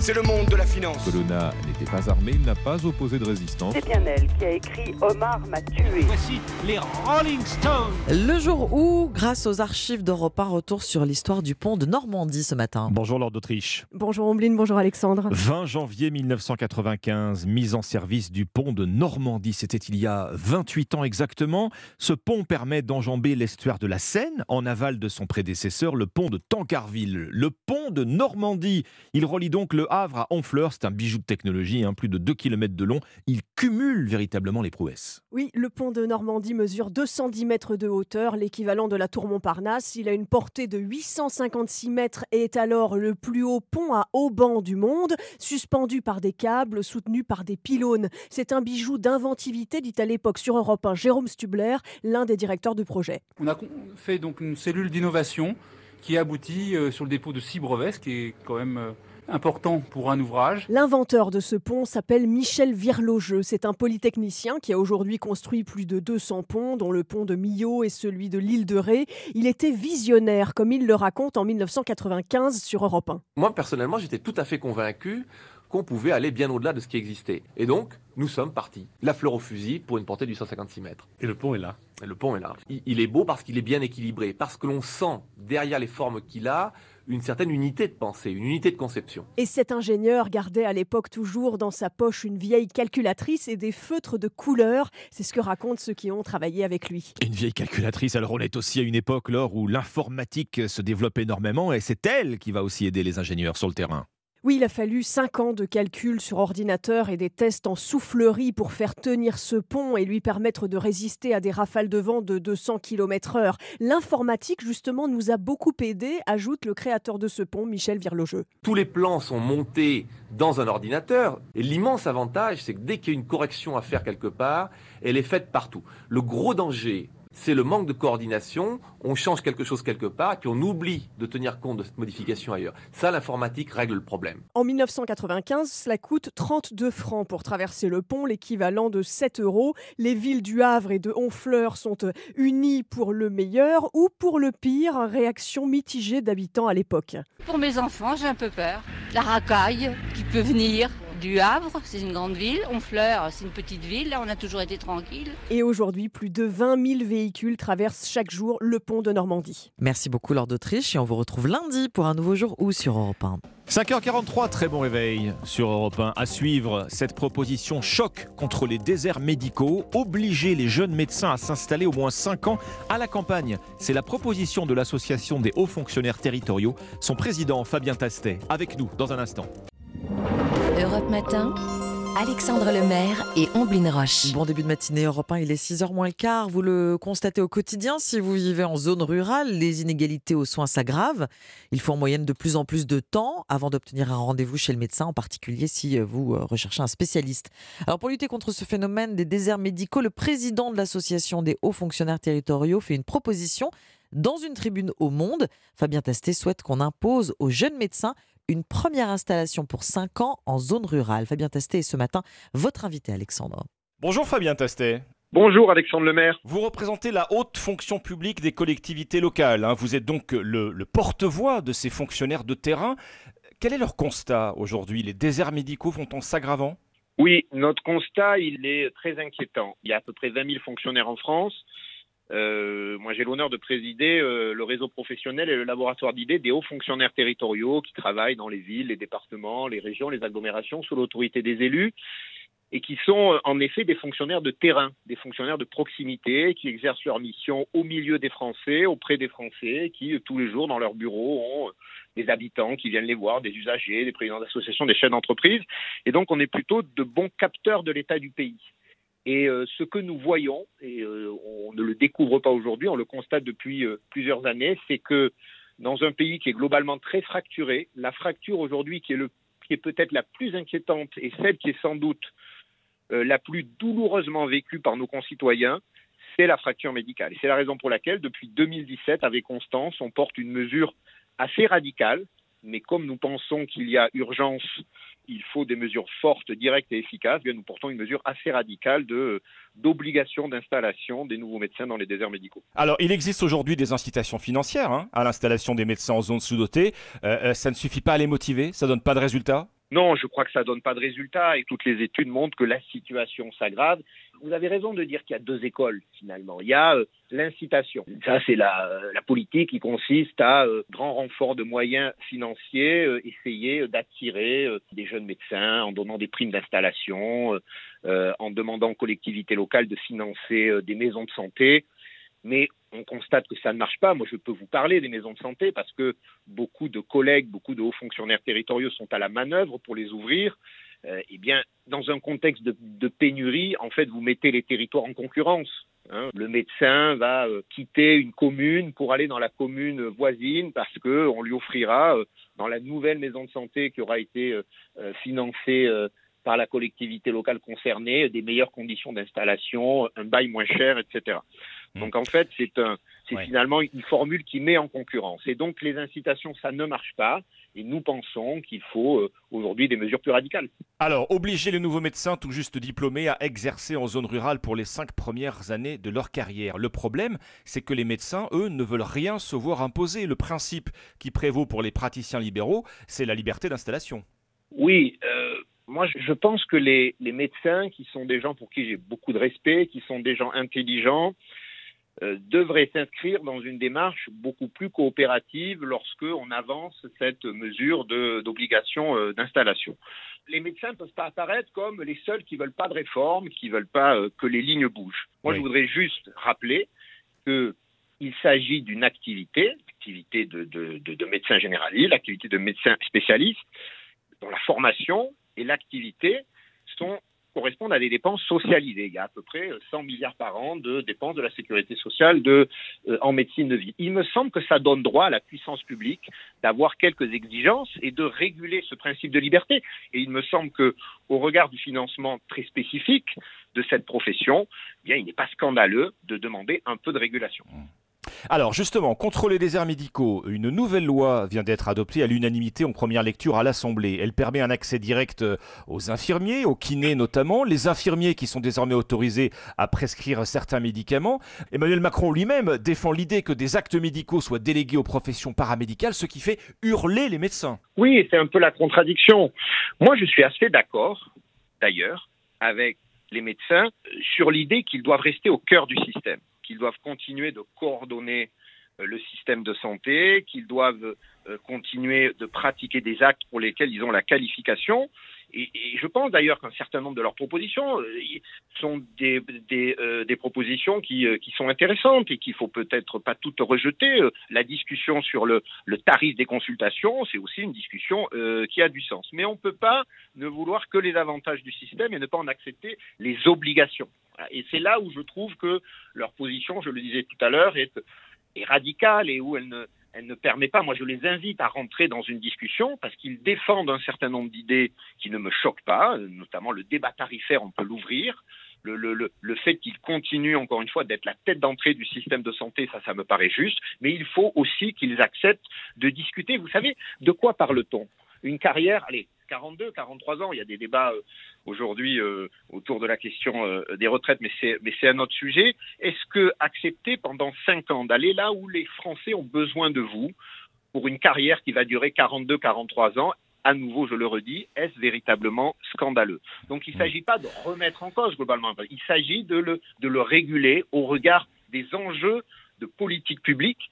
[0.00, 1.04] c'est le monde de la finance.
[1.04, 3.74] Colonna n'était pas armé, il n'a pas opposé de résistance.
[3.74, 6.00] C'est bien elle qui a écrit Omar m'a tué.
[6.00, 7.92] Voici les Rolling Stones.
[8.08, 12.42] Le jour où, grâce aux archives d'Europe 1, retour sur l'histoire du pont de Normandie
[12.42, 12.88] ce matin.
[12.90, 13.86] Bonjour Lord d'Autriche.
[13.92, 15.28] Bonjour Ombline, bonjour Alexandre.
[15.30, 19.52] 20 janvier 1995, mise en service du pont de Normandie.
[19.52, 21.70] C'était il y a 28 ans exactement.
[21.98, 26.30] Ce pont permet d'enjamber l'estuaire de la Seine en aval de son prédécesseur, le pont
[26.30, 27.28] de Tancarville.
[27.30, 28.84] Le pont de Normandie.
[29.12, 30.72] Il relie donc le Havre à Honfleur.
[30.72, 33.00] C'est un bijou de technologie, hein, plus de 2 km de long.
[33.26, 35.22] Il cumule véritablement les prouesses.
[35.30, 39.94] Oui, le pont de Normandie mesure 210 mètres de hauteur, l'équivalent de la tour Montparnasse.
[39.94, 44.08] Il a une portée de 856 mètres et est alors le plus haut pont à
[44.12, 48.08] haubans du monde, suspendu par des câbles, soutenu par des pylônes.
[48.30, 52.74] C'est un bijou d'inventivité, dit à l'époque sur Europe 1 Jérôme Stubler, l'un des directeurs
[52.74, 53.20] du projet.
[53.40, 53.58] On a
[53.96, 55.56] fait donc une cellule d'innovation
[56.00, 58.92] qui aboutit euh, sur le dépôt de six brevets, ce qui est quand même euh,
[59.28, 60.66] important pour un ouvrage.
[60.68, 63.42] L'inventeur de ce pont s'appelle Michel Virlogeux.
[63.42, 67.34] C'est un polytechnicien qui a aujourd'hui construit plus de 200 ponts, dont le pont de
[67.34, 69.06] Millau et celui de l'île de Ré.
[69.34, 73.22] Il était visionnaire, comme il le raconte en 1995 sur Europe 1.
[73.36, 75.26] Moi, personnellement, j'étais tout à fait convaincu
[75.68, 77.42] qu'on pouvait aller bien au-delà de ce qui existait.
[77.56, 78.88] Et donc, nous sommes partis.
[79.02, 81.08] La fleur au fusil pour une portée de 156 mètres.
[81.20, 81.76] Et le pont est là.
[82.02, 82.54] Et le pont est là.
[82.68, 86.20] Il est beau parce qu'il est bien équilibré, parce que l'on sent derrière les formes
[86.20, 86.72] qu'il a
[87.08, 89.24] une certaine unité de pensée, une unité de conception.
[89.36, 93.72] Et cet ingénieur gardait à l'époque toujours dans sa poche une vieille calculatrice et des
[93.72, 94.90] feutres de couleur.
[95.10, 97.14] C'est ce que racontent ceux qui ont travaillé avec lui.
[97.24, 101.18] Une vieille calculatrice, alors on est aussi à une époque lors où l'informatique se développe
[101.18, 104.06] énormément et c'est elle qui va aussi aider les ingénieurs sur le terrain.
[104.44, 108.52] Oui, il a fallu 5 ans de calcul sur ordinateur et des tests en soufflerie
[108.52, 112.22] pour faire tenir ce pont et lui permettre de résister à des rafales de vent
[112.22, 113.54] de 200 km/h.
[113.80, 118.44] L'informatique, justement, nous a beaucoup aidé, ajoute le créateur de ce pont, Michel Virlogeux.
[118.62, 123.14] Tous les plans sont montés dans un ordinateur et l'immense avantage, c'est que dès qu'il
[123.14, 124.70] y a une correction à faire quelque part,
[125.02, 125.82] elle est faite partout.
[126.08, 127.10] Le gros danger
[127.40, 128.80] c'est le manque de coordination.
[129.02, 132.52] On change quelque chose quelque part, puis on oublie de tenir compte de cette modification
[132.52, 132.74] ailleurs.
[132.92, 134.40] Ça, l'informatique règle le problème.
[134.54, 139.74] En 1995, cela coûte 32 francs pour traverser le pont, l'équivalent de 7 euros.
[139.98, 141.98] Les villes du Havre et de Honfleur sont
[142.36, 144.96] unies pour le meilleur ou pour le pire.
[145.08, 147.16] Réaction mitigée d'habitants à l'époque.
[147.46, 148.82] Pour mes enfants, j'ai un peu peur.
[149.14, 152.60] La racaille qui peut venir du Havre, c'est une grande ville.
[152.70, 154.10] Honfleur, c'est une petite ville.
[154.10, 155.30] Là, on a toujours été tranquille.
[155.50, 159.72] Et aujourd'hui, plus de 20 000 véhicules traversent chaque jour le pont de Normandie.
[159.80, 160.94] Merci beaucoup, Lord d'Autriche.
[160.94, 163.38] Et on vous retrouve lundi pour un nouveau jour ou sur Europe 1.
[163.68, 166.14] 5h43, très bon réveil sur Europe 1.
[166.16, 171.84] À suivre cette proposition choc contre les déserts médicaux, obliger les jeunes médecins à s'installer
[171.84, 172.58] au moins 5 ans
[172.88, 173.58] à la campagne.
[173.78, 176.74] C'est la proposition de l'Association des hauts fonctionnaires territoriaux.
[177.00, 179.46] Son président, Fabien Tastet, avec nous dans un instant.
[180.80, 181.52] Europe Matin,
[182.16, 184.32] Alexandre Lemaire et Omblin Roche.
[184.32, 186.48] Bon début de matinée Europe 1, il est 6h moins le quart.
[186.48, 190.68] Vous le constatez au quotidien, si vous vivez en zone rurale, les inégalités aux soins
[190.68, 191.26] s'aggravent.
[191.72, 194.72] Il faut en moyenne de plus en plus de temps avant d'obtenir un rendez-vous chez
[194.72, 197.50] le médecin, en particulier si vous euh, recherchez un spécialiste.
[197.88, 201.72] Alors pour lutter contre ce phénomène des déserts médicaux, le président de l'association des hauts
[201.72, 203.72] fonctionnaires territoriaux fait une proposition
[204.12, 205.48] dans une tribune au Monde.
[205.74, 208.14] Fabien Tastet souhaite qu'on impose aux jeunes médecins
[208.48, 211.26] une première installation pour 5 ans en zone rurale.
[211.26, 212.22] Fabien Tastet est ce matin
[212.54, 213.64] votre invité, Alexandre.
[214.00, 215.02] Bonjour Fabien Tastet.
[215.32, 216.38] Bonjour Alexandre Lemaire.
[216.44, 219.64] Vous représentez la haute fonction publique des collectivités locales.
[219.64, 219.74] hein.
[219.74, 222.96] Vous êtes donc le, le porte-voix de ces fonctionnaires de terrain.
[223.60, 225.02] Quel est leur constat aujourd'hui?
[225.02, 226.78] Les déserts médicaux vont en s'aggravant?
[227.18, 229.76] Oui, notre constat, il est très inquiétant.
[229.82, 231.52] Il y a à peu près 20 000 fonctionnaires en France.
[232.30, 236.50] Euh, moi, j'ai l'honneur de présider euh, le réseau professionnel et le laboratoire d'idées des
[236.50, 240.94] hauts fonctionnaires territoriaux qui travaillent dans les villes, les départements, les régions, les agglomérations sous
[240.94, 241.94] l'autorité des élus
[242.70, 246.68] et qui sont euh, en effet des fonctionnaires de terrain, des fonctionnaires de proximité qui
[246.68, 250.78] exercent leur mission au milieu des Français, auprès des Français, qui tous les jours dans
[250.78, 251.70] leur bureau ont
[252.16, 255.62] des habitants qui viennent les voir, des usagers, des présidents d'associations, des chefs d'entreprise.
[256.04, 258.58] Et donc on est plutôt de bons capteurs de l'état du pays.
[259.28, 262.96] Et euh, ce que nous voyons, et euh, on ne le découvre pas aujourd'hui, on
[262.96, 265.34] le constate depuis euh, plusieurs années, c'est que
[265.78, 270.22] dans un pays qui est globalement très fracturé, la fracture aujourd'hui qui est, peut-être la
[270.22, 272.22] plus inquiétante et celle qui est sans doute
[273.10, 275.80] la plus douloureusement vécue par nos concitoyens,
[276.36, 277.32] c'est la fracture médicale.
[277.34, 280.94] Et c'est la raison pour laquelle, depuis 2017, avec Constance, on porte une mesure
[281.36, 282.24] assez radicale,
[282.62, 284.66] mais comme nous pensons qu'il y a urgence,
[285.28, 289.06] il faut des mesures fortes, directes et efficaces, bien nous portons une mesure assez radicale
[289.06, 289.42] de
[289.74, 292.64] d'obligation d'installation des nouveaux médecins dans les déserts médicaux.
[292.74, 296.94] Alors, il existe aujourd'hui des incitations financières hein, à l'installation des médecins en zone sous-dotée.
[297.22, 299.68] Euh, euh, ça ne suffit pas à les motiver Ça donne pas de résultats?
[299.90, 302.64] Non, je crois que ça donne pas de résultats et toutes les études montrent que
[302.64, 304.02] la situation s'aggrave.
[304.42, 306.60] Vous avez raison de dire qu'il y a deux écoles finalement.
[306.60, 308.04] Il y a euh, l'incitation.
[308.24, 313.04] Ça, c'est la, euh, la politique qui consiste à euh, grand renfort de moyens financiers,
[313.06, 317.58] euh, essayer d'attirer des jeunes médecins en donnant des primes d'installation,
[318.04, 321.84] en demandant aux collectivités locales de financer des maisons de santé.
[322.44, 324.14] Mais on constate que ça ne marche pas.
[324.14, 326.16] Moi, je peux vous parler des maisons de santé parce que
[326.46, 330.56] beaucoup de collègues, beaucoup de hauts fonctionnaires territoriaux sont à la manœuvre pour les ouvrir.
[331.06, 335.12] Euh, eh bien, dans un contexte de, pénurie, en fait, vous mettez les territoires en
[335.12, 335.70] concurrence.
[336.10, 336.30] hein.
[336.34, 341.28] Le médecin va euh, quitter une commune pour aller dans la commune voisine parce que
[341.28, 342.24] on lui offrira euh,
[342.56, 344.58] dans la nouvelle maison de santé qui aura été
[345.22, 345.88] financée
[346.42, 351.38] par la collectivité locale concernée des meilleures conditions d'installation, un bail moins cher, etc.
[351.94, 352.72] Donc en fait, c'est
[353.44, 355.40] finalement une formule qui met en concurrence.
[355.46, 357.42] Et donc les incitations, ça ne marche pas.
[357.74, 360.68] Et nous pensons qu'il faut euh, aujourd'hui des mesures plus radicales.
[360.98, 364.84] Alors, obliger les nouveaux médecins tout juste diplômés à exercer en zone rurale pour les
[364.84, 366.78] cinq premières années de leur carrière.
[366.78, 370.26] Le problème, c'est que les médecins, eux, ne veulent rien se voir imposer.
[370.26, 370.88] Le principe
[371.20, 374.24] qui prévaut pour les praticiens libéraux, c'est la liberté d'installation.
[374.70, 375.54] Oui, euh,
[375.86, 378.96] moi je je pense que les, les médecins, qui sont des gens pour qui j'ai
[378.96, 381.34] beaucoup de respect, qui sont des gens intelligents,
[382.22, 389.16] euh, devraient s'inscrire dans une démarche beaucoup plus coopérative lorsque on avance cette mesure d'obligation
[389.16, 389.96] euh, d'installation.
[390.48, 393.68] Les médecins ne peuvent pas apparaître comme les seuls qui veulent pas de réforme, qui
[393.68, 395.28] veulent pas euh, que les lignes bougent.
[395.44, 396.88] Moi, je voudrais juste rappeler
[397.46, 397.74] que
[398.20, 403.60] il s'agit d'une activité, activité de, de, de, de médecin généraliste, l'activité de médecin spécialiste,
[404.40, 406.40] dont la formation et l'activité
[406.96, 407.20] sont
[407.58, 409.06] correspondent à des dépenses socialisées.
[409.06, 411.96] Il y a à peu près 100 milliards par an de dépenses de la sécurité
[411.96, 412.68] sociale de,
[413.08, 413.94] euh, en médecine de vie.
[413.98, 416.30] Il me semble que ça donne droit à la puissance publique
[416.62, 419.82] d'avoir quelques exigences et de réguler ce principe de liberté.
[420.12, 420.94] Et il me semble que,
[421.28, 423.30] au regard du financement très spécifique
[423.74, 424.68] de cette profession,
[425.02, 427.64] eh bien, il n'est pas scandaleux de demander un peu de régulation.
[428.50, 432.92] Alors justement, contre les déserts médicaux, une nouvelle loi vient d'être adoptée à l'unanimité en
[432.92, 434.18] première lecture à l'Assemblée.
[434.20, 438.60] Elle permet un accès direct euh, aux infirmiers, aux kinés notamment, les infirmiers qui sont
[438.60, 441.40] désormais autorisés à prescrire certains médicaments.
[441.72, 446.26] Emmanuel Macron lui-même défend l'idée que des actes médicaux soient délégués aux professions paramédicales, ce
[446.26, 447.78] qui fait hurler les médecins.
[447.96, 449.52] Oui, c'est un peu la contradiction.
[450.00, 451.32] Moi, je suis assez d'accord,
[451.80, 452.28] d'ailleurs,
[452.60, 452.96] avec
[453.30, 453.88] les médecins
[454.34, 458.50] sur l'idée qu'ils doivent rester au cœur du système, qu'ils doivent continuer de coordonner
[459.00, 461.16] euh, le système de santé, qu'ils doivent
[461.48, 465.08] euh, continuer de pratiquer des actes pour lesquels ils ont la qualification
[465.54, 468.04] Et, je pense d'ailleurs qu'un certain nombre de leurs propositions euh,
[468.80, 469.40] sont des,
[470.36, 474.20] propositions qui, sont intéressantes et qu'il faut peut-être pas toutes rejeter.
[474.50, 475.62] La discussion sur le
[476.04, 478.28] tarif des consultations, c'est aussi une discussion
[478.70, 479.26] qui a du sens.
[479.32, 480.04] Mais on ne peut pas
[480.36, 484.08] ne vouloir que les avantages du système et ne pas en accepter les obligations.
[484.50, 485.80] Et c'est là où je trouve que
[486.14, 487.92] leur position, je le disais tout à l'heure, est,
[488.64, 492.08] radicale et où elle ne, elle ne permet pas, moi je les invite à rentrer
[492.08, 496.18] dans une discussion parce qu'ils défendent un certain nombre d'idées qui ne me choquent pas,
[496.18, 498.44] notamment le débat tarifaire, on peut l'ouvrir.
[498.84, 502.42] Le, le, le, fait qu'ils continuent encore une fois d'être la tête d'entrée du système
[502.42, 505.66] de santé, ça, ça me paraît juste, mais il faut aussi qu'ils acceptent
[505.96, 506.58] de discuter.
[506.58, 508.08] Vous savez, de quoi parle-t-on?
[508.44, 510.52] Une carrière, allez, 42, 43 ans.
[510.52, 511.20] Il y a des débats euh,
[511.66, 515.34] aujourd'hui euh, autour de la question euh, des retraites, mais c'est, mais c'est un autre
[515.34, 515.74] sujet.
[516.00, 520.30] Est-ce que accepter pendant 5 ans d'aller là où les Français ont besoin de vous
[520.92, 523.32] pour une carrière qui va durer 42, 43 ans,
[523.64, 526.40] à nouveau, je le redis, est-ce véritablement scandaleux?
[526.68, 530.08] Donc il ne s'agit pas de remettre en cause globalement, il s'agit de le, de
[530.08, 532.42] le réguler au regard des enjeux
[532.80, 533.90] de politique publique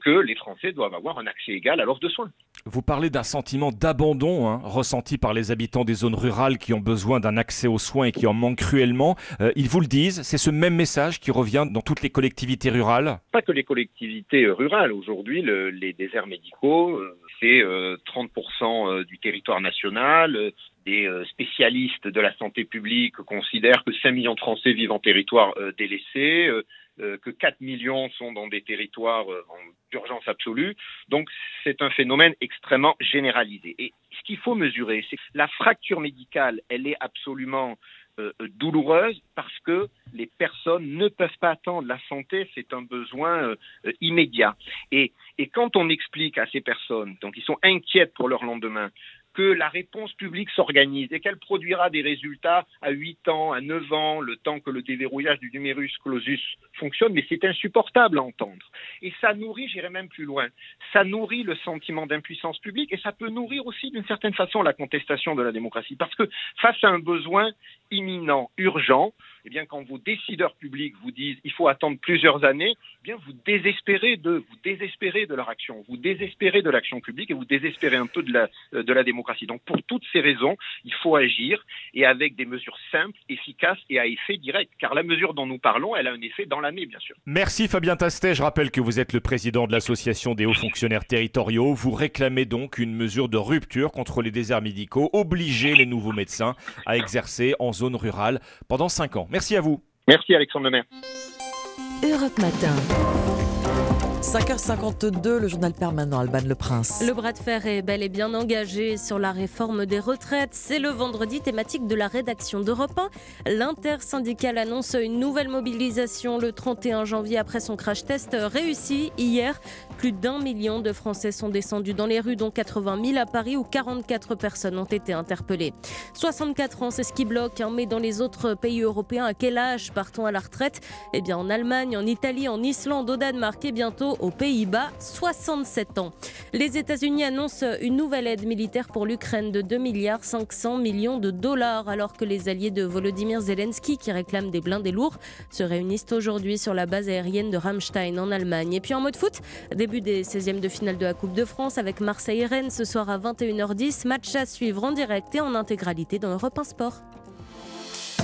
[0.00, 2.30] que les Français doivent avoir un accès égal à l'offre de soins.
[2.64, 6.80] Vous parlez d'un sentiment d'abandon hein, ressenti par les habitants des zones rurales qui ont
[6.80, 9.14] besoin d'un accès aux soins et qui en manquent cruellement.
[9.40, 12.70] Euh, ils vous le disent, c'est ce même message qui revient dans toutes les collectivités
[12.70, 14.92] rurales Pas que les collectivités rurales.
[14.92, 20.52] Aujourd'hui, les déserts médicaux, euh, c'est 30% euh, du territoire national.
[20.86, 25.52] Des spécialistes de la santé publique considèrent que 5 millions de Français vivent en territoire
[25.76, 26.62] délaissé euh,
[26.98, 29.44] que 4 millions sont dans des territoires euh,
[29.90, 30.76] d'urgence absolue.
[31.08, 31.28] Donc
[31.64, 33.74] c'est un phénomène extrêmement généralisé.
[33.78, 37.76] Et ce qu'il faut mesurer, c'est que la fracture médicale, elle est absolument
[38.18, 41.86] euh, douloureuse parce que les personnes ne peuvent pas attendre.
[41.86, 43.54] La santé, c'est un besoin
[44.00, 44.56] immédiat.
[44.90, 48.90] Et, et quand on explique à ces personnes, donc ils sont inquiètes pour leur lendemain,
[49.36, 53.92] que la réponse publique s'organise et qu'elle produira des résultats à 8 ans, à 9
[53.92, 56.40] ans, le temps que le déverrouillage du numerus clausus
[56.72, 58.70] fonctionne, mais c'est insupportable à entendre.
[59.02, 60.48] Et ça nourrit, j'irai même plus loin,
[60.94, 64.72] ça nourrit le sentiment d'impuissance publique et ça peut nourrir aussi d'une certaine façon la
[64.72, 65.96] contestation de la démocratie.
[65.96, 66.28] Parce que
[66.62, 67.50] face à un besoin
[67.90, 69.12] imminent, urgent,
[69.44, 73.16] eh bien, quand vos décideurs publics vous disent il faut attendre plusieurs années, eh bien,
[73.26, 77.44] vous désespérez de, vous désespérez de leur action, vous désespérez de l'action publique et vous
[77.44, 79.25] désespérez un peu de la, de la démocratie.
[79.46, 81.64] Donc, pour toutes ces raisons, il faut agir
[81.94, 84.72] et avec des mesures simples, efficaces et à effet direct.
[84.78, 87.16] Car la mesure dont nous parlons, elle a un effet dans l'année, bien sûr.
[87.26, 88.34] Merci Fabien Tastet.
[88.34, 91.74] Je rappelle que vous êtes le président de l'Association des hauts fonctionnaires territoriaux.
[91.74, 96.54] Vous réclamez donc une mesure de rupture contre les déserts médicaux, obliger les nouveaux médecins
[96.86, 99.28] à exercer en zone rurale pendant 5 ans.
[99.30, 99.82] Merci à vous.
[100.08, 100.84] Merci Alexandre Lemaire.
[102.04, 103.95] Europe Matin.
[104.22, 107.02] 5h52, le journal permanent Alban Le Prince.
[107.06, 110.50] Le bras de fer est bel et bien engagé sur la réforme des retraites.
[110.52, 112.98] C'est le vendredi thématique de la rédaction d'Europe
[113.46, 113.52] 1.
[113.52, 119.60] L'intersyndicale annonce une nouvelle mobilisation le 31 janvier après son crash test réussi hier.
[119.98, 123.56] Plus d'un million de Français sont descendus dans les rues, dont 80 000 à Paris
[123.56, 125.72] où 44 personnes ont été interpellées.
[126.14, 127.60] 64 ans, c'est ce qui bloque.
[127.60, 130.80] Hein, mais dans les autres pays européens, à quel âge partons à la retraite?
[131.14, 135.98] Eh bien en Allemagne, en Italie, en Islande, au Danemark et bientôt aux Pays-Bas, 67
[135.98, 136.12] ans.
[136.52, 141.30] Les États-Unis annoncent une nouvelle aide militaire pour l'Ukraine de 2 milliards 500 millions de
[141.30, 145.16] dollars, alors que les alliés de Volodymyr Zelensky, qui réclament des blindés lourds,
[145.50, 148.74] se réunissent aujourd'hui sur la base aérienne de Ramstein en Allemagne.
[148.74, 149.40] Et puis en mode foot,
[149.86, 152.84] début des 16e de finale de la Coupe de France avec Marseille et Rennes ce
[152.84, 154.08] soir à 21h10.
[154.08, 157.02] Match à suivre en direct et en intégralité dans Europe 1 Sport.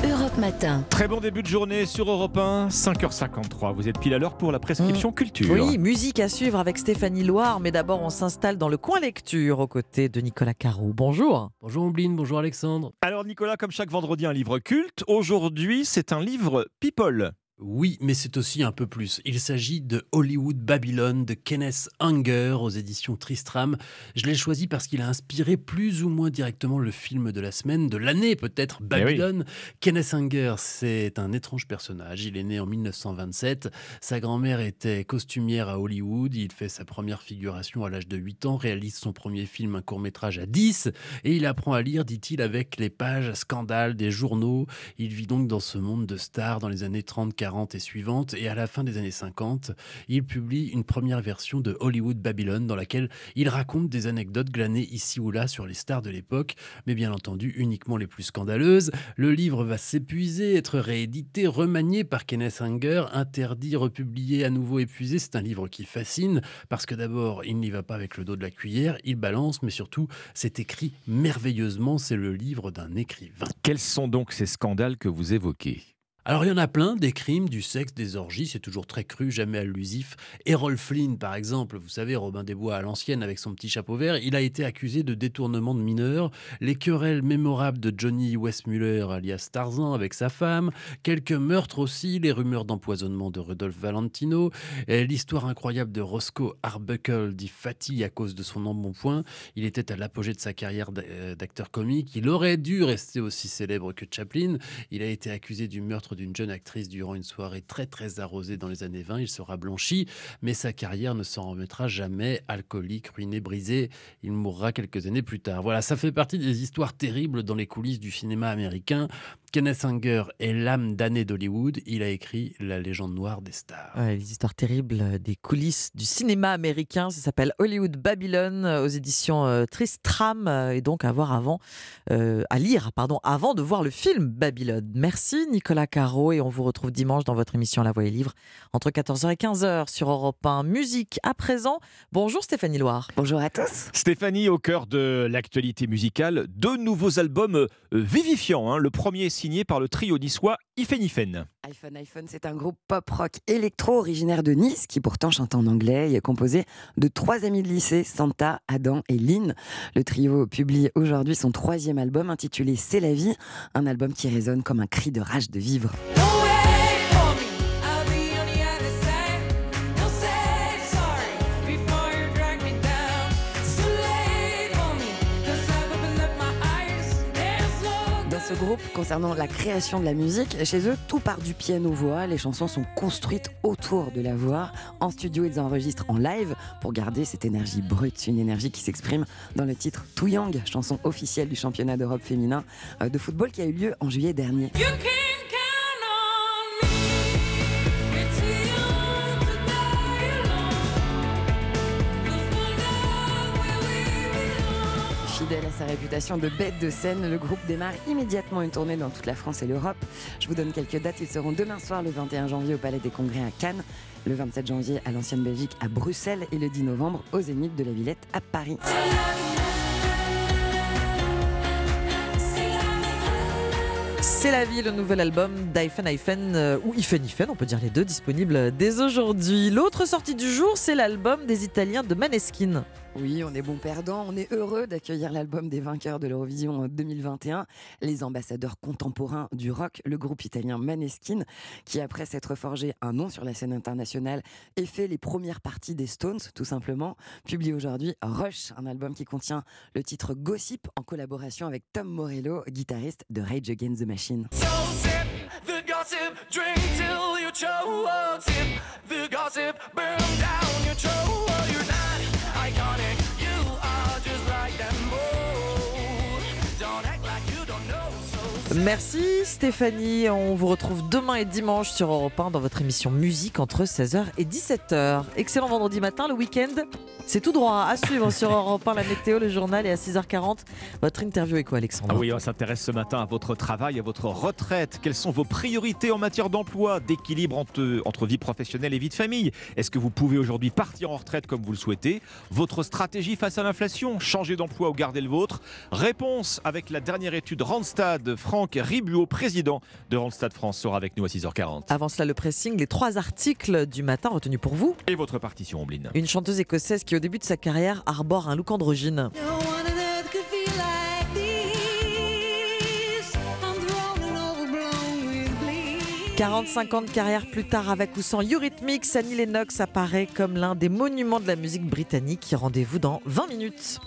[0.02, 0.84] Europe Matin.
[0.90, 3.74] Très bon début de journée sur Europe 1, 5h53.
[3.76, 5.14] Vous êtes pile à l'heure pour la prescription mmh.
[5.14, 5.50] culture.
[5.52, 9.60] Oui, musique à suivre avec Stéphanie Loire, mais d'abord on s'installe dans le coin lecture
[9.60, 10.90] aux côtés de Nicolas Carreau.
[10.92, 11.52] Bonjour.
[11.60, 12.90] Bonjour Ombline, bonjour Alexandre.
[13.02, 15.04] Alors Nicolas, comme chaque vendredi, un livre culte.
[15.06, 17.30] Aujourd'hui, c'est un livre People.
[17.64, 19.20] Oui, mais c'est aussi un peu plus.
[19.24, 23.76] Il s'agit de Hollywood Babylon de Kenneth Anger aux éditions Tristram.
[24.16, 27.52] Je l'ai choisi parce qu'il a inspiré plus ou moins directement le film de la
[27.52, 29.44] semaine, de l'année peut-être, eh Babylon.
[29.78, 32.24] Kenneth Anger, c'est un étrange personnage.
[32.24, 33.68] Il est né en 1927.
[34.00, 36.34] Sa grand-mère était costumière à Hollywood.
[36.34, 39.82] Il fait sa première figuration à l'âge de 8 ans, réalise son premier film, un
[39.82, 40.90] court-métrage à 10,
[41.22, 44.66] et il apprend à lire, dit-il, avec les pages scandales des journaux.
[44.98, 48.32] Il vit donc dans ce monde de stars dans les années 30-40 40 et suivantes,
[48.32, 49.72] et à la fin des années 50,
[50.09, 54.88] il publie une première version de Hollywood Babylon dans laquelle il raconte des anecdotes glanées
[54.90, 56.55] ici ou là sur les stars de l'époque,
[56.86, 58.90] mais bien entendu uniquement les plus scandaleuses.
[59.16, 65.18] Le livre va s'épuiser, être réédité, remanié par Kenneth Anger, interdit, republié, à nouveau épuisé.
[65.18, 66.40] C'est un livre qui fascine
[66.70, 69.62] parce que d'abord, il n'y va pas avec le dos de la cuillère, il balance,
[69.62, 71.98] mais surtout, c'est écrit merveilleusement.
[71.98, 73.46] C'est le livre d'un écrivain.
[73.62, 75.91] Quels sont donc ces scandales que vous évoquez?
[76.25, 79.03] Alors il y en a plein, des crimes, du sexe, des orgies, c'est toujours très
[79.03, 80.14] cru, jamais allusif.
[80.47, 83.97] Errol Flynn, par exemple, vous savez, Robin des Bois à l'ancienne avec son petit chapeau
[83.97, 89.05] vert, il a été accusé de détournement de mineurs, les querelles mémorables de Johnny Westmuller
[89.11, 90.70] alias Tarzan avec sa femme,
[91.03, 94.53] quelques meurtres aussi, les rumeurs d'empoisonnement de Rudolph Valentino,
[94.87, 99.25] l'histoire incroyable de Roscoe Arbuckle dit Fatty à cause de son embonpoint.
[99.57, 103.49] Il était à l'apogée de sa carrière euh, d'acteur comique, il aurait dû rester aussi
[103.49, 104.59] célèbre que Chaplin,
[104.93, 108.56] il a été accusé du meurtre d'une jeune actrice durant une soirée très très arrosée
[108.56, 109.20] dans les années 20.
[109.20, 110.06] Il sera blanchi,
[110.42, 112.42] mais sa carrière ne s'en remettra jamais.
[112.48, 113.90] Alcoolique, ruiné, brisé,
[114.22, 115.62] il mourra quelques années plus tard.
[115.62, 119.08] Voilà, ça fait partie des histoires terribles dans les coulisses du cinéma américain.
[119.52, 121.80] Kenneth Anger est l'âme damnée d'Hollywood.
[121.84, 123.92] Il a écrit La légende noire des stars.
[123.96, 127.10] les histoires terribles des coulisses du cinéma américain.
[127.10, 131.58] Ça s'appelle Hollywood Babylon aux éditions euh, Tristram euh, et donc à voir avant,
[132.10, 134.90] euh, à lire pardon, avant de voir le film Babylone.
[134.94, 138.32] Merci Nicolas Caro et on vous retrouve dimanche dans votre émission La Voix et Livre
[138.72, 141.20] entre 14h et 15h sur Europe 1 Musique.
[141.22, 141.78] À présent,
[142.11, 143.07] bonjour Stéphanie Loire.
[143.14, 143.88] Bonjour à tous.
[143.92, 148.72] Stéphanie, au cœur de l'actualité musicale, deux nouveaux albums vivifiants.
[148.72, 148.78] Hein.
[148.78, 151.45] Le premier signé par le trio niçois Ifen Ifen.
[151.64, 156.11] iPhone iPhone, c'est un groupe pop-rock électro originaire de Nice qui pourtant chante en anglais
[156.11, 156.64] et est composé
[156.97, 159.55] de trois amis de lycée, Santa, Adam et Lynn.
[159.95, 163.37] Le trio publie aujourd'hui son troisième album intitulé C'est la vie,
[163.75, 165.93] un album qui résonne comme un cri de rage de vivre.
[178.55, 180.57] Groupe concernant la création de la musique.
[180.64, 182.26] Chez eux, tout part du piano-voix.
[182.26, 184.70] Les chansons sont construites autour de la voix.
[185.00, 189.24] En studio, ils enregistrent en live pour garder cette énergie brute, une énergie qui s'exprime
[189.57, 192.64] dans le titre Too Young, chanson officielle du championnat d'Europe féminin
[193.03, 194.70] euh, de football qui a eu lieu en juillet dernier.
[205.53, 209.11] Fidèle à sa réputation de bête de scène, le groupe démarre immédiatement une tournée dans
[209.11, 209.98] toute la France et l'Europe.
[210.40, 211.20] Je vous donne quelques dates.
[211.20, 213.82] Ils seront demain soir, le 21 janvier, au Palais des Congrès à Cannes,
[214.24, 217.84] le 27 janvier à l'Ancienne Belgique à Bruxelles et le 10 novembre au Zénith de
[217.84, 218.78] la Villette à Paris.
[224.22, 227.80] C'est la vie, le nouvel album d'Ifen Ifen, euh, ou Ifen Ifen, on peut dire
[227.82, 229.68] les deux, disponible dès aujourd'hui.
[229.68, 232.84] L'autre sortie du jour, c'est l'album des Italiens de Maneskin.
[233.16, 234.24] Oui, on est bon perdant.
[234.26, 237.66] On est heureux d'accueillir l'album des vainqueurs de l'Eurovision 2021,
[238.00, 241.40] les ambassadeurs contemporains du rock, le groupe italien Maneskin,
[241.84, 244.42] qui après s'être forgé un nom sur la scène internationale
[244.76, 249.24] et fait les premières parties des Stones, tout simplement, publie aujourd'hui Rush, un album qui
[249.24, 249.62] contient
[249.94, 254.48] le titre Gossip en collaboration avec Tom Morello, guitariste de Rage Against the Machine.
[268.75, 273.61] Merci Stéphanie, on vous retrouve demain et dimanche sur Europe 1 dans votre émission musique
[273.61, 275.25] entre 16h et 17h.
[275.37, 276.70] Excellent vendredi matin, le week-end,
[277.27, 280.61] c'est tout droit à suivre sur Europe 1, la météo, le journal et à 6h40,
[281.03, 284.03] votre interview est quoi Alexandre ah Oui, on s'intéresse ce matin à votre travail, à
[284.03, 285.01] votre retraite.
[285.03, 289.14] Quelles sont vos priorités en matière d'emploi, d'équilibre entre, entre vie professionnelle et vie de
[289.14, 289.53] famille?
[289.77, 292.23] Est-ce que vous pouvez aujourd'hui partir en retraite comme vous le souhaitez?
[292.51, 295.61] Votre stratégie face à l'inflation, changer d'emploi ou garder le vôtre?
[295.91, 301.16] Réponse avec la dernière étude Randstad France Franck Ribuot, président de Randstad France, sera avec
[301.16, 301.82] nous à 6h40.
[301.88, 304.94] Avant cela, le pressing, les trois articles du matin retenus pour vous.
[305.08, 306.10] Et votre partition, Ombline.
[306.14, 309.30] Une chanteuse écossaise qui, au début de sa carrière, arbore un look androgyne.
[316.36, 320.76] 45 ans de carrière plus tard, avec ou sans Eurythmics, Annie Lennox apparaît comme l'un
[320.76, 322.54] des monuments de la musique britannique.
[322.56, 323.98] Rendez-vous dans 20 minutes.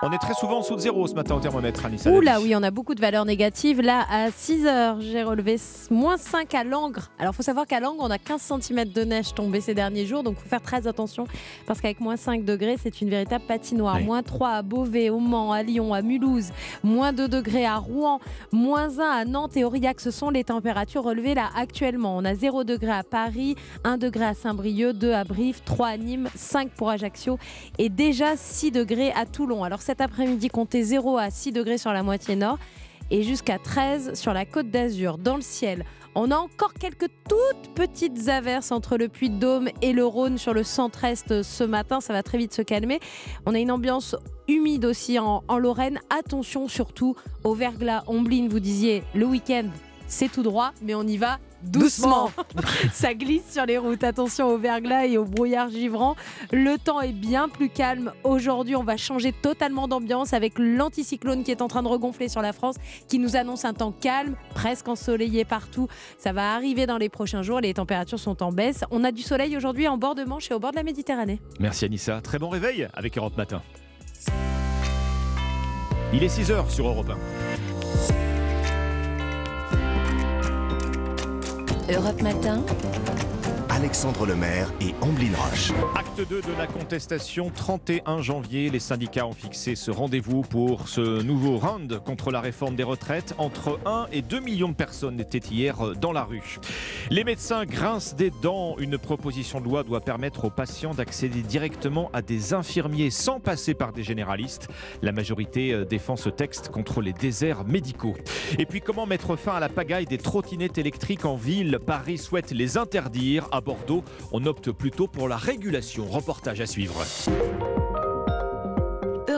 [0.00, 2.08] On est très souvent en dessous de zéro ce matin au thermomètre, Anissa.
[2.12, 3.80] Oula, oui, on a beaucoup de valeurs négatives.
[3.80, 5.56] Là, à 6 heures, j'ai relevé
[5.90, 7.10] moins 5 à Langres.
[7.18, 10.06] Alors, il faut savoir qu'à Langres, on a 15 cm de neige tombée ces derniers
[10.06, 11.26] jours, donc il faut faire très attention
[11.66, 13.96] parce qu'avec moins 5 degrés, c'est une véritable patinoire.
[13.96, 14.04] Oui.
[14.04, 16.50] Moins 3 à Beauvais, au Mans, à Lyon, à Mulhouse,
[16.84, 18.20] moins 2 degrés à Rouen,
[18.52, 20.00] moins 1 à Nantes et Aurillac.
[20.00, 22.16] Ce sont les températures relevées là actuellement.
[22.16, 25.96] On a 0 degré à Paris, 1 degré à Saint-Brieuc, 2 à Brive, 3 à
[25.96, 27.36] Nîmes, 5 pour Ajaccio
[27.78, 29.64] et déjà 6 degrés à Toulon.
[29.64, 32.58] Alors cet après-midi, comptez 0 à 6 degrés sur la moitié nord
[33.10, 35.16] et jusqu'à 13 sur la côte d'Azur.
[35.16, 40.04] Dans le ciel, on a encore quelques toutes petites averses entre le Puy-de-Dôme et le
[40.04, 42.02] Rhône sur le centre-est ce matin.
[42.02, 43.00] Ça va très vite se calmer.
[43.46, 44.14] On a une ambiance
[44.46, 46.00] humide aussi en, Lorraine.
[46.10, 48.04] Attention surtout au verglas.
[48.08, 49.70] Ombline, vous disiez le week-end,
[50.06, 52.30] c'est tout droit, mais on y va doucement.
[52.92, 54.04] Ça glisse sur les routes.
[54.04, 56.16] Attention au verglas et au brouillard givrant.
[56.52, 58.12] Le temps est bien plus calme.
[58.24, 62.42] Aujourd'hui, on va changer totalement d'ambiance avec l'anticyclone qui est en train de regonfler sur
[62.42, 62.76] la France,
[63.08, 65.88] qui nous annonce un temps calme, presque ensoleillé partout.
[66.18, 67.60] Ça va arriver dans les prochains jours.
[67.60, 68.84] Les températures sont en baisse.
[68.90, 71.40] On a du soleil aujourd'hui en bord de Manche et au bord de la Méditerranée.
[71.60, 72.20] Merci Anissa.
[72.20, 73.62] Très bon réveil avec Europe Matin.
[76.12, 78.27] Il est 6h sur Europe 1.
[81.88, 82.64] Europe Matin,
[83.78, 85.70] Alexandre Lemaire et Amblin Roche.
[85.94, 88.70] Acte 2 de la contestation, 31 janvier.
[88.70, 93.36] Les syndicats ont fixé ce rendez-vous pour ce nouveau round contre la réforme des retraites.
[93.38, 96.58] Entre 1 et 2 millions de personnes étaient hier dans la rue.
[97.10, 98.74] Les médecins grincent des dents.
[98.80, 103.74] Une proposition de loi doit permettre aux patients d'accéder directement à des infirmiers sans passer
[103.74, 104.66] par des généralistes.
[105.02, 108.16] La majorité euh, défend ce texte contre les déserts médicaux.
[108.58, 111.78] Et puis comment mettre fin à la pagaille des trottinettes électriques en ville?
[111.78, 113.48] Paris souhaite les interdire.
[113.68, 114.02] Bordeaux,
[114.32, 116.06] on opte plutôt pour la régulation.
[116.06, 117.04] Reportage à suivre.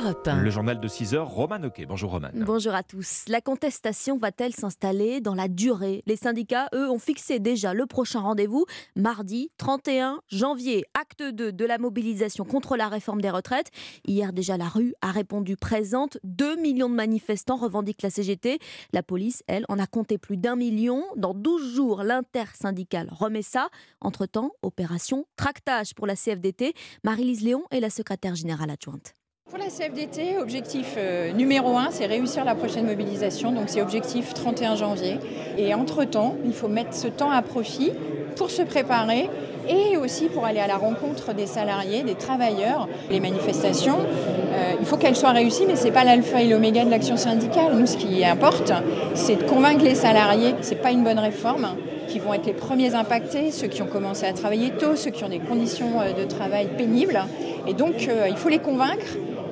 [0.03, 0.41] Europe 1.
[0.41, 1.85] Le journal de 6 heures, Roman Oquet.
[1.85, 2.31] Bonjour Roman.
[2.33, 3.25] Bonjour à tous.
[3.29, 6.03] La contestation va-t-elle s'installer dans la durée?
[6.07, 8.65] Les syndicats, eux, ont fixé déjà le prochain rendez-vous,
[8.97, 13.71] mardi 31 janvier, acte 2 de la mobilisation contre la réforme des retraites.
[14.07, 16.17] Hier déjà, la rue a répondu présente.
[16.25, 18.59] 2 millions de manifestants revendiquent la CGT.
[18.95, 21.05] La police, elle, en a compté plus d'un million.
[21.17, 23.69] Dans 12 jours, l'intersyndicale remet ça.
[24.01, 26.73] Entre-temps, opération tractage pour la CFDT.
[27.05, 29.13] Marie-Lise Léon est la secrétaire générale adjointe.
[29.51, 33.51] Pour la CFDT, objectif euh, numéro un, c'est réussir la prochaine mobilisation.
[33.51, 35.19] Donc c'est objectif 31 janvier.
[35.59, 37.91] Et entre-temps, il faut mettre ce temps à profit
[38.37, 39.29] pour se préparer
[39.69, 42.89] et aussi pour aller à la rencontre des salariés, des travailleurs.
[43.11, 46.85] Les manifestations, euh, il faut qu'elles soient réussies, mais ce n'est pas l'alpha et l'oméga
[46.85, 47.75] de l'action syndicale.
[47.75, 48.73] Nous, ce qui importe,
[49.15, 51.71] c'est de convaincre les salariés que ce n'est pas une bonne réforme
[52.07, 55.25] qui vont être les premiers impactés, ceux qui ont commencé à travailler tôt, ceux qui
[55.25, 57.21] ont des conditions euh, de travail pénibles.
[57.67, 59.05] Et donc, il faut les convaincre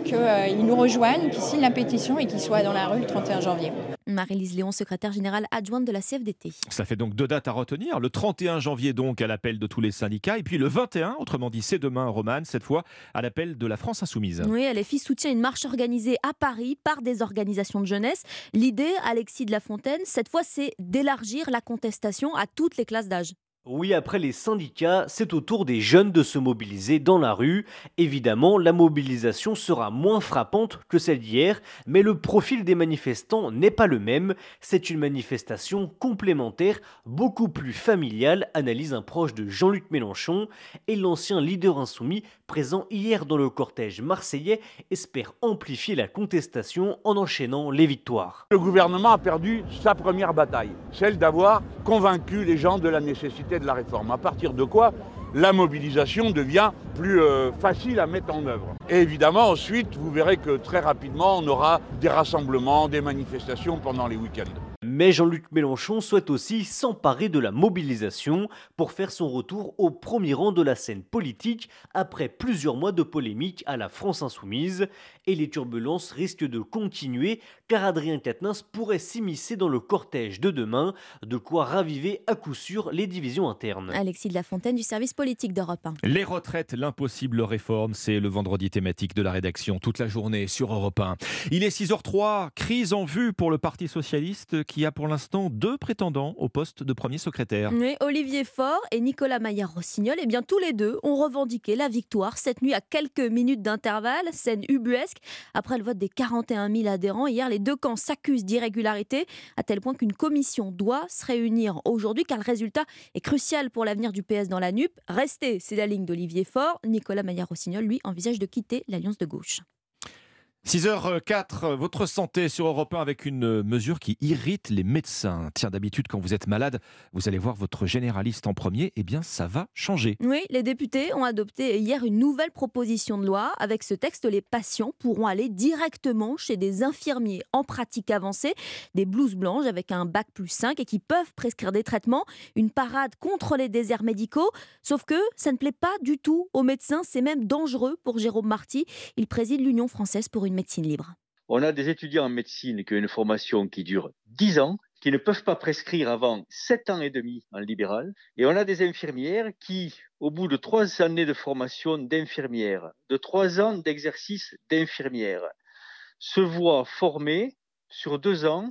[0.04, 3.40] qu'ils nous rejoignent, qu'ils signent la pétition et qu'ils soient dans la rue le 31
[3.40, 3.72] janvier.
[4.06, 6.52] Marie-Lise Léon, secrétaire générale adjointe de la CFDT.
[6.70, 8.00] Ça fait donc deux dates à retenir.
[8.00, 10.38] Le 31 janvier, donc, à l'appel de tous les syndicats.
[10.38, 12.84] Et puis le 21, autrement dit, c'est demain, Romane, cette fois,
[13.14, 14.42] à l'appel de la France Insoumise.
[14.48, 18.22] Oui, LFI soutient une marche organisée à Paris par des organisations de jeunesse.
[18.54, 23.08] L'idée, Alexis de la Fontaine, cette fois, c'est d'élargir la contestation à toutes les classes
[23.08, 23.34] d'âge.
[23.70, 27.66] Oui, après les syndicats, c'est au tour des jeunes de se mobiliser dans la rue.
[27.98, 33.70] Évidemment, la mobilisation sera moins frappante que celle d'hier, mais le profil des manifestants n'est
[33.70, 34.34] pas le même.
[34.62, 40.48] C'est une manifestation complémentaire, beaucoup plus familiale, analyse un proche de Jean-Luc Mélenchon.
[40.86, 47.16] Et l'ancien leader insoumis, présent hier dans le cortège marseillais, espère amplifier la contestation en
[47.16, 48.46] enchaînant les victoires.
[48.50, 53.60] Le gouvernement a perdu sa première bataille, celle d'avoir convaincu les gens de la nécessité
[53.60, 54.10] de la réforme.
[54.10, 54.92] À partir de quoi
[55.34, 58.74] la mobilisation devient plus euh, facile à mettre en œuvre.
[58.88, 64.08] Et évidemment, ensuite, vous verrez que très rapidement, on aura des rassemblements, des manifestations pendant
[64.08, 64.67] les week-ends.
[64.98, 70.34] Mais Jean-Luc Mélenchon souhaite aussi s'emparer de la mobilisation pour faire son retour au premier
[70.34, 74.88] rang de la scène politique après plusieurs mois de polémique à la France insoumise.
[75.28, 80.50] Et les turbulences risquent de continuer car Adrien Quatennens pourrait s'immiscer dans le cortège de
[80.50, 83.90] demain, de quoi raviver à coup sûr les divisions internes.
[83.90, 85.94] Alexis de la Fontaine du service politique d'Europe 1.
[86.04, 90.72] Les retraites, l'impossible réforme, c'est le vendredi thématique de la rédaction toute la journée sur
[90.72, 91.16] Europe 1.
[91.50, 95.76] Il est 6h03, crise en vue pour le Parti Socialiste qui a pour l'instant deux
[95.76, 97.70] prétendants au poste de premier secrétaire.
[97.74, 102.38] Oui, Olivier Faure et Nicolas Maillard-Rossignol, eh bien tous les deux ont revendiqué la victoire
[102.38, 105.17] cette nuit à quelques minutes d'intervalle, scène ubuesque.
[105.54, 109.80] Après le vote des 41 000 adhérents, hier les deux camps s'accusent d'irrégularité à tel
[109.80, 114.22] point qu'une commission doit se réunir aujourd'hui car le résultat est crucial pour l'avenir du
[114.22, 114.92] PS dans la NUP.
[115.08, 116.80] Restez, c'est la ligne d'Olivier Faure.
[116.86, 119.60] Nicolas Maillard-Rossignol, lui, envisage de quitter l'Alliance de gauche.
[120.66, 125.48] 6h04, votre santé sur Europe 1 avec une mesure qui irrite les médecins.
[125.54, 126.80] Tiens, d'habitude, quand vous êtes malade,
[127.14, 128.92] vous allez voir votre généraliste en premier.
[128.96, 130.18] Eh bien, ça va changer.
[130.20, 133.54] Oui, les députés ont adopté hier une nouvelle proposition de loi.
[133.58, 138.52] Avec ce texte, les patients pourront aller directement chez des infirmiers en pratique avancée,
[138.94, 142.26] des blouses blanches avec un bac plus 5 et qui peuvent prescrire des traitements.
[142.56, 144.50] Une parade contre les déserts médicaux.
[144.82, 147.00] Sauf que ça ne plaît pas du tout aux médecins.
[147.04, 148.84] C'est même dangereux pour Jérôme Marty.
[149.16, 151.14] Il préside l'Union française pour une médecine libre.
[151.48, 155.10] On a des étudiants en médecine qui ont une formation qui dure 10 ans, qui
[155.10, 158.12] ne peuvent pas prescrire avant 7 ans et demi en libéral.
[158.36, 163.16] Et on a des infirmières qui, au bout de 3 années de formation d'infirmière, de
[163.16, 165.42] 3 ans d'exercice d'infirmière,
[166.18, 167.56] se voient formées
[167.88, 168.70] sur 2 ans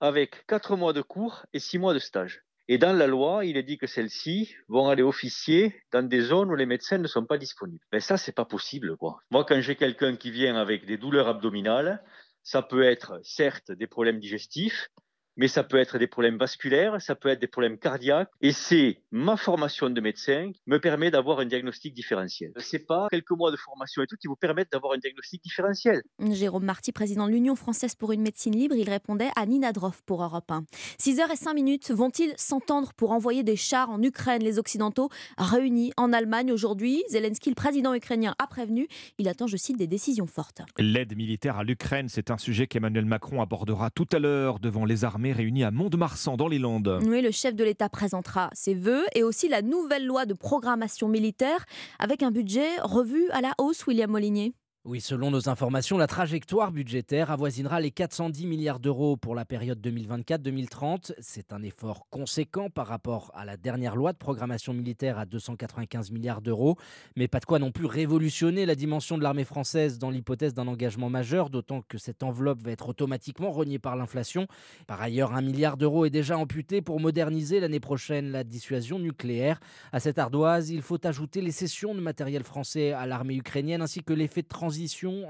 [0.00, 2.42] avec 4 mois de cours et 6 mois de stage.
[2.66, 6.50] Et dans la loi, il est dit que celles-ci vont aller officier dans des zones
[6.50, 7.84] où les médecins ne sont pas disponibles.
[7.92, 9.20] Mais ça, c'est pas possible, quoi.
[9.30, 12.02] Moi, quand j'ai quelqu'un qui vient avec des douleurs abdominales,
[12.42, 14.88] ça peut être certes des problèmes digestifs,
[15.36, 18.30] mais ça peut être des problèmes vasculaires, ça peut être des problèmes cardiaques.
[18.40, 22.52] Et c'est ma formation de médecin qui me permet d'avoir un diagnostic différentiel.
[22.58, 26.02] C'est pas quelques mois de formation et tout qui vous permettent d'avoir un diagnostic différentiel.
[26.20, 30.02] Jérôme Marty, président de l'Union française pour une médecine libre, il répondait à Nina Droff
[30.06, 30.64] pour Europe 1.
[30.98, 34.42] 6h05 minutes, vont-ils s'entendre pour envoyer des chars en Ukraine?
[34.42, 35.08] Les Occidentaux
[35.38, 37.02] réunis en Allemagne aujourd'hui.
[37.08, 38.88] Zelensky, le président ukrainien, a prévenu.
[39.18, 40.62] Il attend, je cite, des décisions fortes.
[40.78, 45.04] L'aide militaire à l'Ukraine, c'est un sujet qu'Emmanuel Macron abordera tout à l'heure devant les
[45.04, 47.00] armées réunies à Mont-de-Marsan dans les Landes.
[47.02, 51.64] Le chef de l'État présentera ses vœux et aussi la nouvelle loi de programmation militaire
[51.98, 54.54] avec un budget revu à la hausse, William Molinier.
[54.86, 59.80] Oui, selon nos informations, la trajectoire budgétaire avoisinera les 410 milliards d'euros pour la période
[59.80, 61.14] 2024-2030.
[61.20, 66.10] C'est un effort conséquent par rapport à la dernière loi de programmation militaire à 295
[66.10, 66.76] milliards d'euros,
[67.16, 70.68] mais pas de quoi non plus révolutionner la dimension de l'armée française dans l'hypothèse d'un
[70.68, 74.46] engagement majeur, d'autant que cette enveloppe va être automatiquement reniée par l'inflation.
[74.86, 79.60] Par ailleurs, un milliard d'euros est déjà amputé pour moderniser l'année prochaine la dissuasion nucléaire.
[79.92, 84.02] À cette ardoise, il faut ajouter les cessions de matériel français à l'armée ukrainienne ainsi
[84.02, 84.73] que l'effet de transition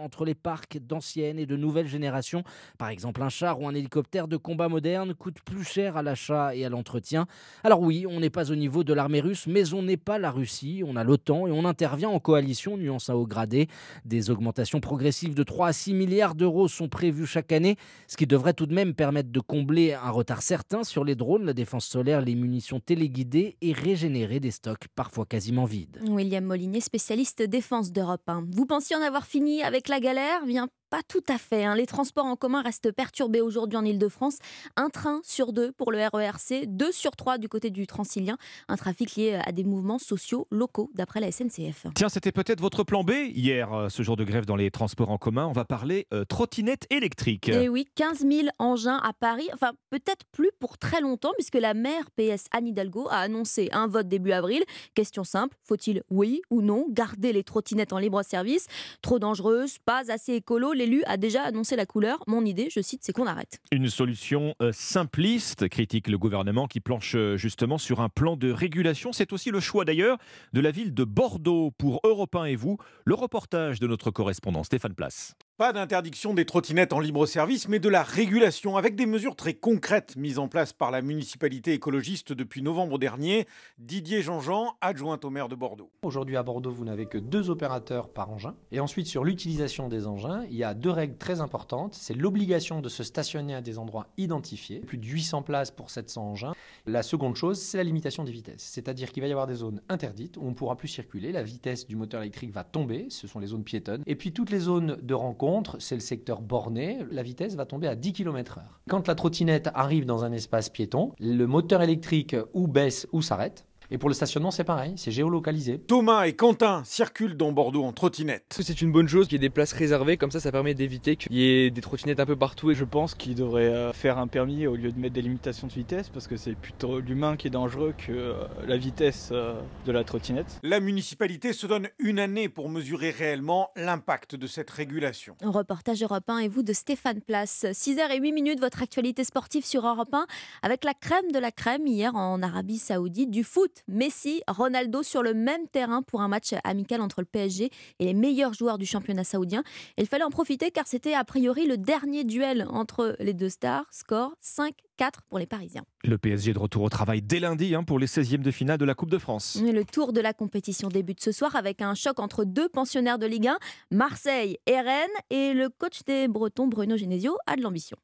[0.01, 2.45] entre les parcs d'anciennes et de nouvelles générations.
[2.78, 6.55] Par exemple, un char ou un hélicoptère de combat moderne coûte plus cher à l'achat
[6.55, 7.26] et à l'entretien.
[7.62, 10.30] Alors oui, on n'est pas au niveau de l'armée russe, mais on n'est pas la
[10.30, 10.82] Russie.
[10.86, 13.68] On a l'OTAN et on intervient en coalition, nuance à haut gradé.
[14.05, 17.76] Des augmentations progressives de 3 à 6 milliards d'euros sont prévues chaque année,
[18.07, 21.45] ce qui devrait tout de même permettre de combler un retard certain sur les drones,
[21.45, 26.01] la défense solaire, les munitions téléguidées et régénérer des stocks parfois quasiment vides.
[26.09, 28.47] William Molinier, spécialiste défense d'Europe 1.
[28.51, 31.64] Vous pensiez en avoir fini avec la galère Bien pas tout à fait.
[31.64, 31.74] hein.
[31.74, 34.38] Les transports en commun restent perturbés aujourd'hui en Ile-de-France.
[34.76, 38.36] Un train sur deux pour le RERC, deux sur trois du côté du Transilien.
[38.68, 41.86] Un trafic lié à des mouvements sociaux locaux, d'après la SNCF.
[41.97, 45.11] Tiens, c'était peut-être votre plan B hier, euh, ce jour de grève dans les transports
[45.11, 45.49] en commun.
[45.49, 47.49] On va parler euh, trottinette électrique.
[47.49, 49.49] Et oui, 15 000 engins à Paris.
[49.53, 53.88] Enfin, peut-être plus pour très longtemps, puisque la maire PS Anne Hidalgo a annoncé un
[53.88, 54.62] vote début avril.
[54.95, 58.68] Question simple faut-il, oui ou non, garder les trottinettes en libre service?
[59.03, 62.22] Trop dangereuses, pas assez écolo L'élu a déjà annoncé la couleur.
[62.26, 63.59] Mon idée, je cite, c'est qu'on arrête.
[63.72, 68.51] Une solution euh, simpliste, critique le gouvernement qui planche euh, justement sur un plan de
[68.51, 69.11] régulation.
[69.14, 70.18] C'est aussi le choix d'ailleurs
[70.53, 72.76] de la ville de Bordeaux pour Europe 1 et vous.
[73.07, 75.35] Le reportage de notre correspondant Stéphane Place.
[75.57, 79.55] Pas d'interdiction des trottinettes en libre service, mais de la régulation avec des mesures très
[79.55, 83.46] concrètes mises en place par la municipalité écologiste depuis novembre dernier.
[83.78, 85.92] Didier Jean-Jean, adjoint au maire de Bordeaux.
[86.02, 88.57] Aujourd'hui à Bordeaux, vous n'avez que deux opérateurs par engin.
[88.72, 91.94] Et ensuite, sur l'utilisation des engins, il y a deux règles très importantes.
[91.94, 96.30] C'est l'obligation de se stationner à des endroits identifiés, plus de 800 places pour 700
[96.30, 96.52] engins.
[96.86, 98.64] La seconde chose, c'est la limitation des vitesses.
[98.64, 101.30] C'est-à-dire qu'il va y avoir des zones interdites où on ne pourra plus circuler.
[101.30, 104.02] La vitesse du moteur électrique va tomber, ce sont les zones piétonnes.
[104.09, 105.43] Et puis toutes les zones de rencontre
[105.78, 108.62] c'est le secteur borné, la vitesse va tomber à 10 km/h.
[108.88, 113.66] Quand la trottinette arrive dans un espace piéton, le moteur électrique ou baisse ou s'arrête.
[113.91, 115.78] Et pour le stationnement, c'est pareil, c'est géolocalisé.
[115.78, 118.45] Thomas et Quentin circulent dans Bordeaux en trottinette.
[118.51, 121.16] C'est une bonne chose qu'il y ait des places réservées, comme ça ça permet d'éviter
[121.16, 122.70] qu'il y ait des trottinettes un peu partout.
[122.70, 125.66] Et je pense qu'il devrait euh, faire un permis au lieu de mettre des limitations
[125.66, 129.61] de vitesse, parce que c'est plutôt l'humain qui est dangereux que euh, la vitesse euh,
[129.85, 130.59] de la trottinette.
[130.62, 135.37] La municipalité se donne une année pour mesurer réellement l'impact de cette régulation.
[135.43, 137.66] Un reportage Europe 1 et vous de Stéphane Place.
[137.70, 140.26] 6h08 minutes, votre actualité sportive sur Europe 1
[140.62, 145.02] avec la crème de la crème hier en Arabie Saoudite, du foot Foot, Messi, Ronaldo
[145.02, 148.78] sur le même terrain pour un match amical entre le PSG et les meilleurs joueurs
[148.78, 149.62] du championnat saoudien.
[149.96, 153.48] Et il fallait en profiter car c'était a priori le dernier duel entre les deux
[153.48, 153.86] stars.
[153.90, 154.72] Score 5-4
[155.28, 155.84] pour les Parisiens.
[156.04, 158.84] Le PSG de retour au travail dès lundi hein, pour les 16e de finale de
[158.84, 159.56] la Coupe de France.
[159.56, 163.18] Et Le tour de la compétition débute ce soir avec un choc entre deux pensionnaires
[163.18, 163.58] de Ligue 1,
[163.90, 165.08] Marseille et Rennes.
[165.30, 167.96] Et le coach des Bretons, Bruno Genesio, a de l'ambition.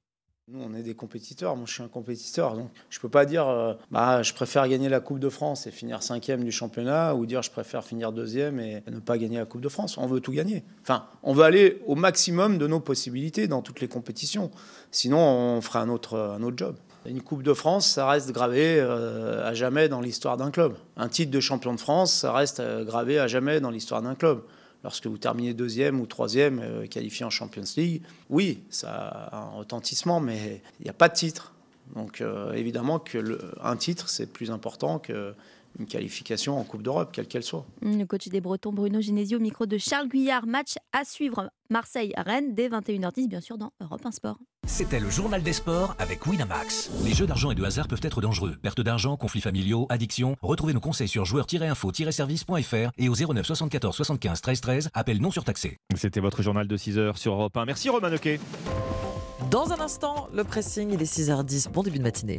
[0.52, 1.54] Nous, on est des compétiteurs.
[1.54, 2.56] Moi, je suis un compétiteur.
[2.56, 5.70] Donc, je peux pas dire, euh, bah, je préfère gagner la Coupe de France et
[5.70, 9.44] finir cinquième du championnat, ou dire, je préfère finir deuxième et ne pas gagner la
[9.44, 9.96] Coupe de France.
[9.96, 10.64] On veut tout gagner.
[10.82, 14.50] Enfin, on veut aller au maximum de nos possibilités dans toutes les compétitions.
[14.90, 16.74] Sinon, on ferait un autre, un autre job.
[17.06, 20.74] Une Coupe de France, ça reste gravé euh, à jamais dans l'histoire d'un club.
[20.96, 24.16] Un titre de champion de France, ça reste euh, gravé à jamais dans l'histoire d'un
[24.16, 24.42] club
[24.84, 29.50] lorsque vous terminez deuxième ou troisième euh, qualifié en Champions League, oui, ça a un
[29.50, 31.52] retentissement, mais il n'y a pas de titre.
[31.94, 34.98] Donc euh, évidemment que le, un titre, c'est plus important
[35.76, 37.66] qu'une qualification en Coupe d'Europe, quelle qu'elle soit.
[37.82, 40.46] Le coach des Bretons, Bruno Genesio, au micro de Charles Guyard.
[40.46, 44.38] Match à suivre Marseille-Rennes dès 21h10, bien sûr, dans Europe 1 Sport.
[44.66, 46.90] C'était le journal des sports avec Winamax.
[47.04, 48.56] Les jeux d'argent et de hasard peuvent être dangereux.
[48.62, 50.36] Perte d'argent, conflits familiaux, addiction.
[50.42, 54.90] Retrouvez nos conseils sur joueurs-info-service.fr et au 09 74 75 13 13.
[54.94, 55.76] Appel non surtaxé.
[55.96, 57.64] C'était votre journal de 6h sur Europe 1.
[57.64, 58.38] Merci Romain Noquet.
[59.50, 61.70] Dans un instant, le pressing, il est 6h10.
[61.70, 62.38] Bon début de matinée.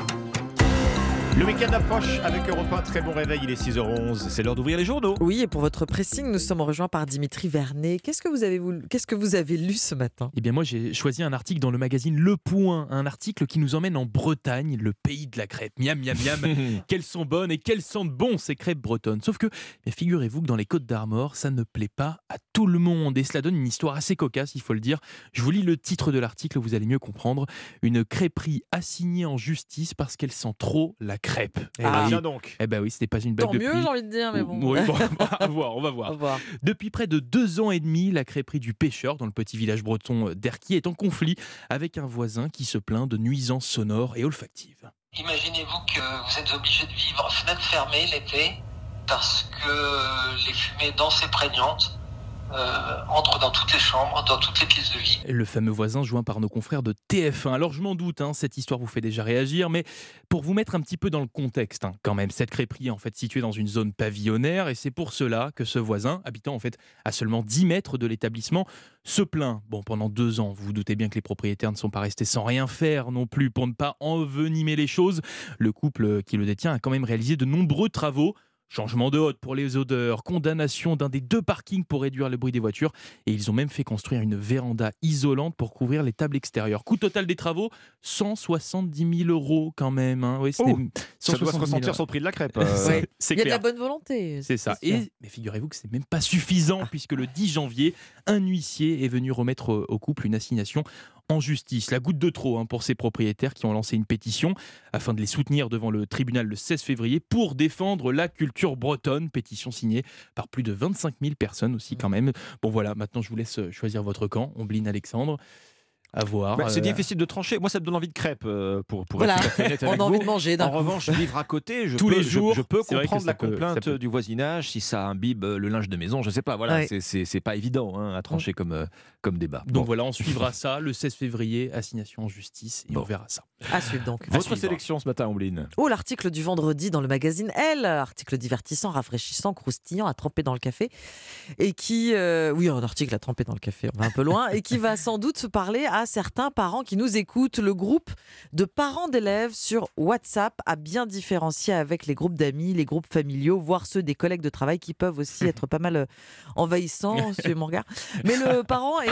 [1.37, 2.81] Le week-end approche avec Europe 1.
[2.83, 4.29] Très bon réveil, il est 6h11.
[4.29, 5.15] C'est l'heure d'ouvrir les journaux.
[5.21, 7.99] Oui, et pour votre pressing, nous sommes rejoints par Dimitri Vernet.
[7.99, 10.29] Qu'est-ce que vous avez, voulu- qu'est-ce que vous avez lu ce matin?
[10.35, 13.57] Eh bien moi j'ai choisi un article dans le magazine Le Point, un article qui
[13.59, 15.73] nous emmène en Bretagne, le pays de la crêpe.
[15.79, 19.21] Miam miam miam, quelles sont bonnes et quelles sentent bon ces crêpes bretonnes?
[19.21, 19.47] Sauf que
[19.85, 23.17] mais figurez-vous que dans les Côtes d'Armor, ça ne plaît pas à tout le monde
[23.17, 24.99] et cela donne une histoire assez cocasse, il faut le dire.
[25.33, 27.45] Je vous lis le titre de l'article, vous allez mieux comprendre.
[27.81, 31.59] Une crêperie assignée en justice parce qu'elle sent trop la crêpe.
[31.79, 32.01] Eh Ah.
[32.03, 32.09] oui.
[32.09, 32.55] Tiens donc.
[32.59, 34.43] Eh ben oui, c'était pas une blague Tant de mieux, j'ai envie de dire, mais
[34.43, 34.59] bon.
[34.71, 36.39] Oui, bon, on va voir, on va voir.
[36.63, 39.83] Depuis près de deux ans et demi, la crêperie du pêcheur dans le petit village
[39.83, 41.35] breton d'Erquy est en conflit
[41.69, 44.89] avec un voisin qui se plaint de nuisances sonores et olfactives.
[45.17, 48.53] Imaginez-vous que vous êtes obligé de vivre fenêtre fermée l'été
[49.07, 51.99] parce que les fumées denses et prégnantes
[52.53, 55.21] euh, entrent dans toutes les chambres, dans toutes les pièces de vie.
[55.27, 57.53] Le fameux voisin joint par nos confrères de TF1.
[57.53, 59.83] Alors je m'en doute, hein, cette histoire vous fait déjà réagir, mais
[60.29, 62.91] pour vous mettre un petit peu dans le contexte, hein, quand même, cette crêperie est
[62.91, 66.53] en fait située dans une zone pavillonnaire et c'est pour cela que ce voisin, habitant
[66.53, 68.65] en fait à seulement 10 mètres de l'établissement,
[69.03, 69.61] se plaint.
[69.69, 72.25] Bon, pendant deux ans, vous vous doutez bien que les propriétaires ne sont pas restés
[72.25, 75.21] sans rien faire non plus pour ne pas envenimer les choses.
[75.57, 78.35] Le couple qui le détient a quand même réalisé de nombreux travaux.
[78.73, 82.53] Changement de hôte pour les odeurs, condamnation d'un des deux parkings pour réduire le bruit
[82.53, 82.93] des voitures,
[83.25, 86.85] et ils ont même fait construire une véranda isolante pour couvrir les tables extérieures.
[86.85, 87.69] Coût total des travaux
[88.01, 90.23] 170 000 euros quand même.
[90.23, 90.39] hein.
[90.41, 90.63] Oui, Oh,
[91.19, 91.95] ça doit se 170 000 ressentir euros.
[91.95, 92.65] sur le prix de la crêpe, euh.
[92.77, 93.05] C'est- Ouais.
[93.19, 94.41] c'est Il y a de la bonne volonté.
[94.41, 94.77] C'est ça.
[94.81, 97.93] Et mais figurez-vous que c'est même pas suffisant puisque le 10 janvier,
[98.25, 100.85] un huissier est venu remettre au couple une assignation
[101.31, 101.91] en justice.
[101.91, 104.53] La goutte de trop hein, pour ces propriétaires qui ont lancé une pétition
[104.93, 109.29] afin de les soutenir devant le tribunal le 16 février pour défendre la culture bretonne.
[109.29, 110.03] Pétition signée
[110.35, 112.31] par plus de 25 000 personnes aussi quand même.
[112.61, 114.51] Bon voilà, maintenant je vous laisse choisir votre camp.
[114.55, 115.37] Ombline Alexandre.
[116.13, 116.57] À voir.
[116.57, 117.57] Bah, c'est Euh, difficile de trancher.
[117.57, 119.37] Moi, ça me donne envie de crêpes euh, pour, pour Voilà.
[119.59, 120.21] être On a envie vous.
[120.21, 120.77] de manger En coup.
[120.79, 123.97] revanche, vivre à côté, je Tous peux, les jours, je, peux comprendre la complainte peut.
[123.97, 126.21] du voisinage si ça imbibe le linge de maison.
[126.21, 126.57] Je sais pas.
[126.57, 126.87] Voilà, Ouais.
[126.99, 128.85] c'est- pas évident hein, à trancher comme, euh,
[129.21, 129.59] comme débat.
[129.67, 129.81] Donc Bon.
[129.83, 133.43] voilà, on suivra ça le 16 février, assignation en justice, et on verra ça.
[133.71, 134.27] À suivre donc.
[134.29, 134.57] Votre suivre.
[134.59, 139.53] sélection ce matin, Ombline Oh, l'article du vendredi dans le magazine Elle, article divertissant, rafraîchissant,
[139.53, 140.89] croustillant, à tremper dans le café,
[141.57, 144.23] et qui, euh, oui, un article à tremper dans le café, on va un peu
[144.23, 147.59] loin, et qui va sans doute parler à certains parents qui nous écoutent.
[147.59, 148.09] Le groupe
[148.53, 153.59] de parents d'élèves sur WhatsApp a bien différencié avec les groupes d'amis, les groupes familiaux,
[153.59, 156.05] voire ceux des collègues de travail qui peuvent aussi être pas mal euh,
[156.55, 157.83] envahissants, suivez mon regard.
[158.23, 159.09] Mais le parent est,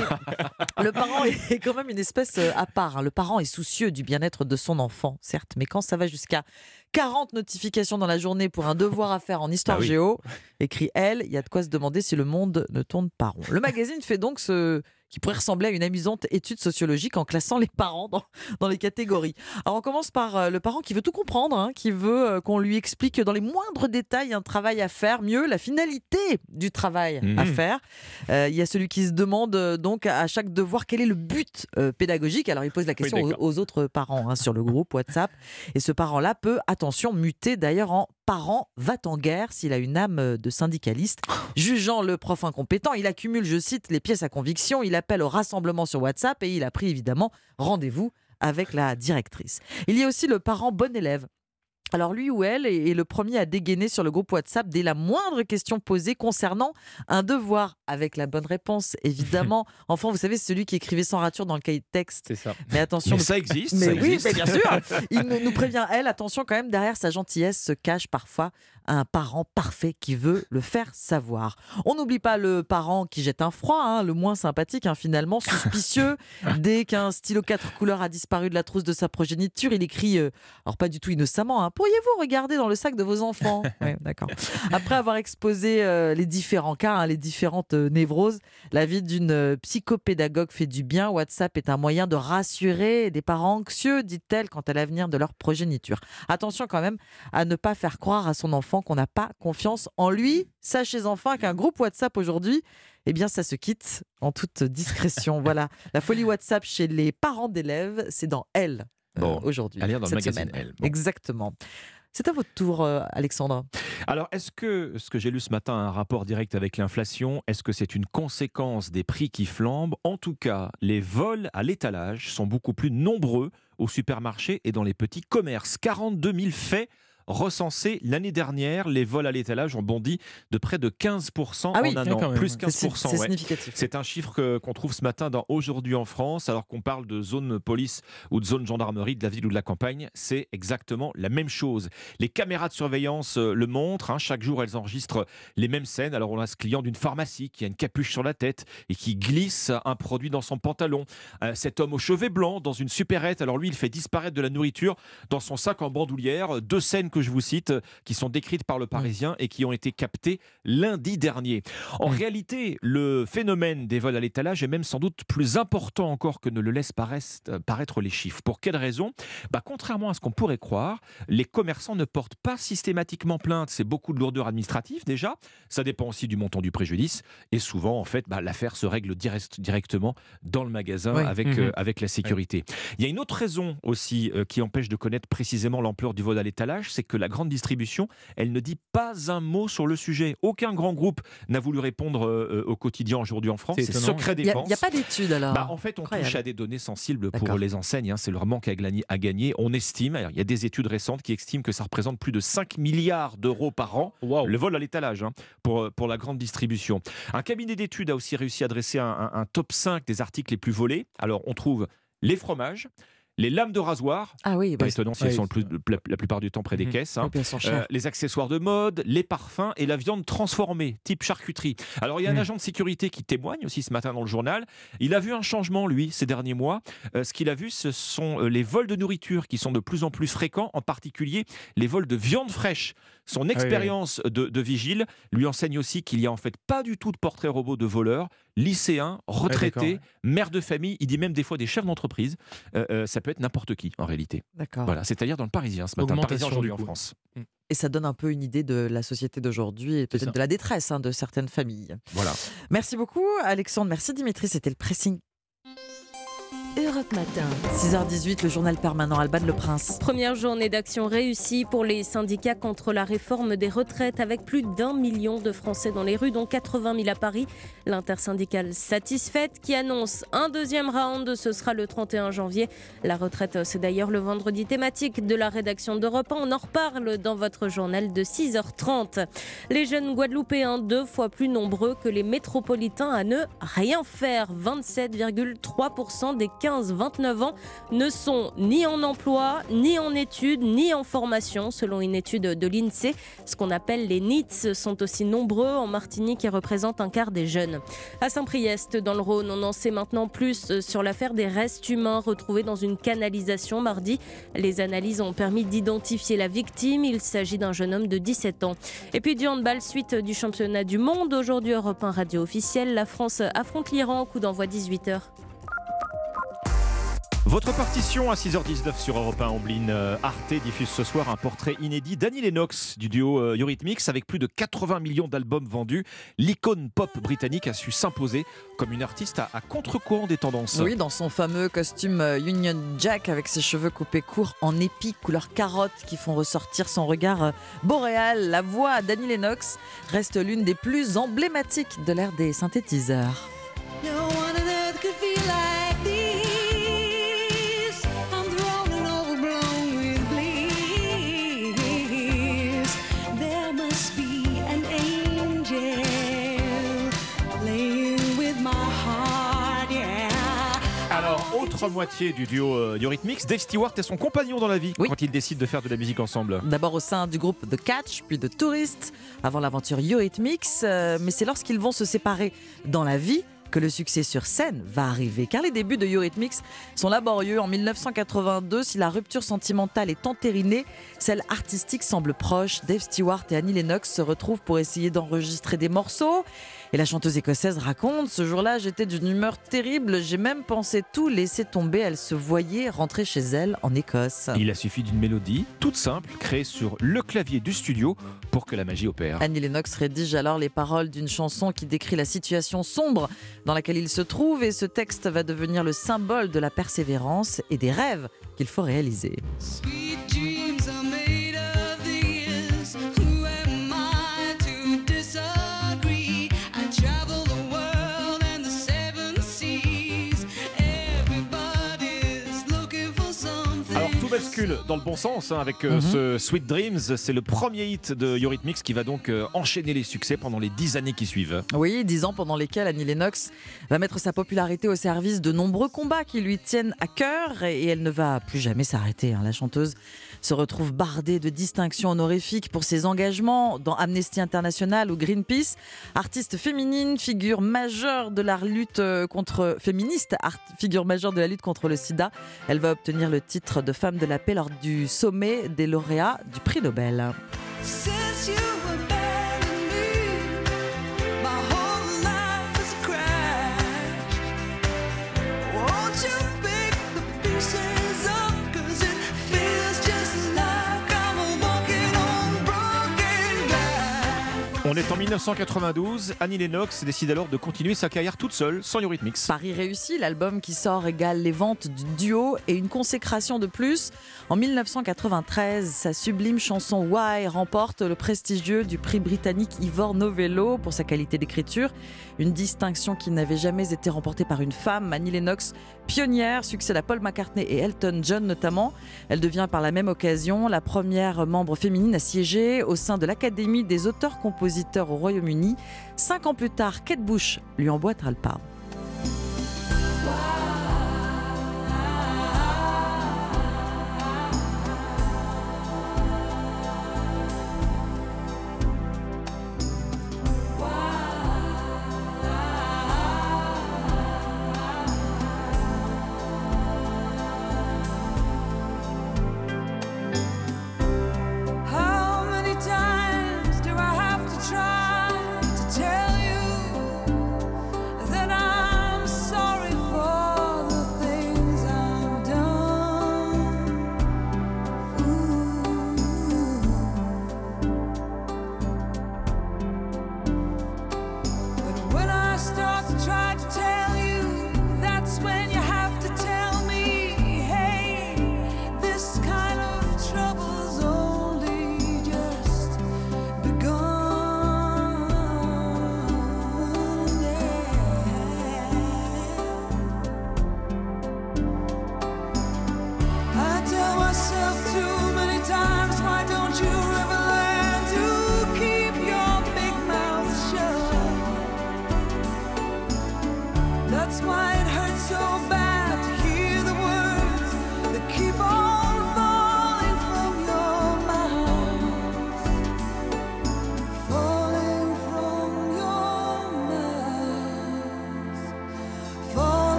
[0.83, 2.97] le parent est quand même une espèce euh, à part.
[2.97, 3.01] hein.
[3.01, 6.43] Le parent est soucieux du bien-être de son enfant, certes, mais quand ça va jusqu'à
[6.91, 9.87] 40 notifications dans la journée pour un devoir à faire en histoire Ah oui.
[9.87, 10.19] géo,
[10.59, 13.29] écrit elle, il y a de quoi se demander si le monde ne tourne pas
[13.29, 13.41] rond.
[13.49, 17.57] Le magazine fait donc ce qui pourrait ressembler à une amusante étude sociologique en classant
[17.57, 18.23] les parents dans,
[18.59, 19.33] dans les catégories.
[19.65, 22.41] Alors on commence par euh, le parent qui veut tout comprendre, hein, qui veut euh,
[22.41, 26.17] qu'on lui explique dans les moindres détails un travail à faire, mieux la finalité
[26.49, 27.53] du travail à Mhm.
[27.53, 27.79] faire.
[28.29, 31.15] Euh, Il y a celui qui se demande donc à chaque devoir quel est le
[31.15, 32.49] but euh, pédagogique?
[32.49, 35.31] Alors il pose la question aux autres parents hein, sur le groupe WhatsApp.
[35.75, 39.97] Et ce parent-là peut, attention, muter d'ailleurs en parent va en guerre s'il a une
[39.97, 41.21] âme de syndicaliste.
[41.55, 45.29] Jugeant le prof incompétent, il accumule, je cite, les pièces à conviction, il appelle au
[45.29, 49.61] rassemblement sur WhatsApp et il a pris évidemment rendez-vous avec la directrice.
[49.87, 51.25] Il y a aussi le parent bon élève.
[51.93, 54.93] Alors lui ou elle est le premier à dégainer sur le groupe WhatsApp dès la
[54.93, 56.73] moindre question posée concernant
[57.07, 59.65] un devoir, avec la bonne réponse, évidemment.
[59.87, 62.25] Enfant, vous savez, c'est celui qui écrivait sans rature dans le cahier de texte.
[62.27, 62.55] C'est ça.
[62.71, 63.17] Mais attention.
[63.17, 63.73] Mais ça existe.
[63.73, 64.25] Mais ça oui, existe.
[64.25, 65.01] mais bien sûr.
[65.11, 68.51] Il nous prévient, elle, attention quand même, derrière sa gentillesse se cache parfois
[68.89, 71.55] un parent parfait qui veut le faire savoir.
[71.85, 75.39] On n'oublie pas le parent qui jette un froid, hein, le moins sympathique hein, finalement,
[75.39, 76.17] suspicieux.
[76.57, 80.17] Dès qu'un stylo quatre couleurs a disparu de la trousse de sa progéniture, il écrit,
[80.17, 80.31] euh,
[80.65, 83.63] alors pas du tout innocemment, hein, pourriez-vous regarder dans le sac de vos enfants?
[83.81, 84.27] Ouais, D'accord.
[84.73, 88.39] Après avoir exposé euh, les différents cas, les différentes euh, névroses,
[88.73, 91.09] la vie d'une psychopédagogue fait du bien.
[91.09, 95.33] WhatsApp est un moyen de rassurer des parents anxieux, dit-elle, quant à l'avenir de leur
[95.33, 95.99] progéniture.
[96.27, 96.97] Attention quand même
[97.31, 100.47] à ne pas faire croire à son enfant qu'on n'a pas confiance en lui.
[100.61, 102.61] Sachez enfin qu'un groupe WhatsApp aujourd'hui,
[103.05, 105.41] eh bien, ça se quitte en toute discrétion.
[105.43, 105.69] voilà.
[105.93, 108.85] La folie WhatsApp chez les parents d'élèves, c'est dans Elle
[109.17, 109.81] euh, Bon, aujourd'hui.
[109.81, 110.51] à lire dans le cette magazine semaine.
[110.53, 110.73] Elle.
[110.79, 110.85] Bon.
[110.85, 111.53] Exactement.
[112.11, 113.65] C'est à votre tour, euh, Alexandre.
[114.07, 117.43] Alors, est-ce que ce que j'ai lu ce matin a un rapport direct avec l'inflation
[117.47, 119.95] Est-ce que c'est une conséquence des prix qui flambent?
[120.03, 124.83] En tout cas, les vols à l'étalage sont beaucoup plus nombreux au supermarché et dans
[124.83, 125.77] les petits commerces.
[125.77, 126.89] 42 000 faits
[127.29, 128.87] recensés l'année dernière.
[128.89, 130.19] Les vols à l'étalage ont bondi
[130.51, 132.33] de près de 15% Ah oui, en un an.
[132.33, 133.11] Plus C'est- c'est 15%.
[133.11, 133.17] ouais.
[133.17, 133.73] significatif.
[133.75, 137.21] C'est un chiffre qu'on trouve ce matin dans Aujourd'hui en France, alors qu'on parle de
[137.21, 138.01] zone police
[138.31, 140.09] ou de zone gendarmerie de la ville ou de la campagne.
[140.13, 141.89] C'est exactement la même chose.
[142.19, 144.11] Les caméras de surveillance euh, le montrent.
[144.11, 144.17] hein.
[144.17, 145.25] chaque jour, elles enregistrent
[145.55, 146.13] les mêmes scènes.
[146.15, 148.95] Alors, on a ce client d'une pharmacie qui a une capuche sur la tête et
[148.95, 151.05] qui glisse un produit dans son pantalon.
[151.43, 153.41] Euh, cet homme aux cheveux blancs dans une supérette.
[153.41, 154.95] Alors, lui, il fait disparaître de la nourriture
[155.29, 156.61] dans son sac en bandoulière.
[156.61, 159.65] Deux scènes que je vous cite euh, qui sont décrites par le Parisien et qui
[159.65, 161.63] ont été captées lundi dernier.
[161.99, 166.39] En réalité, le phénomène des vols à l'étalage est même sans doute plus important encore
[166.39, 168.41] que ne le laissent paraître, euh, paraître les chiffres.
[168.43, 169.11] Pour quelle raison?
[169.51, 173.69] Bah, Contrairement à ce qu'on pourrait croire, les commerçants ne portent pas systématiquement plainte.
[173.69, 175.35] C'est beaucoup de lourdeur administrative déjà.
[175.69, 177.23] Ça dépend aussi du montant du préjudice.
[177.51, 181.23] Et souvent, en fait, bah, l'affaire se règle direct- directement dans le magasin Oui.
[181.23, 181.59] avec, Mhm.
[181.59, 182.63] euh, avec la sécurité.
[182.97, 186.21] Il y a une autre raison aussi euh, qui empêche de connaître précisément l'ampleur du
[186.23, 188.07] vol à l'étalage, c'est que la grande distribution,
[188.37, 190.37] elle ne dit pas un mot sur le sujet.
[190.41, 191.19] Aucun grand groupe
[191.49, 193.75] n'a voulu répondre euh, au quotidien aujourd'hui en France.
[193.77, 194.63] C'est secret défense.
[194.67, 196.27] il y a pas d'étude, alors Bah, En fait, on Incroyable.
[196.29, 198.11] touche à des données sensibles pour les enseignes.
[198.11, 198.17] hein.
[198.17, 199.53] C'est leur manque à gagner, à gagner.
[199.57, 202.39] On estime, il y a des études récentes qui estiment que ça représente plus de
[202.39, 205.31] 5 milliards d'euros par an, le vol à l'étalage, hein,
[205.63, 207.01] pour, pour la grande distribution.
[207.33, 210.53] Un cabinet d'études a aussi réussi à dresser un, un- un top 5 des articles
[210.53, 211.07] les plus volés.
[211.17, 211.87] Alors, on trouve
[212.21, 212.87] les fromages.
[213.39, 215.29] Les lames de rasoir, Ah oui, pas bah, étonnant si oui.
[215.29, 217.17] elles sont le plus- la, la plupart du temps près des caisses.
[217.17, 217.29] hein.
[217.89, 221.77] Les accessoires de mode, les parfums et la viande transformée, type charcuterie.
[222.01, 222.39] Alors il y a un Mhm.
[222.39, 224.65] agent de sécurité qui témoigne aussi ce matin dans le journal.
[224.99, 226.81] Il a vu un changement, lui, ces derniers mois.
[227.15, 229.79] Euh, ce qu'il a vu, ce sont euh, les vols de nourriture qui sont de
[229.79, 231.45] plus en plus fréquents, en particulier
[231.77, 232.93] les vols de viande fraîche.
[233.25, 233.51] Son oui.
[233.51, 237.11] expérience de, de vigile lui enseigne aussi qu'il n'y a en fait pas du tout
[237.11, 238.27] de portrait robot de voleurs,
[238.59, 242.35] lycéens, retraités, d'accord, mères de famille, il dit même des fois des chefs d'entreprise.
[242.75, 244.43] Euh, euh, ça peut être n'importe qui en réalité.
[244.55, 244.85] D'accord.
[244.85, 246.85] Voilà, c'est-à-dire dans le Parisien ce matin, Parisien Augmentation aujourd'hui du en.
[246.85, 247.13] France.
[247.69, 250.47] Et ça donne un peu une idée de la société d'aujourd'hui et peut-être de la
[250.47, 251.95] détresse hein, de certaines familles.
[252.13, 252.33] Voilà.
[252.71, 253.89] Merci beaucoup, Alexandre.
[253.89, 254.47] Merci, Dimitri.
[254.47, 255.19] C'était le pressing.
[256.77, 257.47] Europe Matin.
[257.73, 259.97] 6h18, le journal permanent Alban Le Prince.
[259.99, 264.93] Première journée d'action réussie pour les syndicats contre la réforme des retraites avec plus d'un
[264.93, 267.47] million de Français dans les rues, dont 80 000 à Paris.
[267.85, 272.69] L'intersyndicale satisfaite qui annonce un deuxième round, ce sera le 31 janvier.
[273.03, 276.35] La retraite, c'est d'ailleurs le vendredi thématique de la rédaction d'Europe 1.
[276.35, 279.25] On en reparle dans votre journal de 6h30.
[279.69, 284.47] Les jeunes Guadeloupéens, deux fois plus nombreux que les métropolitains à ne rien faire.
[284.53, 287.53] 27,3% des 15-29 ans
[287.91, 292.67] ne sont ni en emploi, ni en études, ni en formation, selon une étude de
[292.67, 293.15] l'INSEE.
[293.45, 297.47] Ce qu'on appelle les NITS sont aussi nombreux en Martinique et représentent un quart des
[297.47, 297.79] jeunes.
[298.21, 302.19] À Saint-Priest, dans le Rhône, on en sait maintenant plus sur l'affaire des restes humains
[302.19, 304.19] retrouvés dans une canalisation mardi.
[304.55, 307.05] Les analyses ont permis d'identifier la victime.
[307.05, 308.75] Il s'agit d'un jeune homme de 17 ans.
[309.13, 311.33] Et puis du handball, suite du championnat du monde.
[311.33, 312.93] Aujourd'hui, Europe 1 radio officielle.
[312.93, 314.25] La France affronte l'Iran.
[314.25, 315.21] Coup d'envoi 18h.
[317.45, 321.75] Votre partition à 6h19 sur Europe 1 Omblin euh, Arte diffuse ce soir un portrait
[321.79, 326.03] inédit d'Annie Lennox du duo euh, Eurythmics avec plus de 80 millions d'albums vendus.
[326.37, 328.45] L'icône pop britannique a su s'imposer
[328.77, 330.79] comme une artiste à, à contre-courant des tendances.
[330.83, 335.13] Oui, dans son fameux costume euh, Union Jack avec ses cheveux coupés courts en épi
[335.23, 337.53] couleur carotte qui font ressortir son regard
[337.83, 339.79] boréal, la voix d'Annie Lennox
[340.11, 343.49] reste l'une des plus emblématiques de l'ère des synthétiseurs.
[344.03, 345.98] No one on earth could feel like
[361.79, 364.91] Alors, autre moitié du duo euh, Eurythmics, Dave Stewart est son compagnon dans la vie
[364.93, 366.59] quand ils décident de faire de la musique ensemble.
[366.65, 371.31] D'abord au sein du groupe The Catch, puis de Tourist, avant l'aventure Eurythmics, euh, mais
[371.31, 372.51] c'est lorsqu'ils vont se séparer
[372.83, 375.47] dans la vie que le succès sur scène va arriver.
[375.47, 376.55] Car les débuts de Eurythmics
[376.95, 377.61] sont laborieux.
[377.61, 380.85] En 1982, si la rupture sentimentale est entérinée,
[381.17, 382.81] celle artistique semble proche.
[382.85, 386.43] Dave Stewart et Annie Lennox se retrouvent pour essayer d'enregistrer des morceaux.
[386.91, 390.23] Et la chanteuse écossaise raconte Ce jour-là, j'étais d'une humeur terrible.
[390.23, 391.99] J'ai même pensé tout laisser tomber.
[391.99, 394.49] Elle se voyait rentrer chez elle en Écosse.
[394.57, 398.17] Il a suffi d'une mélodie toute simple créée sur le clavier du studio
[398.49, 399.39] pour que la magie opère.
[399.39, 403.29] Annie Lennox rédige alors les paroles d'une chanson qui décrit la situation sombre
[403.65, 407.61] dans laquelle il se trouve et ce texte va devenir le symbole de la persévérance
[407.69, 409.37] et des rêves qu'il faut réaliser.
[409.59, 410.38] Sweet
[424.39, 426.99] bascule dans le bon sens hein, avec euh, ce Sweet Dreams.
[427.17, 430.69] C'est le premier hit de Eurythmics qui va donc euh, enchaîner les succès pendant les
[430.69, 431.61] dix années qui suivent.
[431.73, 433.51] Oui, dix ans pendant lesquels Annie Lennox
[433.89, 437.85] va mettre sa popularité au service de nombreux combats qui lui tiennent à cœur et
[437.87, 439.33] elle ne va plus jamais s'arrêter.
[439.33, 439.41] hein.
[439.43, 439.95] La chanteuse
[440.41, 445.75] se retrouve bardée de distinctions honorifiques pour ses engagements dans Amnesty International ou Greenpeace.
[446.15, 451.89] Artiste féminine, figure majeure de la lutte euh, contre figure majeure de la lutte contre
[451.89, 452.31] le SIDA,
[452.67, 456.39] elle va obtenir le titre de femme de la paix lors du sommet des lauréats
[456.53, 457.33] du prix Nobel.
[475.11, 476.33] En 1992.
[476.41, 479.37] Annie Lennox décide alors de continuer sa carrière toute seule, sans Eurythmics.
[479.47, 484.11] Paris réussi, l'album qui sort égale les ventes du duo et une consécration de plus.
[484.49, 490.91] En 1993, sa sublime chanson Why remporte le prestigieux du prix britannique Ivor Novello pour
[490.91, 491.91] sa qualité d'écriture,
[492.37, 495.13] une distinction qui n'avait jamais été remportée par une femme.
[495.13, 495.73] Annie Lennox,
[496.09, 498.93] pionnière, succède à Paul McCartney et Elton John notamment.
[499.29, 503.27] Elle devient par la même occasion la première membre féminine à siéger au sein de
[503.27, 505.75] l'Académie des auteurs-compositeurs au Royaume-Uni.
[506.15, 508.59] Cinq ans plus tard, Kate Bush lui emboîtera le pas.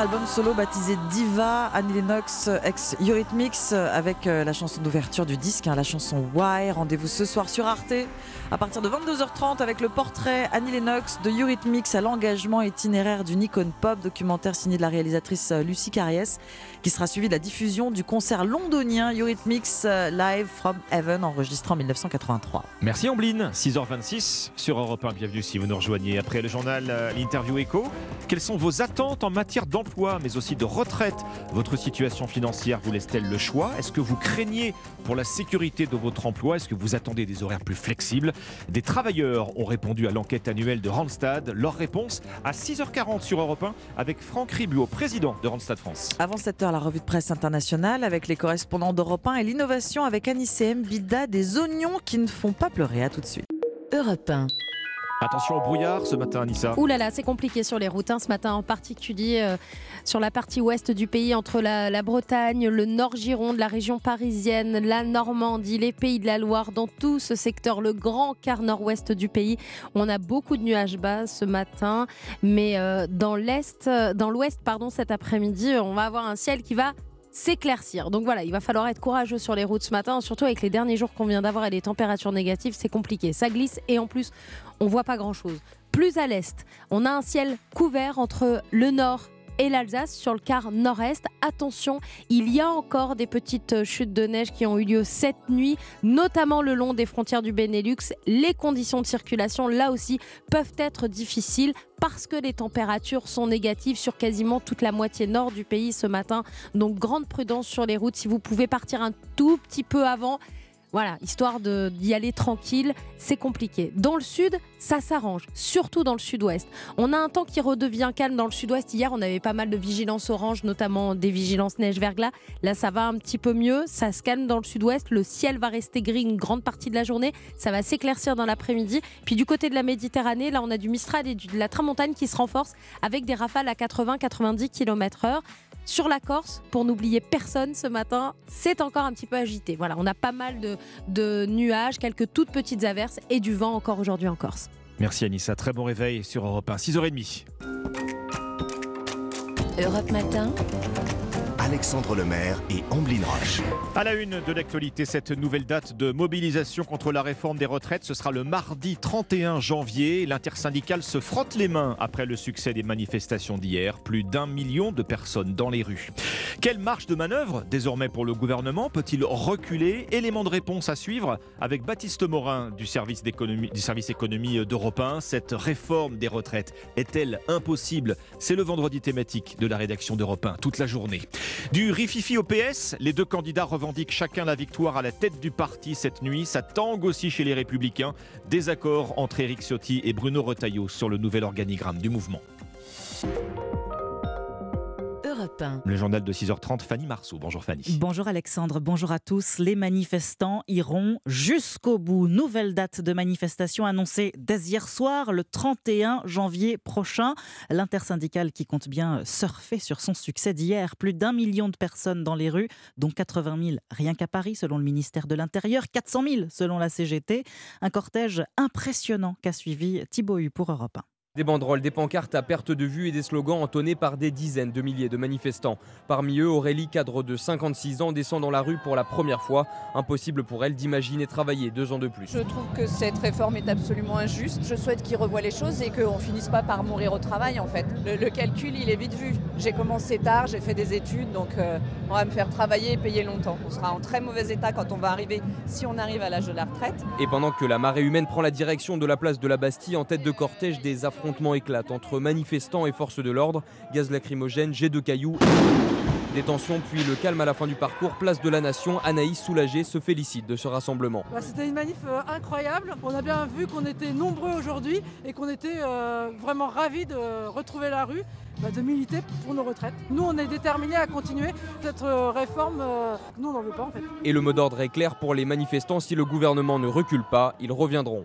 [0.00, 5.66] Album solo baptisé Diva, Annie Lennox, ex Eurythmics, avec euh, la chanson d'ouverture du disque,
[5.66, 6.70] hein, la chanson Why.
[6.70, 7.92] Rendez-vous ce soir sur Arte
[8.52, 13.44] à partir de 22h30 avec le portrait Annie Lennox de Eurythmics à l'engagement itinéraire d'une
[13.44, 16.40] icône pop, documentaire signé de la réalisatrice euh, Lucie Carriès,
[16.82, 21.72] qui sera suivi de la diffusion du concert londonien Eurythmics euh, Live from Heaven, enregistré
[21.72, 22.64] en 1983.
[22.82, 25.12] Merci Ambline, 6h26 sur Europe 1.
[25.12, 26.18] Bienvenue si vous nous rejoignez.
[26.18, 27.84] Après le journal, euh, l'interview écho.
[28.26, 31.14] Quelles sont vos attentes en matière d'emploi, mais aussi de retraite?
[31.52, 33.70] Votre situation financière vous laisse-t-elle le choix?
[33.78, 34.74] Est-ce que vous craignez
[35.04, 36.56] pour la sécurité de votre emploi?
[36.56, 38.32] Est-ce que vous attendez des horaires plus flexibles?
[38.68, 41.52] Des travailleurs ont répondu à l'enquête annuelle de Randstad.
[41.54, 46.10] Leur réponse à 6h40 sur Europe 1 avec Franck Ribuot, président de Randstad France.
[46.18, 50.28] Avant 7h, la revue de presse internationale avec les correspondants d'Europe 1 et l'innovation avec
[50.28, 53.04] Anicem Bida, des oignons qui ne font pas pleurer.
[53.04, 53.46] À tout de suite.
[53.92, 54.46] Europe 1.
[55.22, 56.72] Attention au brouillard ce matin, Anissa.
[56.78, 59.58] Ouh là là, c'est compliqué sur les routes hein, ce matin, en particulier euh,
[60.02, 64.78] sur la partie ouest du pays, entre la, Bretagne, le Nord Gironde, la région parisienne,
[64.78, 69.12] la Normandie, les pays de la Loire, dans tout ce secteur, le grand quart nord-ouest
[69.12, 69.58] du pays.
[69.94, 72.06] On a beaucoup de nuages bas ce matin,
[72.42, 76.62] mais euh, dans l'est, euh, dans l'ouest, pardon, cet après-midi, on va avoir un ciel
[76.62, 76.94] qui va
[77.32, 78.10] s'éclaircir.
[78.10, 80.70] Donc voilà, il va falloir être courageux sur les routes ce matin, surtout avec les
[80.70, 83.32] derniers jours qu'on vient d'avoir et les températures négatives, c'est compliqué.
[83.32, 84.30] Ça glisse et en plus,
[84.80, 85.60] on voit pas grand-chose.
[85.92, 89.28] Plus à l'est, on a un ciel couvert entre le nord
[89.60, 91.26] et l'Alsace sur le quart nord-est.
[91.42, 92.00] Attention,
[92.30, 95.76] il y a encore des petites chutes de neige qui ont eu lieu cette nuit,
[96.02, 98.14] notamment le long des frontières du Benelux.
[98.26, 100.18] Les conditions de circulation, là aussi,
[100.50, 105.50] peuvent être difficiles parce que les températures sont négatives sur quasiment toute la moitié nord
[105.50, 106.42] du pays ce matin.
[106.74, 108.16] Donc grande prudence sur les routes.
[108.16, 110.38] Si vous pouvez partir un tout petit peu avant,
[110.92, 113.92] voilà, histoire d'y aller tranquille, c'est compliqué.
[113.94, 116.66] Dans le sud, ça s'arrange, surtout dans le sud-ouest.
[116.96, 118.92] On a un temps qui redevient calme dans le sud-ouest.
[118.92, 122.32] Hier, on avait pas mal de vigilances orange, notamment des vigilances neige-verglas.
[122.62, 125.10] Là, ça va un petit peu mieux, ça se calme dans le sud-ouest.
[125.10, 127.32] Le ciel va rester gris une grande partie de la journée.
[127.56, 129.00] Ça va s'éclaircir dans l'après-midi.
[129.24, 132.14] Puis du côté de la Méditerranée, là, on a du Mistral et de la Tramontane
[132.14, 135.40] qui se renforcent avec des rafales à 80-90 km/h.
[135.90, 139.74] Sur la Corse, pour n'oublier personne ce matin, c'est encore un petit peu agité.
[139.74, 140.76] Voilà, on a pas mal de,
[141.08, 144.70] de nuages, quelques toutes petites averses et du vent encore aujourd'hui en Corse.
[145.00, 147.44] Merci Anissa, très bon réveil sur Europe 1, 6h30.
[149.80, 150.54] Europe Matin.
[151.74, 153.60] Alexandre Lemaire et Amblin Roche.
[153.94, 158.02] À la une de l'actualité, cette nouvelle date de mobilisation contre la réforme des retraites,
[158.02, 160.26] ce sera le mardi 31 janvier.
[160.26, 164.00] L'intersyndicale se frotte les mains après le succès des manifestations d'hier.
[164.00, 166.10] Plus d'un million de personnes dans les rues.
[166.60, 168.90] Quelle marge de manœuvre désormais pour le gouvernement?
[168.90, 170.08] Peut-il reculer?
[170.10, 174.98] Élément de réponse à suivre avec Baptiste Morin du service, d'économie- du service économie d'Europe
[174.98, 175.20] 1.
[175.20, 178.16] Cette réforme des retraites est-elle impossible?
[178.40, 181.22] C'est le vendredi thématique de la rédaction d'Europe 1 toute la journée.
[181.72, 185.50] Du rififi au PS, les deux candidats revendiquent chacun la victoire à la tête du
[185.50, 186.46] parti cette nuit.
[186.46, 188.14] Ça tangue aussi chez les Républicains.
[188.48, 192.42] Désaccord entre Éric Ciotti et Bruno Retailleau sur le nouvel organigramme du mouvement.
[195.40, 195.82] Europe 1.
[195.86, 197.38] Le journal de 6h30, Fanny Marceau.
[197.38, 197.96] Bonjour Fanny.
[197.98, 199.58] Bonjour Alexandre, bonjour à tous.
[199.58, 202.28] Les manifestants iront jusqu'au bout.
[202.28, 207.34] Nouvelle date de manifestation annoncée dès hier soir, le 31 janvier prochain.
[207.70, 210.94] L'intersyndicale qui compte bien surfer sur son succès d'hier.
[210.96, 212.68] Plus d'un million de personnes dans les rues,
[212.98, 216.90] dont 80 000 rien qu'à Paris selon le ministère de l'Intérieur, 400 000 selon la
[216.90, 217.44] CGT.
[217.80, 221.02] Un cortège impressionnant qu'a suivi Thibaut Hu pour Europe 1.
[221.36, 224.72] Des banderoles, des pancartes à perte de vue et des slogans entonnés par des dizaines
[224.72, 225.78] de milliers de manifestants.
[226.08, 229.64] Parmi eux, Aurélie, cadre de 56 ans, descend dans la rue pour la première fois.
[229.94, 232.26] Impossible pour elle d'imaginer travailler deux ans de plus.
[232.26, 234.62] Je trouve que cette réforme est absolument injuste.
[234.64, 237.68] Je souhaite qu'il revoie les choses et qu'on finisse pas par mourir au travail en
[237.68, 237.86] fait.
[238.04, 239.36] Le, le calcul, il est vite vu.
[239.56, 241.78] J'ai commencé tard, j'ai fait des études, donc euh,
[242.10, 243.56] on va me faire travailler et payer longtemps.
[243.64, 246.48] On sera en très mauvais état quand on va arriver, si on arrive à l'âge
[246.48, 247.04] de la retraite.
[247.20, 249.94] Et pendant que la marée humaine prend la direction de la place de la Bastille
[249.94, 251.19] en tête de cortège, des affrontements
[251.54, 255.36] éclatent entre manifestants et forces de l'ordre, gaz lacrymogène, jets de cailloux.
[256.34, 259.36] Des tensions, puis le calme à la fin du parcours, place de la Nation, Anaïs
[259.36, 261.24] soulagée se félicite de ce rassemblement.
[261.32, 262.94] Bah, C'était une manif euh, incroyable.
[263.02, 267.16] On a bien vu qu'on était nombreux aujourd'hui et qu'on était euh, vraiment ravis de
[267.48, 268.22] retrouver la rue,
[268.62, 269.94] bah, de militer pour nos retraites.
[270.08, 271.50] Nous, on est déterminés à continuer
[271.82, 272.80] cette euh, réforme.
[273.36, 274.02] nous, on n'en veut pas en fait.
[274.24, 277.56] Et le mot d'ordre est clair pour les manifestants, si le gouvernement ne recule pas,
[277.58, 278.24] ils reviendront.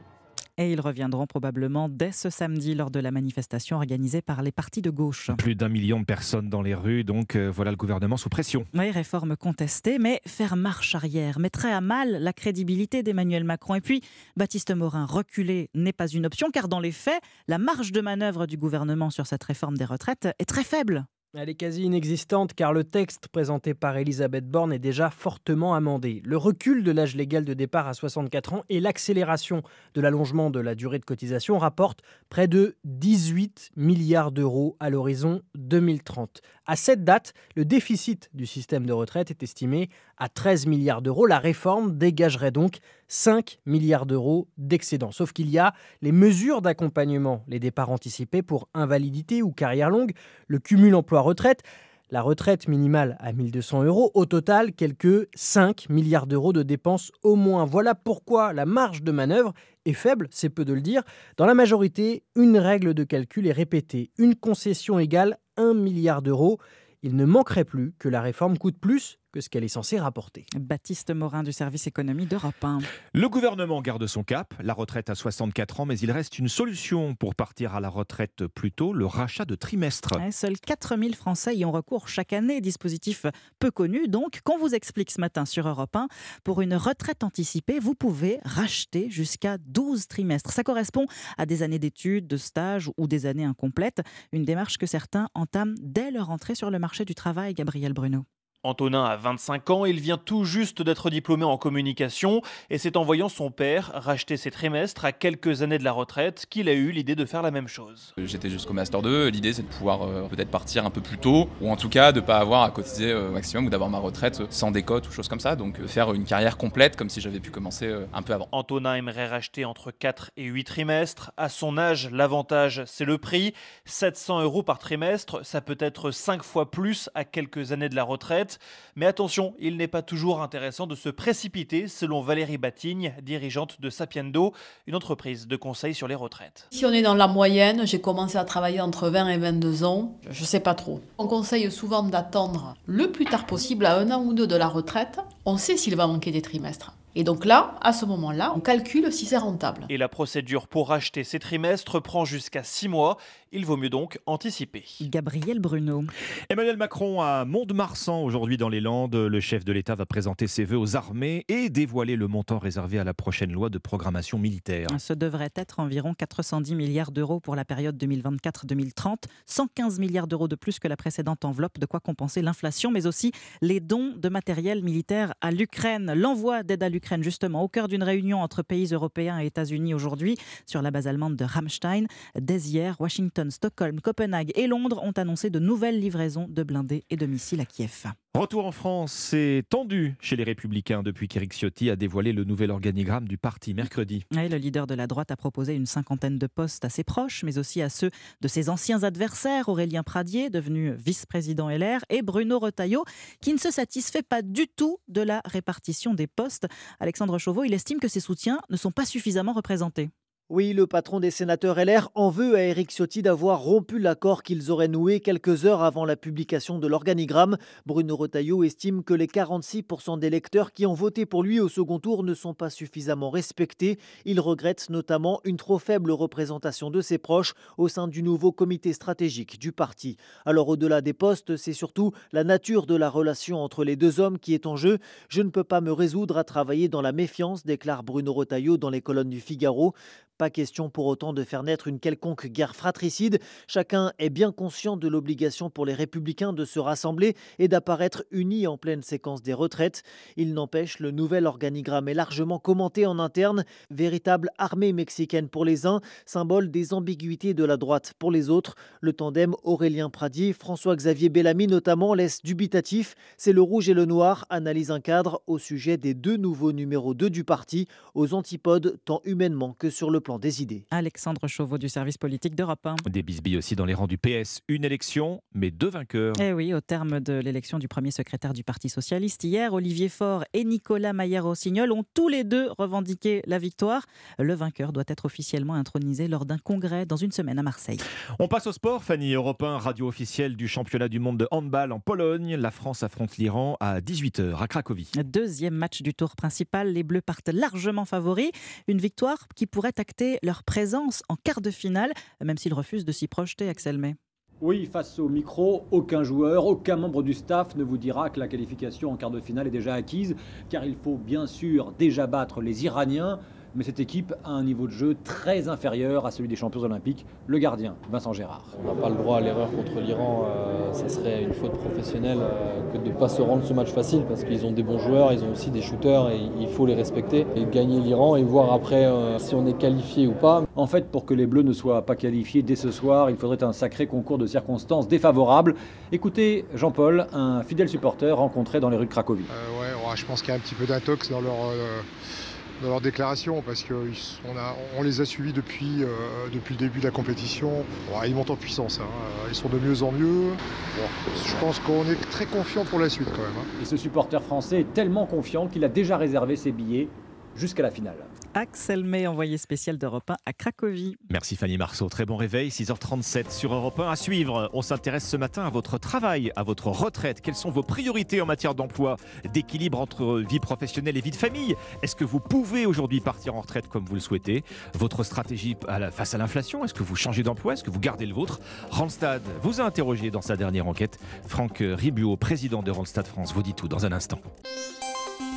[0.57, 4.82] Et ils reviendront probablement dès ce samedi lors de la manifestation organisée par les partis
[4.82, 5.32] de gauche.
[5.38, 8.65] Plus d'un million de personnes dans les rues, donc euh, voilà le gouvernement sous pression.
[8.73, 13.76] Oui, réforme contestée, mais faire marche arrière mettrait à mal la crédibilité d'Emmanuel Macron.
[13.76, 14.02] Et puis,
[14.38, 18.45] Baptiste Morin, reculer n'est pas une option, car dans les faits, la marge de manœuvre
[18.45, 21.06] du gouvernement sur cette réforme des retraites est très faible.
[21.38, 26.22] Elle est quasi inexistante car le texte présenté par Elisabeth Borne est déjà fortement amendé.
[26.24, 29.62] Le recul de l'âge légal de départ à 64 ans et l'accélération
[29.95, 35.41] de l'allongement de la durée de cotisation rapportent près de 18 milliards d'euros à l'horizon
[35.56, 36.41] 2030.
[36.68, 41.26] À cette date, le déficit du système de retraite est estimé à 13 milliards d'euros.
[41.26, 45.11] La réforme dégagerait donc 5 milliards d'euros d'excédent.
[45.11, 50.14] Sauf qu'il y a les mesures d'accompagnement, les départs anticipés pour invalidité ou carrière longue,
[50.48, 51.64] le cumul emploi-retraite,
[52.11, 54.11] la retraite minimale à 1200 euros.
[54.14, 57.65] Au total, quelques 5 milliards d'euros de dépenses au moins.
[57.65, 59.53] Voilà pourquoi la marge de manœuvre
[59.86, 61.03] est faible, c'est peu de le dire.
[61.38, 64.11] Dans la majorité, une règle de calcul est répétée.
[64.18, 66.60] Une concession égale 1 milliard d'euros.
[67.02, 70.45] Il ne manquerait plus que la réforme coûte plus que ce qu'elle est censée rapporter.
[70.57, 72.78] Baptiste Morin du service économie d'Europe 1.
[73.14, 77.16] Le gouvernement garde son cap, la retraite à 64 ans, mais il reste une solution
[77.16, 80.18] pour partir à la retraite plus tôt, le rachat de trimestres.
[80.18, 83.26] Ouais, seuls 4000 Français y ont recours chaque année, dispositif
[83.60, 84.07] peu connu.
[84.07, 86.07] Donc, qu'on vous explique ce matin sur Europe 1,
[86.45, 90.53] pour une retraite anticipée, vous pouvez racheter jusqu'à 12 trimestres.
[90.53, 91.07] Ça correspond
[91.38, 94.02] à des années d'études, de stages ou des années incomplètes.
[94.32, 98.26] Une démarche que certains entament dès leur entrée sur le marché du travail, Gabriel Bruno.
[98.66, 103.04] Antonin a 25 ans, il vient tout juste d'être diplômé en communication et c'est en
[103.04, 106.92] voyant son père racheter ses trimestres à quelques années de la retraite qu'il a eu
[106.92, 108.14] l'idée de faire la même chose.
[108.18, 111.50] J'étais jusqu'au Master 2, l'idée c'est de pouvoir euh, peut-être partir un peu plus tôt
[111.62, 114.00] ou en tout cas de pas avoir à cotiser euh, au maximum ou d'avoir ma
[114.00, 117.22] retraite sans décote ou choses comme ça, donc euh, faire une carrière complète comme si
[117.22, 118.48] j'avais pu commencer euh, un peu avant.
[118.52, 121.32] Antonin aimerait racheter entre 4 et 8 trimestres.
[121.38, 123.54] À son âge, l'avantage, c'est le prix.
[123.86, 128.04] 700 euros par trimestre, ça peut être 5 fois plus à quelques années de la
[128.04, 128.55] retraite.
[128.95, 133.90] Mais attention, il n'est pas toujours intéressant de se précipiter, selon Valérie Batigne, dirigeante de
[133.90, 134.53] Sapiendo,
[134.88, 136.68] une entreprise de conseil sur les retraites.
[136.72, 140.18] Si on est dans la moyenne, j'ai commencé à travailler entre 20 et 22 ans,
[140.30, 141.02] je ne sais pas trop.
[141.18, 144.68] On conseille souvent d'attendre le plus tard possible, à un an ou deux de la
[144.68, 145.19] retraite.
[145.45, 146.94] On sait s'il va manquer des trimestres.
[147.18, 149.86] Et donc là, à ce moment-là, on calcule si c'est rentable.
[149.88, 153.18] Et la procédure pour racheter ces trimestres prend jusqu'à 6 mois.
[153.57, 154.84] Il vaut mieux donc anticiper.
[154.99, 156.03] Gabriel Bruno.
[156.49, 159.15] Emmanuel Macron à Mont-de-Marsan aujourd'hui dans les Landes.
[159.15, 162.99] Le chef de l'État va présenter ses vœux aux armées et dévoiler le montant réservé
[162.99, 164.90] à la prochaine loi de programmation militaire.
[164.98, 170.56] Ce devrait être environ 410 milliards d'euros pour la période 2024-2030, 115 milliards d'euros de
[170.56, 174.84] plus que la précédente enveloppe, de quoi compenser l'inflation, mais aussi les dons de matériel
[174.84, 176.11] militaire à l'Ukraine.
[176.14, 180.36] L'envoi d'aide à l'Ukraine, justement, au cœur d'une réunion entre pays européens et États-Unis aujourd'hui,
[180.65, 182.07] sur la base allemande de Ramstein.
[182.38, 187.16] Dès hier, Washington, Stockholm, Copenhague et Londres ont annoncé de nouvelles livraisons de blindés et
[187.16, 188.06] de missiles à Kiev.
[188.36, 192.70] Retour en France, c'est tendu chez les Républicains depuis qu'Éric Ciotti a dévoilé le nouvel
[192.70, 194.26] organigramme du parti mercredi.
[194.32, 197.58] Le leader de la droite a proposé une cinquantaine de postes à ses proches, mais
[197.58, 198.12] aussi à ceux
[198.42, 203.06] de ses anciens adversaires, Aurélien Pradier, devenu vice-président LR, et Bruno Retailleau,
[203.40, 206.68] qui ne se satisfait pas du tout de la répartition des postes.
[207.00, 210.10] Alexandre Chauveau, il estime que ses soutiens ne sont pas suffisamment représentés.
[210.52, 214.70] Oui, le patron des sénateurs LR en veut à Éric Ciotti d'avoir rompu l'accord qu'ils
[214.70, 217.58] auraient noué quelques heures avant la publication de l'organigramme.
[217.88, 221.98] Bruno Retailleau estime que les 46% des électeurs qui ont voté pour lui au second
[221.98, 223.98] tour ne sont pas suffisamment respectés.
[224.24, 228.94] Il regrette notamment une trop faible représentation de ses proches au sein du nouveau comité
[228.94, 230.16] stratégique du parti.
[230.46, 234.38] Alors au-delà des postes, c'est surtout la nature de la relation entre les deux hommes
[234.38, 235.00] qui est en jeu.
[235.28, 238.92] Je ne peux pas me résoudre à travailler dans la méfiance, déclare Bruno Retailleau dans
[238.92, 239.96] les colonnes du Figaro.
[240.38, 243.40] Pas question pour autant de faire naître une quelconque guerre fratricide.
[243.68, 248.68] Chacun est bien conscient de l'obligation pour les républicains de se rassembler et d'apparaître unis
[248.68, 250.03] en pleine séquence des retraites.
[250.36, 253.64] Il n'empêche, le nouvel organigramme est largement commenté en interne.
[253.91, 258.76] Véritable armée mexicaine pour les uns, symbole des ambiguïtés de la droite pour les autres.
[258.99, 263.16] Le tandem Aurélien Pradier, François-Xavier Bellamy notamment laisse dubitatif.
[263.38, 267.14] C'est le rouge et le noir, analyse un cadre au sujet des deux nouveaux numéros
[267.14, 270.88] 2 du parti, aux antipodes tant humainement que sur le plan des idées.
[270.89, 272.95] Alexandre Chauveau du service politique d'Europe 1.
[273.11, 274.61] Des bisbilles aussi dans les rangs du PS.
[274.68, 276.34] Une élection, mais deux vainqueurs.
[276.41, 280.43] Eh oui, au terme de l'élection du premier secrétaire du Parti socialiste hier, Olivier Faure
[280.53, 284.07] et Nicolas Maillard-Rossignol ont tous les deux revendiqué la victoire.
[284.39, 287.99] Le vainqueur doit être officiellement intronisé lors d'un congrès dans une semaine à Marseille.
[288.39, 289.34] On passe au sport, Fanny.
[289.34, 292.56] Europe 1, radio officielle du championnat du monde de handball en Pologne.
[292.56, 295.11] La France affronte l'Iran à 18h à Cracovie.
[295.23, 298.49] Deuxième match du tour principal, les Bleus partent largement favoris.
[298.88, 302.14] Une victoire qui pourrait acter leur présence en quart de finale,
[302.44, 304.16] même s'ils refusent de s'y projeter, Axel May.
[304.62, 308.48] Oui, face au micro, aucun joueur, aucun membre du staff ne vous dira que la
[308.48, 310.36] qualification en quart de finale est déjà acquise,
[310.70, 313.40] car il faut bien sûr déjà battre les Iraniens,
[313.76, 317.26] mais cette équipe a un niveau de jeu très inférieur à celui des champions olympiques,
[317.47, 318.64] le gardien, Vincent Gérard.
[318.84, 322.39] On n'a pas le droit à l'erreur contre l'Iran, euh, ça serait une faute professionnelle
[322.41, 324.99] euh, que de ne pas se rendre ce match facile parce qu'ils ont des bons
[324.99, 328.43] joueurs, ils ont aussi des shooters et il faut les respecter et gagner l'Iran et
[328.43, 330.64] voir après euh, si on est qualifié ou pas.
[330.76, 333.64] En fait, pour que les Bleus ne soient pas qualifiés dès ce soir, il faudrait
[333.64, 335.76] un sacré concours de circonstances défavorables.
[336.11, 339.43] Écoutez Jean-Paul, un fidèle supporter rencontré dans les rues de Cracovie.
[339.49, 342.02] Euh, ouais, ouais, je pense qu'il y a un petit peu d'intox dans leur, euh,
[342.81, 344.06] dans leur déclaration parce qu'on
[344.97, 346.07] on les a suivis depuis, euh,
[346.53, 347.72] depuis le début de la compétition.
[348.26, 349.07] Ils montent en puissance, hein.
[349.49, 350.52] ils sont de mieux en mieux.
[351.45, 353.57] Je pense qu'on est très confiant pour la suite quand même.
[353.60, 353.81] hein.
[353.81, 357.07] Et ce supporter français est tellement confiant qu'il a déjà réservé ses billets
[357.56, 358.18] jusqu'à la finale.
[358.53, 361.18] Axel May, envoyé spécial d'Europe 1 à Cracovie.
[361.30, 362.07] Merci Fanny Marceau.
[362.07, 364.10] Très bon réveil, 6h37 sur Europe 1.
[364.10, 367.41] À suivre, on s'intéresse ce matin à votre travail, à votre retraite.
[367.41, 369.18] Quelles sont vos priorités en matière d'emploi,
[369.53, 371.76] d'équilibre entre vie professionnelle et vie de famille?
[372.02, 374.64] Est-ce que vous pouvez aujourd'hui partir en retraite comme vous le souhaitez?
[374.98, 375.76] Votre stratégie
[376.11, 377.73] face à l'inflation Est-ce que vous changez d'emploi?
[377.73, 378.61] Est-ce que vous gardez le vôtre?
[378.90, 381.19] Randstad vous a interrogé dans sa dernière enquête.
[381.45, 384.40] Franck Ribuot, président de Randstad France, vous dit tout dans un instant.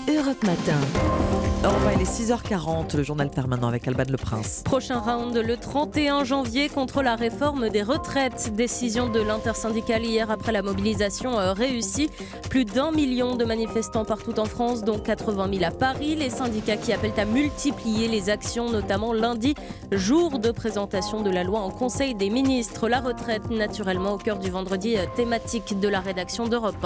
[0.09, 0.81] Europe Matin.
[1.63, 4.63] Europe 1, il est 6h40, le journal permanent avec Alban Le Prince.
[4.65, 8.55] Prochain round le 31 janvier contre la réforme des retraites.
[8.55, 12.09] Décision de l'intersyndicale hier après la mobilisation euh, réussie.
[12.49, 16.15] Plus d'un million de manifestants partout en France, dont 80 000 à Paris.
[16.15, 19.55] Les syndicats qui appellent à multiplier les actions, notamment lundi,
[19.93, 22.89] jour de présentation de la loi en Conseil des ministres.
[22.89, 26.83] La retraite, naturellement, au cœur du vendredi euh, thématique de la rédaction d'Europe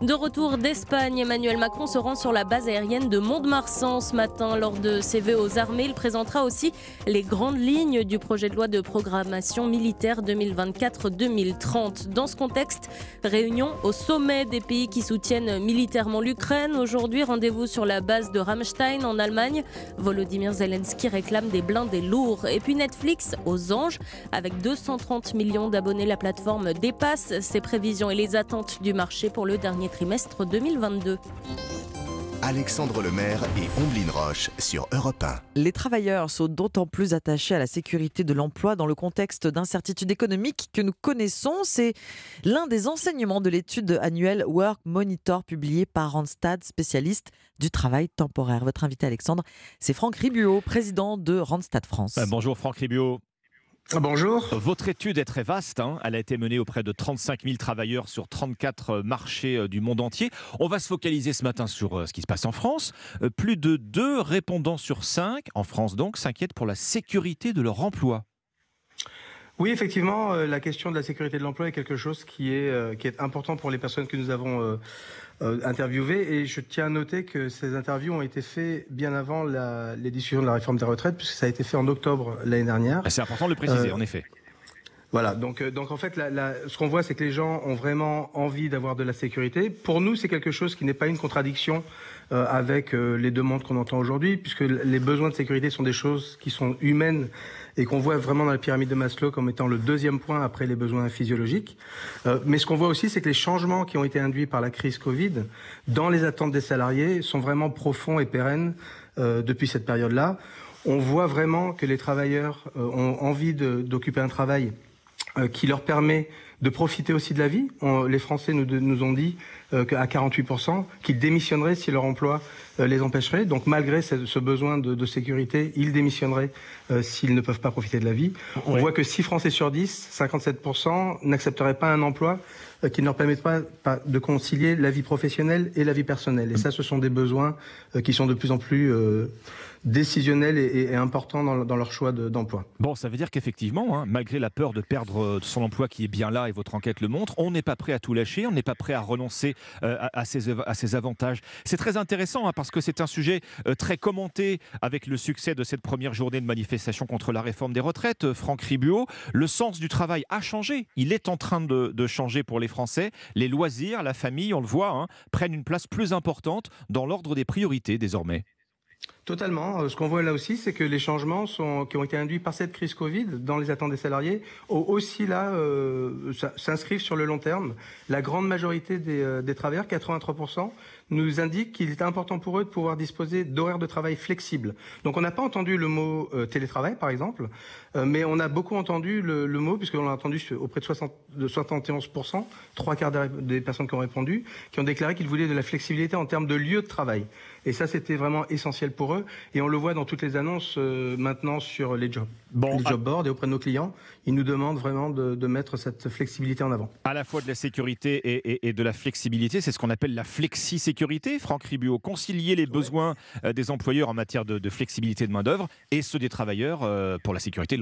[0.00, 0.06] 1.
[0.06, 4.56] De retour d'Espagne, Emmanuel Macron se rend sur la base aérienne de Mont-de-Marsan ce matin.
[4.56, 6.72] Lors de ses vœux aux armées, il présentera aussi
[7.06, 12.08] les grandes lignes du projet de loi de programmation militaire 2024-2030.
[12.10, 12.88] Dans ce contexte,
[13.24, 16.76] réunion au sommet des pays qui soutiennent militairement l'Ukraine.
[16.76, 19.64] Aujourd'hui, rendez-vous sur la base de Ramstein en Allemagne.
[19.98, 22.46] Volodymyr Zelensky réclame des blindés lourds.
[22.46, 23.98] Et puis Netflix aux anges.
[24.32, 29.44] Avec 230 millions d'abonnés, la plateforme dépasse ses prévisions et les attentes du marché pour
[29.44, 31.18] le dernier trimestre 2022.
[32.46, 35.40] Alexandre Lemaire et Omblin Roche sur Europe 1.
[35.54, 40.10] Les travailleurs sont d'autant plus attachés à la sécurité de l'emploi dans le contexte d'incertitude
[40.10, 41.54] économique que nous connaissons.
[41.62, 41.94] C'est
[42.44, 47.30] l'un des enseignements de l'étude annuelle Work Monitor publiée par Randstad, spécialiste
[47.60, 48.62] du travail temporaire.
[48.62, 49.42] Votre invité Alexandre,
[49.80, 52.18] c'est Franck Ribuot, président de Randstad France.
[52.18, 53.20] Euh, bonjour Franck Ribuot.
[53.92, 54.48] Bonjour.
[54.52, 55.78] Votre étude est très vaste.
[55.78, 55.98] hein.
[56.02, 60.00] Elle a été menée auprès de 35 000 travailleurs sur 34 marchés euh, du monde
[60.00, 60.30] entier.
[60.58, 62.92] On va se focaliser ce matin sur euh, ce qui se passe en France.
[63.22, 67.60] Euh, Plus de deux répondants sur cinq, en France donc, s'inquiètent pour la sécurité de
[67.60, 68.24] leur emploi.
[69.58, 72.70] Oui, effectivement, euh, la question de la sécurité de l'emploi est quelque chose qui est,
[72.70, 74.80] euh, qui est important pour les personnes que nous avons
[75.42, 76.34] euh, interviewées.
[76.34, 80.10] Et je tiens à noter que ces interviews ont été faites bien avant la, les
[80.10, 83.02] discussions de la réforme des retraites, puisque ça a été fait en octobre l'année dernière.
[83.08, 84.24] C'est important de le préciser, Euh, en effet.
[85.12, 87.62] Voilà, donc, euh, donc en fait, la, la- ce qu'on voit, c'est que les gens
[87.64, 89.70] ont vraiment envie d'avoir de la sécurité.
[89.70, 91.84] Pour nous, c'est quelque chose qui n'est pas une contradiction
[92.32, 95.92] euh, avec euh, les demandes qu'on entend aujourd'hui, puisque les besoins de sécurité sont des
[95.92, 97.28] choses qui sont humaines
[97.76, 100.66] et qu'on voit vraiment dans la pyramide de Maslow comme étant le deuxième point après
[100.66, 101.76] les besoins physiologiques.
[102.26, 104.60] Euh, mais ce qu'on voit aussi, c'est que les changements qui ont été induits par
[104.60, 105.44] la crise Covid
[105.88, 108.74] dans les attentes des salariés sont vraiment profonds et pérennes
[109.16, 110.38] euh, depuis cette période-là.
[110.86, 114.72] On voit vraiment que les travailleurs euh, ont envie d'occuper un travail
[115.38, 116.28] euh, qui leur permet
[116.62, 117.68] de profiter aussi de la vie.
[118.08, 119.36] Les Français nous, nous ont dit
[119.74, 122.40] euh, qu'à 48%, qu'ils démissionneraient si leur emploi
[122.80, 123.44] euh, les empêcherait.
[123.44, 126.50] Donc malgré ce, besoin de, de sécurité, ils démissionneraient
[126.90, 128.32] euh, s'ils ne peuvent pas profiter de la vie.
[128.66, 128.80] On Ouais.
[128.80, 132.38] voit que 6 Français sur 10, 57%, n'accepteraient pas un emploi
[132.84, 136.04] euh, qui ne leur permettra pas, pas de concilier la vie professionnelle et la vie
[136.04, 136.52] personnelle.
[136.52, 137.56] Et ça, ce sont des besoins
[137.96, 138.92] euh, qui sont de plus en plus
[139.84, 142.64] décisionnels et, et- importants dans, leur choix de- d'emploi.
[142.80, 146.04] Bon, ça veut dire qu'effectivement, hein, malgré la peur de perdre euh, son emploi qui
[146.04, 148.46] est bien là et votre enquête le montre, on n'est pas prêt à tout lâcher,
[148.46, 151.40] on n'est pas prêt à renoncer euh, à, à ses, à ses avantages.
[151.64, 155.54] C'est très intéressant hein, parce que c'est un sujet euh, très commenté avec le succès
[155.54, 158.32] de cette première journée de manifestation contre la réforme des retraites.
[158.32, 160.86] Franck Ribuot, le sens du travail a changé.
[160.96, 163.10] Il est en train de, de changer pour les Français.
[163.34, 167.34] Les loisirs, la famille, on le voit, hein, prennent une place plus importante dans l'ordre
[167.34, 168.44] des priorités désormais.
[169.24, 169.80] Totalement.
[169.80, 172.38] Euh, Ce qu'on voit là aussi, c'est que les changements sont, qui ont été induits
[172.38, 177.24] par cette crise Covid dans les attentes des salariés aussi là euh, s'inscrivent sur le
[177.24, 177.74] long terme.
[178.08, 180.70] La grande majorité des, euh, des travailleurs, 83%,
[181.10, 184.74] nous indiquent qu'il est important pour eux de pouvoir disposer d'horaires de travail flexibles.
[185.04, 187.48] Donc on n'a pas entendu le mot euh, télétravail, par exemple,
[187.94, 191.48] mais on a beaucoup entendu le, le mot, puisqu'on l'a entendu auprès de, 60, de
[191.48, 192.44] 71%,
[192.74, 196.16] trois quarts des, personnes qui ont répondu, qui ont déclaré qu'ils voulaient de la flexibilité
[196.16, 197.26] en termes de lieu de travail.
[197.66, 199.24] Et ça, c'était vraiment essentiel pour eux.
[199.54, 203.00] Et on le voit dans toutes les annonces euh, maintenant sur les jobs, les job
[203.02, 203.94] boards et auprès de nos clients.
[204.26, 206.90] Ils nous demandent vraiment de, de mettre cette flexibilité en avant.
[207.04, 209.60] à la fois de la sécurité et, et- et de la flexibilité.
[209.62, 211.38] C'est ce qu'on appelle la flexi-sécurité.
[211.38, 213.14] Franck Ribuot, concilier les besoins
[213.44, 217.16] euh, des employeurs en matière de, de flexibilité de main-d'œuvre et ceux des travailleurs euh,
[217.22, 217.80] pour la sécurité de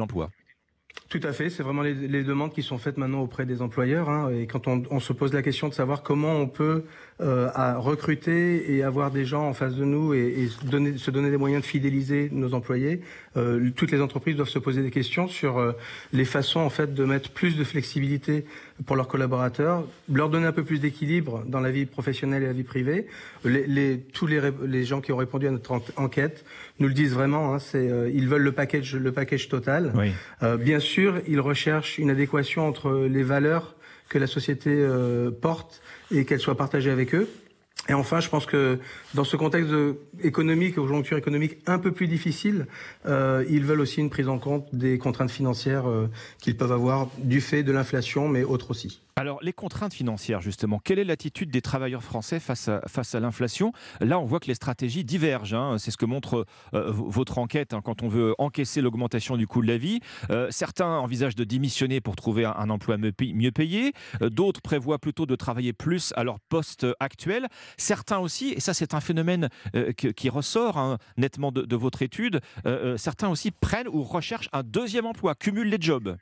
[1.09, 4.09] Tout à fait, c'est vraiment les, demandes qui sont faites maintenant auprès des employeurs.
[4.09, 4.31] hein.
[4.31, 6.85] et quand on se pose la question de savoir comment on peut
[7.21, 10.97] euh, à recruter et avoir des gens en face de nous et, et se donner,
[10.99, 13.01] se donner des moyens de fidéliser nos employés,
[13.37, 15.73] euh, toutes les entreprises doivent se poser des questions sur euh,
[16.13, 18.45] les façons en fait de mettre plus de flexibilité
[18.87, 22.53] pour leurs collaborateurs, leur donner un peu plus d'équilibre dans la vie professionnelle et la
[22.53, 23.07] vie privée.
[23.45, 26.45] Les, les- tous les, les gens qui ont répondu à notre en- enquête
[26.81, 27.55] nous le disent vraiment.
[27.55, 29.93] hein, c'est euh, ils veulent le package, le package total.
[30.43, 33.77] Euh, bien sûr, ils recherchent une adéquation entre les valeurs
[34.09, 35.81] que la société euh, porte
[36.13, 37.29] et qu'elles soient partagées avec eux.
[37.89, 38.79] Et enfin, je pense que
[39.15, 39.73] dans ce contexte
[40.23, 42.67] économique, aux conjoncture économique un peu plus difficile,
[43.07, 46.07] euh, ils veulent aussi une prise en compte des contraintes financières euh,
[46.39, 49.01] qu'ils peuvent avoir du fait de l'inflation, mais autres aussi.
[49.15, 53.73] Alors, les contraintes financières, justement, quelle est l'attitude des travailleurs français face à, l'inflation?
[54.01, 55.55] Là, on voit que les stratégies divergent.
[55.55, 55.77] hein.
[55.79, 59.61] C'est ce que montre euh, votre enquête hein, quand on veut encaisser l'augmentation du coût
[59.61, 60.01] de la vie.
[60.31, 63.93] Euh, certains envisagent de démissionner pour trouver un, emploi mieux pay- mieux payé.
[64.23, 67.49] Euh, D'autres prévoient plutôt de travailler plus à leur poste actuel.
[67.77, 69.51] Certains aussi, et ça c'est un phénomène
[70.17, 72.41] qui ressort hein, nettement de, de votre étude,
[72.97, 76.17] certains aussi prennent ou recherchent un deuxième emploi, cumulent les jobs.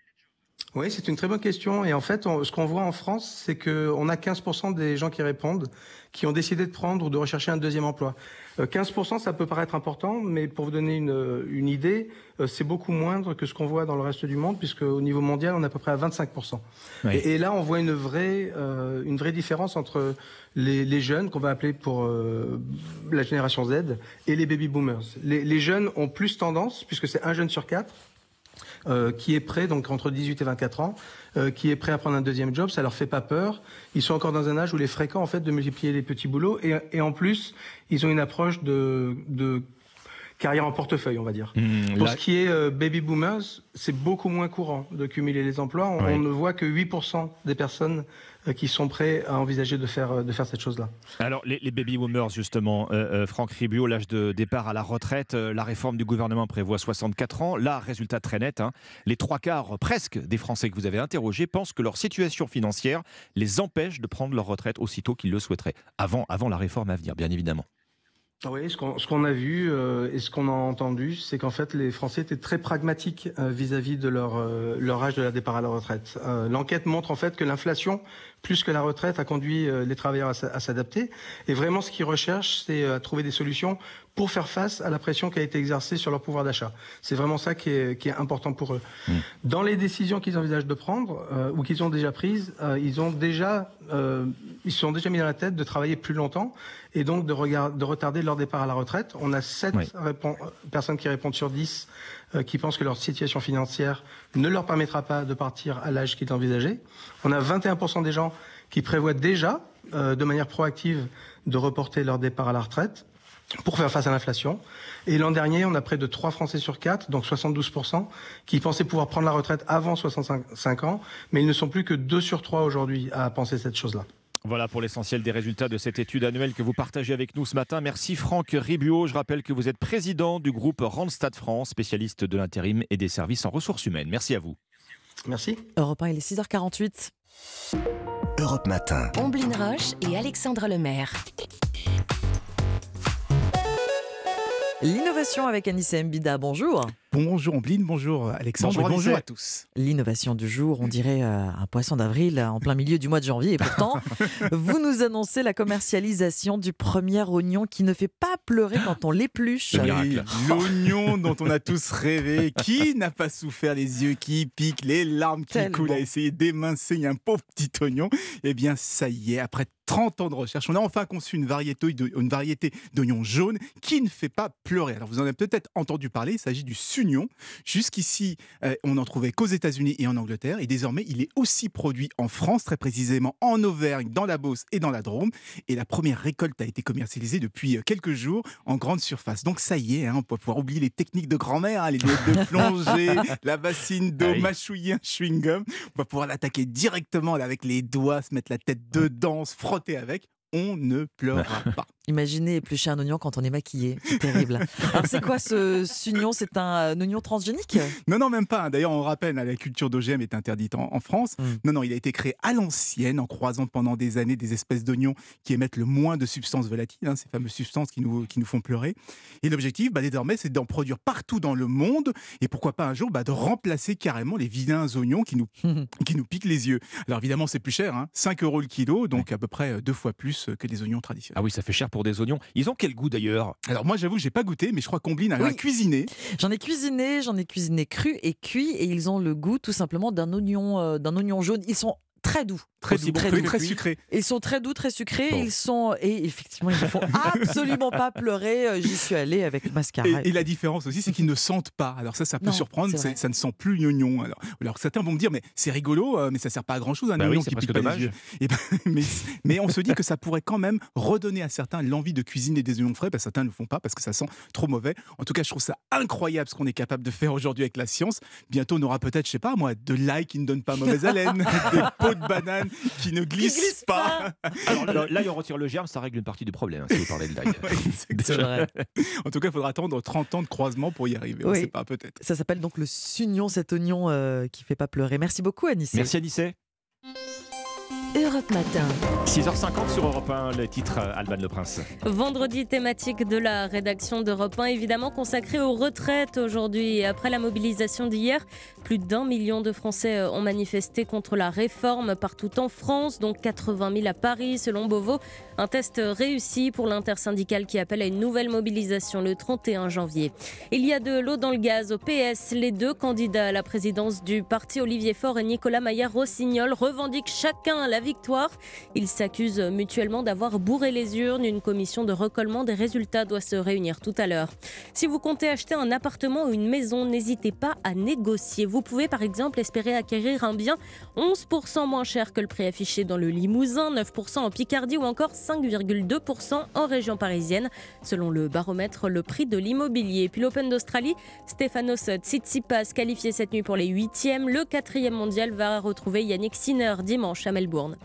[0.76, 1.84] Oui, c'est une très bonne question.
[1.84, 5.10] Et en fait, on- ce qu'on voit en France, c'est qu'on a 15% des gens
[5.10, 5.66] qui répondent
[6.12, 8.14] qui ont décidé de prendre ou de rechercher un deuxième emploi.
[8.58, 12.08] Euh, 15%, ça peut paraître important, mais pour vous donner une, une idée,
[12.40, 15.00] euh, c'est beaucoup moindre que ce qu'on voit dans le reste du monde, puisque au
[15.00, 16.60] niveau mondial, on est à peu près à 25%.
[17.04, 17.14] Oui.
[17.16, 20.14] Et, et là, on voit une vraie, euh, une vraie différence entre
[20.56, 22.60] les, les jeunes, qu'on va appeler pour euh,
[23.12, 25.02] la génération Z, et les baby boomers.
[25.22, 27.94] Les, les jeunes ont plus tendance, puisque c'est un jeune sur quatre,
[28.88, 30.94] euh, qui est prêt, donc entre 18 et 24 ans,
[31.36, 33.60] euh, qui est prêt à prendre un deuxième job, ça leur fait pas peur.
[33.94, 36.02] Ils sont encore dans un âge où il est fréquent en fait de multiplier les
[36.02, 37.54] petits boulots et, et en plus
[37.90, 39.62] ils ont une approche de, de
[40.38, 41.52] carrière en portefeuille, on va dire.
[41.56, 43.42] Mmh, Pour là- ce qui est euh, baby boomers,
[43.74, 45.86] c'est beaucoup moins courant de cumuler les emplois.
[45.88, 46.14] On, Ouais.
[46.14, 48.04] on ne voit que 8% des personnes
[48.56, 50.88] qui sont prêts à envisager de faire, euh, cette chose-là.
[51.18, 55.34] Alors, les, baby boomers, justement, euh, euh, Franck Ribuot, l'âge de départ à la retraite,
[55.34, 57.56] euh, la réforme du gouvernement prévoit 64 ans.
[57.56, 58.72] Là, résultat très net, hein,
[59.06, 62.46] les trois quarts euh, presque des Français que vous avez interrogés pensent que leur situation
[62.46, 63.02] financière
[63.36, 66.96] les empêche de prendre leur retraite aussitôt qu'ils le souhaiteraient, avant, avant la réforme à
[66.96, 67.66] venir, bien évidemment.
[68.48, 71.90] Oui, ce qu'on a vu euh, et ce qu'on a entendu, c'est qu'en fait les
[71.90, 75.60] Français étaient très pragmatiques euh, vis-à-vis de leur euh, leur âge de la départ à
[75.60, 76.18] la retraite.
[76.24, 78.00] Euh, L'enquête montre en fait que l'inflation,
[78.40, 81.10] plus que la retraite, a conduit euh, les travailleurs à, s'a- à s'adapter.
[81.48, 83.76] Et vraiment, ce qu'ils recherchent, c'est euh, trouver des solutions
[84.14, 86.72] pour faire face à la pression qui a été exercée sur leur pouvoir d'achat.
[87.02, 88.80] C'est vraiment ça qui est, qui est important pour eux.
[89.44, 93.02] Dans les décisions qu'ils envisagent de prendre euh, ou qu'ils ont déjà prises, euh, ils
[93.02, 94.24] ont déjà, euh,
[94.64, 96.54] ils se sont déjà mis dans la tête de travailler plus longtemps
[96.94, 99.14] et donc de, regard- de retarder leur départ à la retraite.
[99.20, 99.74] On a 7
[100.70, 101.88] personnes qui répondent sur 10
[102.34, 104.02] euh, qui pensent que leur situation financière
[104.34, 106.80] ne leur permettra pas de partir à l'âge qui est envisagé.
[107.24, 108.32] On a 21% des gens
[108.70, 109.60] qui prévoient déjà,
[109.94, 111.06] euh, de manière proactive,
[111.46, 113.06] de reporter leur départ à la retraite.
[113.64, 114.60] pour faire face à l'inflation.
[115.08, 118.06] Et l'an dernier, on a près de 3 Français sur 4, donc 72%,
[118.46, 121.00] qui pensaient pouvoir prendre la retraite avant 65 ans,
[121.32, 124.04] mais ils ne sont plus que 2 sur 3 aujourd'hui à penser cette chose-là.
[124.44, 127.54] Voilà pour l'essentiel des résultats de cette étude annuelle que vous partagez avec nous ce
[127.54, 127.80] matin.
[127.80, 129.06] Merci Franck Ribuot.
[129.06, 133.08] Je rappelle que vous êtes président du groupe Randstad France, spécialiste de l'intérim et des
[133.08, 134.08] services en ressources humaines.
[134.08, 134.56] Merci à vous.
[135.26, 135.58] Merci.
[135.76, 137.10] Europe 1, il est 6h48.
[138.38, 139.12] Europe Matin.
[139.18, 141.12] Omblin Roche et Alexandre Lemaire.
[144.82, 146.86] L'innovation avec Anissa Mbida, bonjour.
[147.12, 149.66] Bonjour Ombline, bonjour Alexandre, Bonjour, à tous.
[149.74, 153.18] L'innovation du jour, on dirait euh, un poisson d'avril euh, en plein milieu du mois
[153.18, 153.54] de janvier.
[153.54, 154.00] Et pourtant,
[154.52, 159.10] vous nous annoncez la commercialisation du premier oignon qui ne fait pas pleurer quand on
[159.10, 159.74] l'épluche.
[159.82, 162.52] Oui, L'oignon dont on a tous rêvé.
[162.62, 165.78] Qui n'a pas souffert les yeux qui piquent, les larmes qui Tellement.
[165.78, 168.08] coulent à essayer d'émincer un pauvre petit oignon
[168.44, 171.46] Eh bien, ça y est, après 30 ans de recherche, on a enfin conçu une
[171.46, 174.94] variété une variété d'oignons jaunes qui ne fait pas pleurer.
[174.94, 176.74] Alors, vous en avez peut-être entendu parler, il s'agit du
[177.64, 180.58] Jusqu'ici, euh, on n'en trouvait qu'aux États-Unis et en Angleterre.
[180.60, 184.64] Et désormais, il est aussi produit en France, très précisément en Auvergne, dans la Beauce
[184.72, 185.30] et dans la Drôme.
[185.68, 189.44] Et la première récolte a été commercialisée depuis euh, quelques jours en grande surface.
[189.44, 191.98] Donc ça y est, hein, on peut pouvoir oublier les techniques de grand-mère, hein, les
[191.98, 193.14] lunettes de plongée,
[193.44, 194.40] la bassine d'eau, Ah oui.
[194.40, 195.64] mâchouiller un chewing-gum.
[195.66, 199.54] On va pouvoir l'attaquer directement là, avec les doigts, se mettre la tête dedans, se
[199.54, 200.28] frotter avec.
[200.52, 201.86] On ne pleurera pas.
[202.08, 203.98] Imaginez éplucher un oignon quand on est maquillé.
[204.04, 204.58] C'est terrible.
[204.92, 207.78] Alors, c'est quoi ce sugnon C'est un, euh, oignon transgénique?
[208.08, 208.70] Non, non, même pas.
[208.70, 211.36] D'ailleurs, on rappelle, hein, la culture d'OGM est interdite en, en France.
[211.38, 211.44] Mm.
[211.64, 214.82] Non, non, il a été créé à l'ancienne en croisant pendant des années des espèces
[214.82, 215.14] d'oignons
[215.44, 218.46] qui émettent le moins de substances volatiles, hein, ces fameuses substances qui nous, qui nous
[218.46, 218.94] font pleurer.
[219.42, 222.94] Et l'objectif, bah, désormais, c'est d'en produire partout dans le monde et pourquoi pas un
[222.94, 225.48] jour bah, de remplacer carrément les vilains oignons qui nous,
[226.06, 226.80] qui nous piquent les yeux.
[227.06, 229.80] Alors évidemment, c'est plus cher, hein, 5 euros le kilo, donc à peu près euh,
[229.80, 231.38] deux fois plus euh, que des oignons traditionnels.
[231.38, 232.38] Ah oui, ça fait cher pour des oignons.
[232.54, 235.32] Ils ont quel goût d'ailleurs Alors moi, j'avoue, j'ai pas goûté, mais je crois qu'Ombline
[235.32, 235.56] a Oui.
[235.56, 236.06] cuisiné.
[236.38, 239.72] J'en ai cuisiné, j'en ai cuisiné cru et cuit, et ils ont le goût tout
[239.72, 241.62] simplement d'un oignon, euh, d'un oignon jaune.
[241.68, 242.60] Ils sont très doux.
[242.80, 243.46] Très doux, très très, doux.
[243.46, 243.98] très sucré.
[244.10, 245.28] Ils sont très doux, très sucrés.
[245.32, 245.42] Bon.
[245.44, 247.00] Ils sont et effectivement, ils ne font
[247.34, 248.68] absolument pas pleurer.
[248.68, 250.08] Euh, J'y suis allée avec le mascara.
[250.08, 251.94] Et, et la différence aussi, c'est qu'ils ne sentent pas.
[251.98, 252.90] Alors ça, ça peut Non, surprendre.
[252.92, 253.16] c'est c'est- vrai.
[253.16, 254.22] Ça ne sent plus l'oignon.
[254.22, 256.78] Alors, alors certains vont me dire, mais c'est rigolo, euh, mais ça sert pas à
[256.80, 258.00] grand chose un Bah oui, oignon c'est qui pique pas les dommage.
[258.00, 258.10] yeux.
[258.40, 258.56] Et ben,
[258.86, 259.02] mais,
[259.44, 262.62] mais on se dit que ça pourrait quand même redonner à certains l'envie de cuisiner
[262.62, 263.10] des oignons frais.
[263.10, 264.94] Parce que certains ne le font pas parce que ça sent trop mauvais.
[265.18, 267.76] En tout cas, je trouve ça incroyable ce qu'on est capable de faire aujourd'hui avec
[267.76, 268.20] la science.
[268.48, 271.04] Bientôt, on aura peut-être, je sais pas moi, de l'ail qui ne donne pas mauvaise
[271.04, 271.82] haleine, des
[272.14, 272.68] de banane
[273.00, 274.32] qui ne glissent, glissent pas.
[274.66, 276.96] Alors là, là, on retire le germe, ça règle une partie du problème, hein, si
[276.98, 277.46] vous parlez de l'ail.
[278.40, 278.66] Vrai.
[279.24, 281.44] En tout cas, il faudra attendre 30 ans de croisement pour y arriver.
[281.44, 281.60] On Oui.
[281.62, 282.18] sait pas, peut-être.
[282.22, 285.18] Ça s'appelle donc le sugnon, cet oignon euh, qui fait pas pleurer.
[285.18, 285.96] Merci beaucoup, Anissé.
[285.96, 286.54] Merci Anissé.
[288.24, 288.86] Europe Matin.
[289.24, 291.80] 6h50 sur Europe 1, le titre euh, Alban Le Prince.
[292.02, 297.04] Vendredi thématique de la rédaction d'Europe 1, évidemment consacré aux retraites aujourd'hui.
[297.04, 298.44] Après la mobilisation d'hier,
[298.84, 303.32] plus d'un million de Français euh, ont manifesté contre la réforme partout en France, dont
[303.32, 305.18] 80 000 à Paris, selon Beauvau.
[305.56, 310.32] Un test réussi pour l'intersyndicale qui appelle à une nouvelle mobilisation le 31 janvier.
[310.72, 312.52] Il y a de l'eau dans le gaz au PS.
[312.52, 317.86] Les deux candidats à la présidence du parti, Olivier Faure et Nicolas Maillard-Rossignol, revendiquent chacun
[317.86, 318.00] la
[318.94, 321.44] Ils s'accusent mutuellement d'avoir bourré les urnes.
[321.44, 324.48] Une commission de recollement des résultats doit se réunir tout à l'heure.
[324.94, 328.66] Si vous comptez acheter un appartement ou une maison, n'hésitez pas à négocier.
[328.66, 330.76] Vous pouvez par exemple espérer acquérir un bien
[331.16, 335.32] 11% moins cher que le prix affiché dans le Limousin, 9% en Picardie ou encore
[335.32, 337.68] 5,2% en région parisienne.
[338.02, 340.28] Selon le baromètre, le prix de l'immobilier.
[340.28, 341.14] Puis l'Open d'Australie,
[341.46, 344.48] Stefanos Tsitsipas qualifié cette nuit pour les huitièmes.
[344.48, 347.96] Le quatrième mondial va retrouver Yannick Sinner dimanche à Melbourne.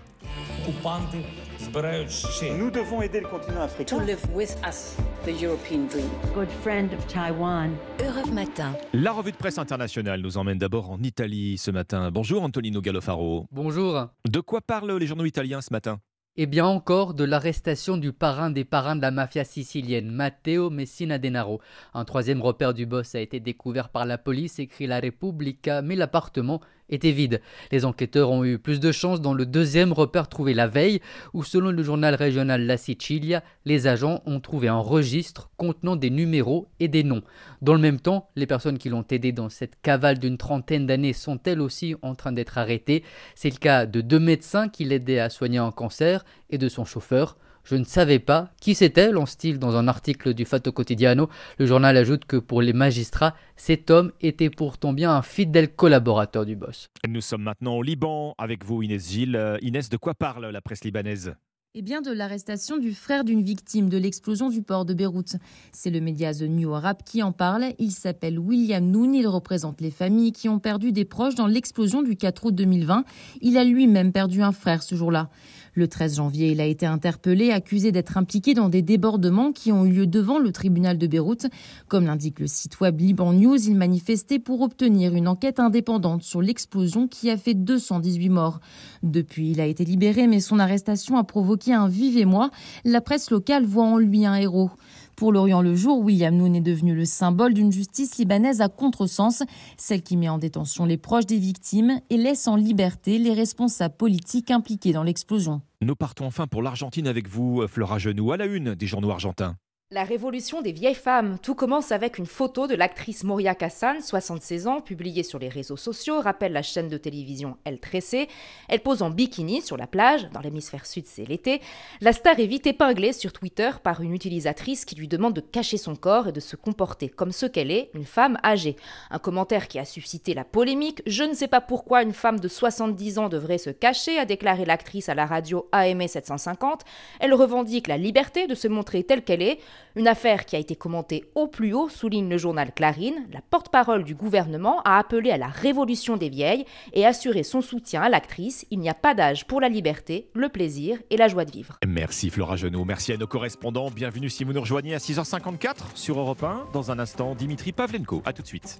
[2.57, 3.97] Nous devons aider le continent africain.
[3.97, 4.95] to live with us
[5.26, 6.10] the European dream.
[6.34, 7.72] Good friend of Taiwan.
[7.99, 8.73] Europe Matin.
[8.93, 12.11] La revue de presse internationale nous emmène d'abord en Italie ce matin.
[12.11, 13.45] Bonjour Antonino Gallofaro.
[13.52, 14.07] Bonjour.
[14.27, 15.99] De quoi parlent les journaux italiens ce matin?
[16.38, 21.18] Et bien encore de l'arrestation du parrain des parrains de la mafia sicilienne, Matteo Messina
[21.18, 21.61] Denaro.
[21.93, 25.95] Un troisième repère du boss a été découvert par la police, écrit la Repubblica, mais
[25.95, 26.60] l'appartement
[26.90, 27.41] était vide.
[27.72, 31.02] Les enquêteurs ont eu plus de chance dans le deuxième repère trouvé la veille,
[31.34, 36.10] où selon le journal régional La Sicilia, les agents ont trouvé un registre contenant des
[36.10, 37.24] numéros et des noms.
[37.62, 41.14] Dans le même temps, les personnes qui l'ont aidé dans cette cavale d'une trentaine d'années
[41.14, 43.03] sont elles aussi en train d'être arrêtées?
[43.36, 46.86] C'est le cas de deux médecins qui l'aidaient à soigner un cancer et de son
[46.86, 47.38] chauffeur.
[47.65, 51.29] Je ne savais pas qui c'était, lance-t-il dans un article du Fatto Quotidiano.
[51.57, 56.45] Le journal ajoute que pour les magistrats, cet homme était pourtant bien un fidèle collaborateur
[56.45, 56.89] du boss.
[57.07, 59.35] Nous sommes maintenant au Liban avec vous Inès Gilles.
[59.35, 61.33] Euh, Inès, de quoi parle la presse libanaise?
[61.77, 65.35] Et bien de l'arrestation du frère d'une victime de l'explosion du port de Beyrouth.
[65.73, 67.73] C'est le média The New Arab qui en parle.
[67.79, 69.11] Il s'appelle William Noon.
[69.13, 73.03] Il représente les familles qui ont perdu des proches dans l'explosion du 4 août 2020.
[73.41, 75.29] Il a lui-même perdu un frère ce jour-là.
[75.77, 79.84] Le 13 janvier, il a été interpellé, accusé d'être impliqué dans des débordements qui ont
[79.84, 81.47] eu lieu devant le tribunal de Beyrouth.
[81.89, 86.41] Comme l'indique le site web Liban News, il manifestait pour obtenir une enquête indépendante sur
[86.41, 88.61] l'explosion qui a fait 218 morts.
[89.03, 92.52] Depuis, il a été libéré, mais son arrestation a provoqué un vif émoi.
[92.85, 94.72] La presse locale voit en lui un héros.
[95.15, 99.43] Pour l'Orient le jour, William Noun est devenu le symbole d'une justice libanaise à contresens,
[99.77, 103.95] celle qui met en détention les proches des victimes et laisse en liberté les responsables
[103.95, 105.61] politiques impliqués dans l'explosion.
[105.81, 109.55] Nous partons enfin pour l'Argentine avec vous, Flora Genoux, à la une des journaux argentins.
[109.95, 111.38] La révolution des vieilles femmes.
[111.41, 115.77] Tout commence avec une photo de l'actrice Moria Kassan, 76 ans, publiée sur les réseaux
[115.77, 118.27] sociaux, rappelle la chaîne de télévision El Tressé.
[118.67, 121.61] Elle pose en bikini sur la plage, dans l'hémisphère sud c'est l'été.
[122.01, 125.77] La star est vite épinglée sur Twitter par une utilisatrice qui lui demande de cacher
[125.77, 128.76] son corps et de se comporter comme ce qu'elle est, une femme âgée.
[129.11, 131.03] Un commentaire qui a suscité la polémique.
[131.05, 134.65] Je ne sais pas pourquoi une femme de 70 ans devrait se cacher, a déclaré
[134.65, 136.81] l'actrice à la radio AM 750.
[137.22, 139.59] Elle revendique la liberté de se montrer telle qu'elle est.
[139.95, 143.28] Une affaire qui a été commentée au plus haut, souligne le journal Clarine.
[143.32, 148.02] La porte-parole du gouvernement a appelé à la révolution des vieilles et assuré son soutien
[148.02, 148.66] à l'actrice.
[148.72, 151.78] Il n'y a pas d'âge pour la liberté, le plaisir et la joie de vivre.
[151.86, 153.90] Merci Flora Genot, merci à nos correspondants.
[153.90, 156.68] Bienvenue si vous nous rejoignez à 6h54 sur Europe 1.
[156.74, 158.22] Dans un instant, Dimitri Pavlenko.
[158.26, 158.74] A tout de suite.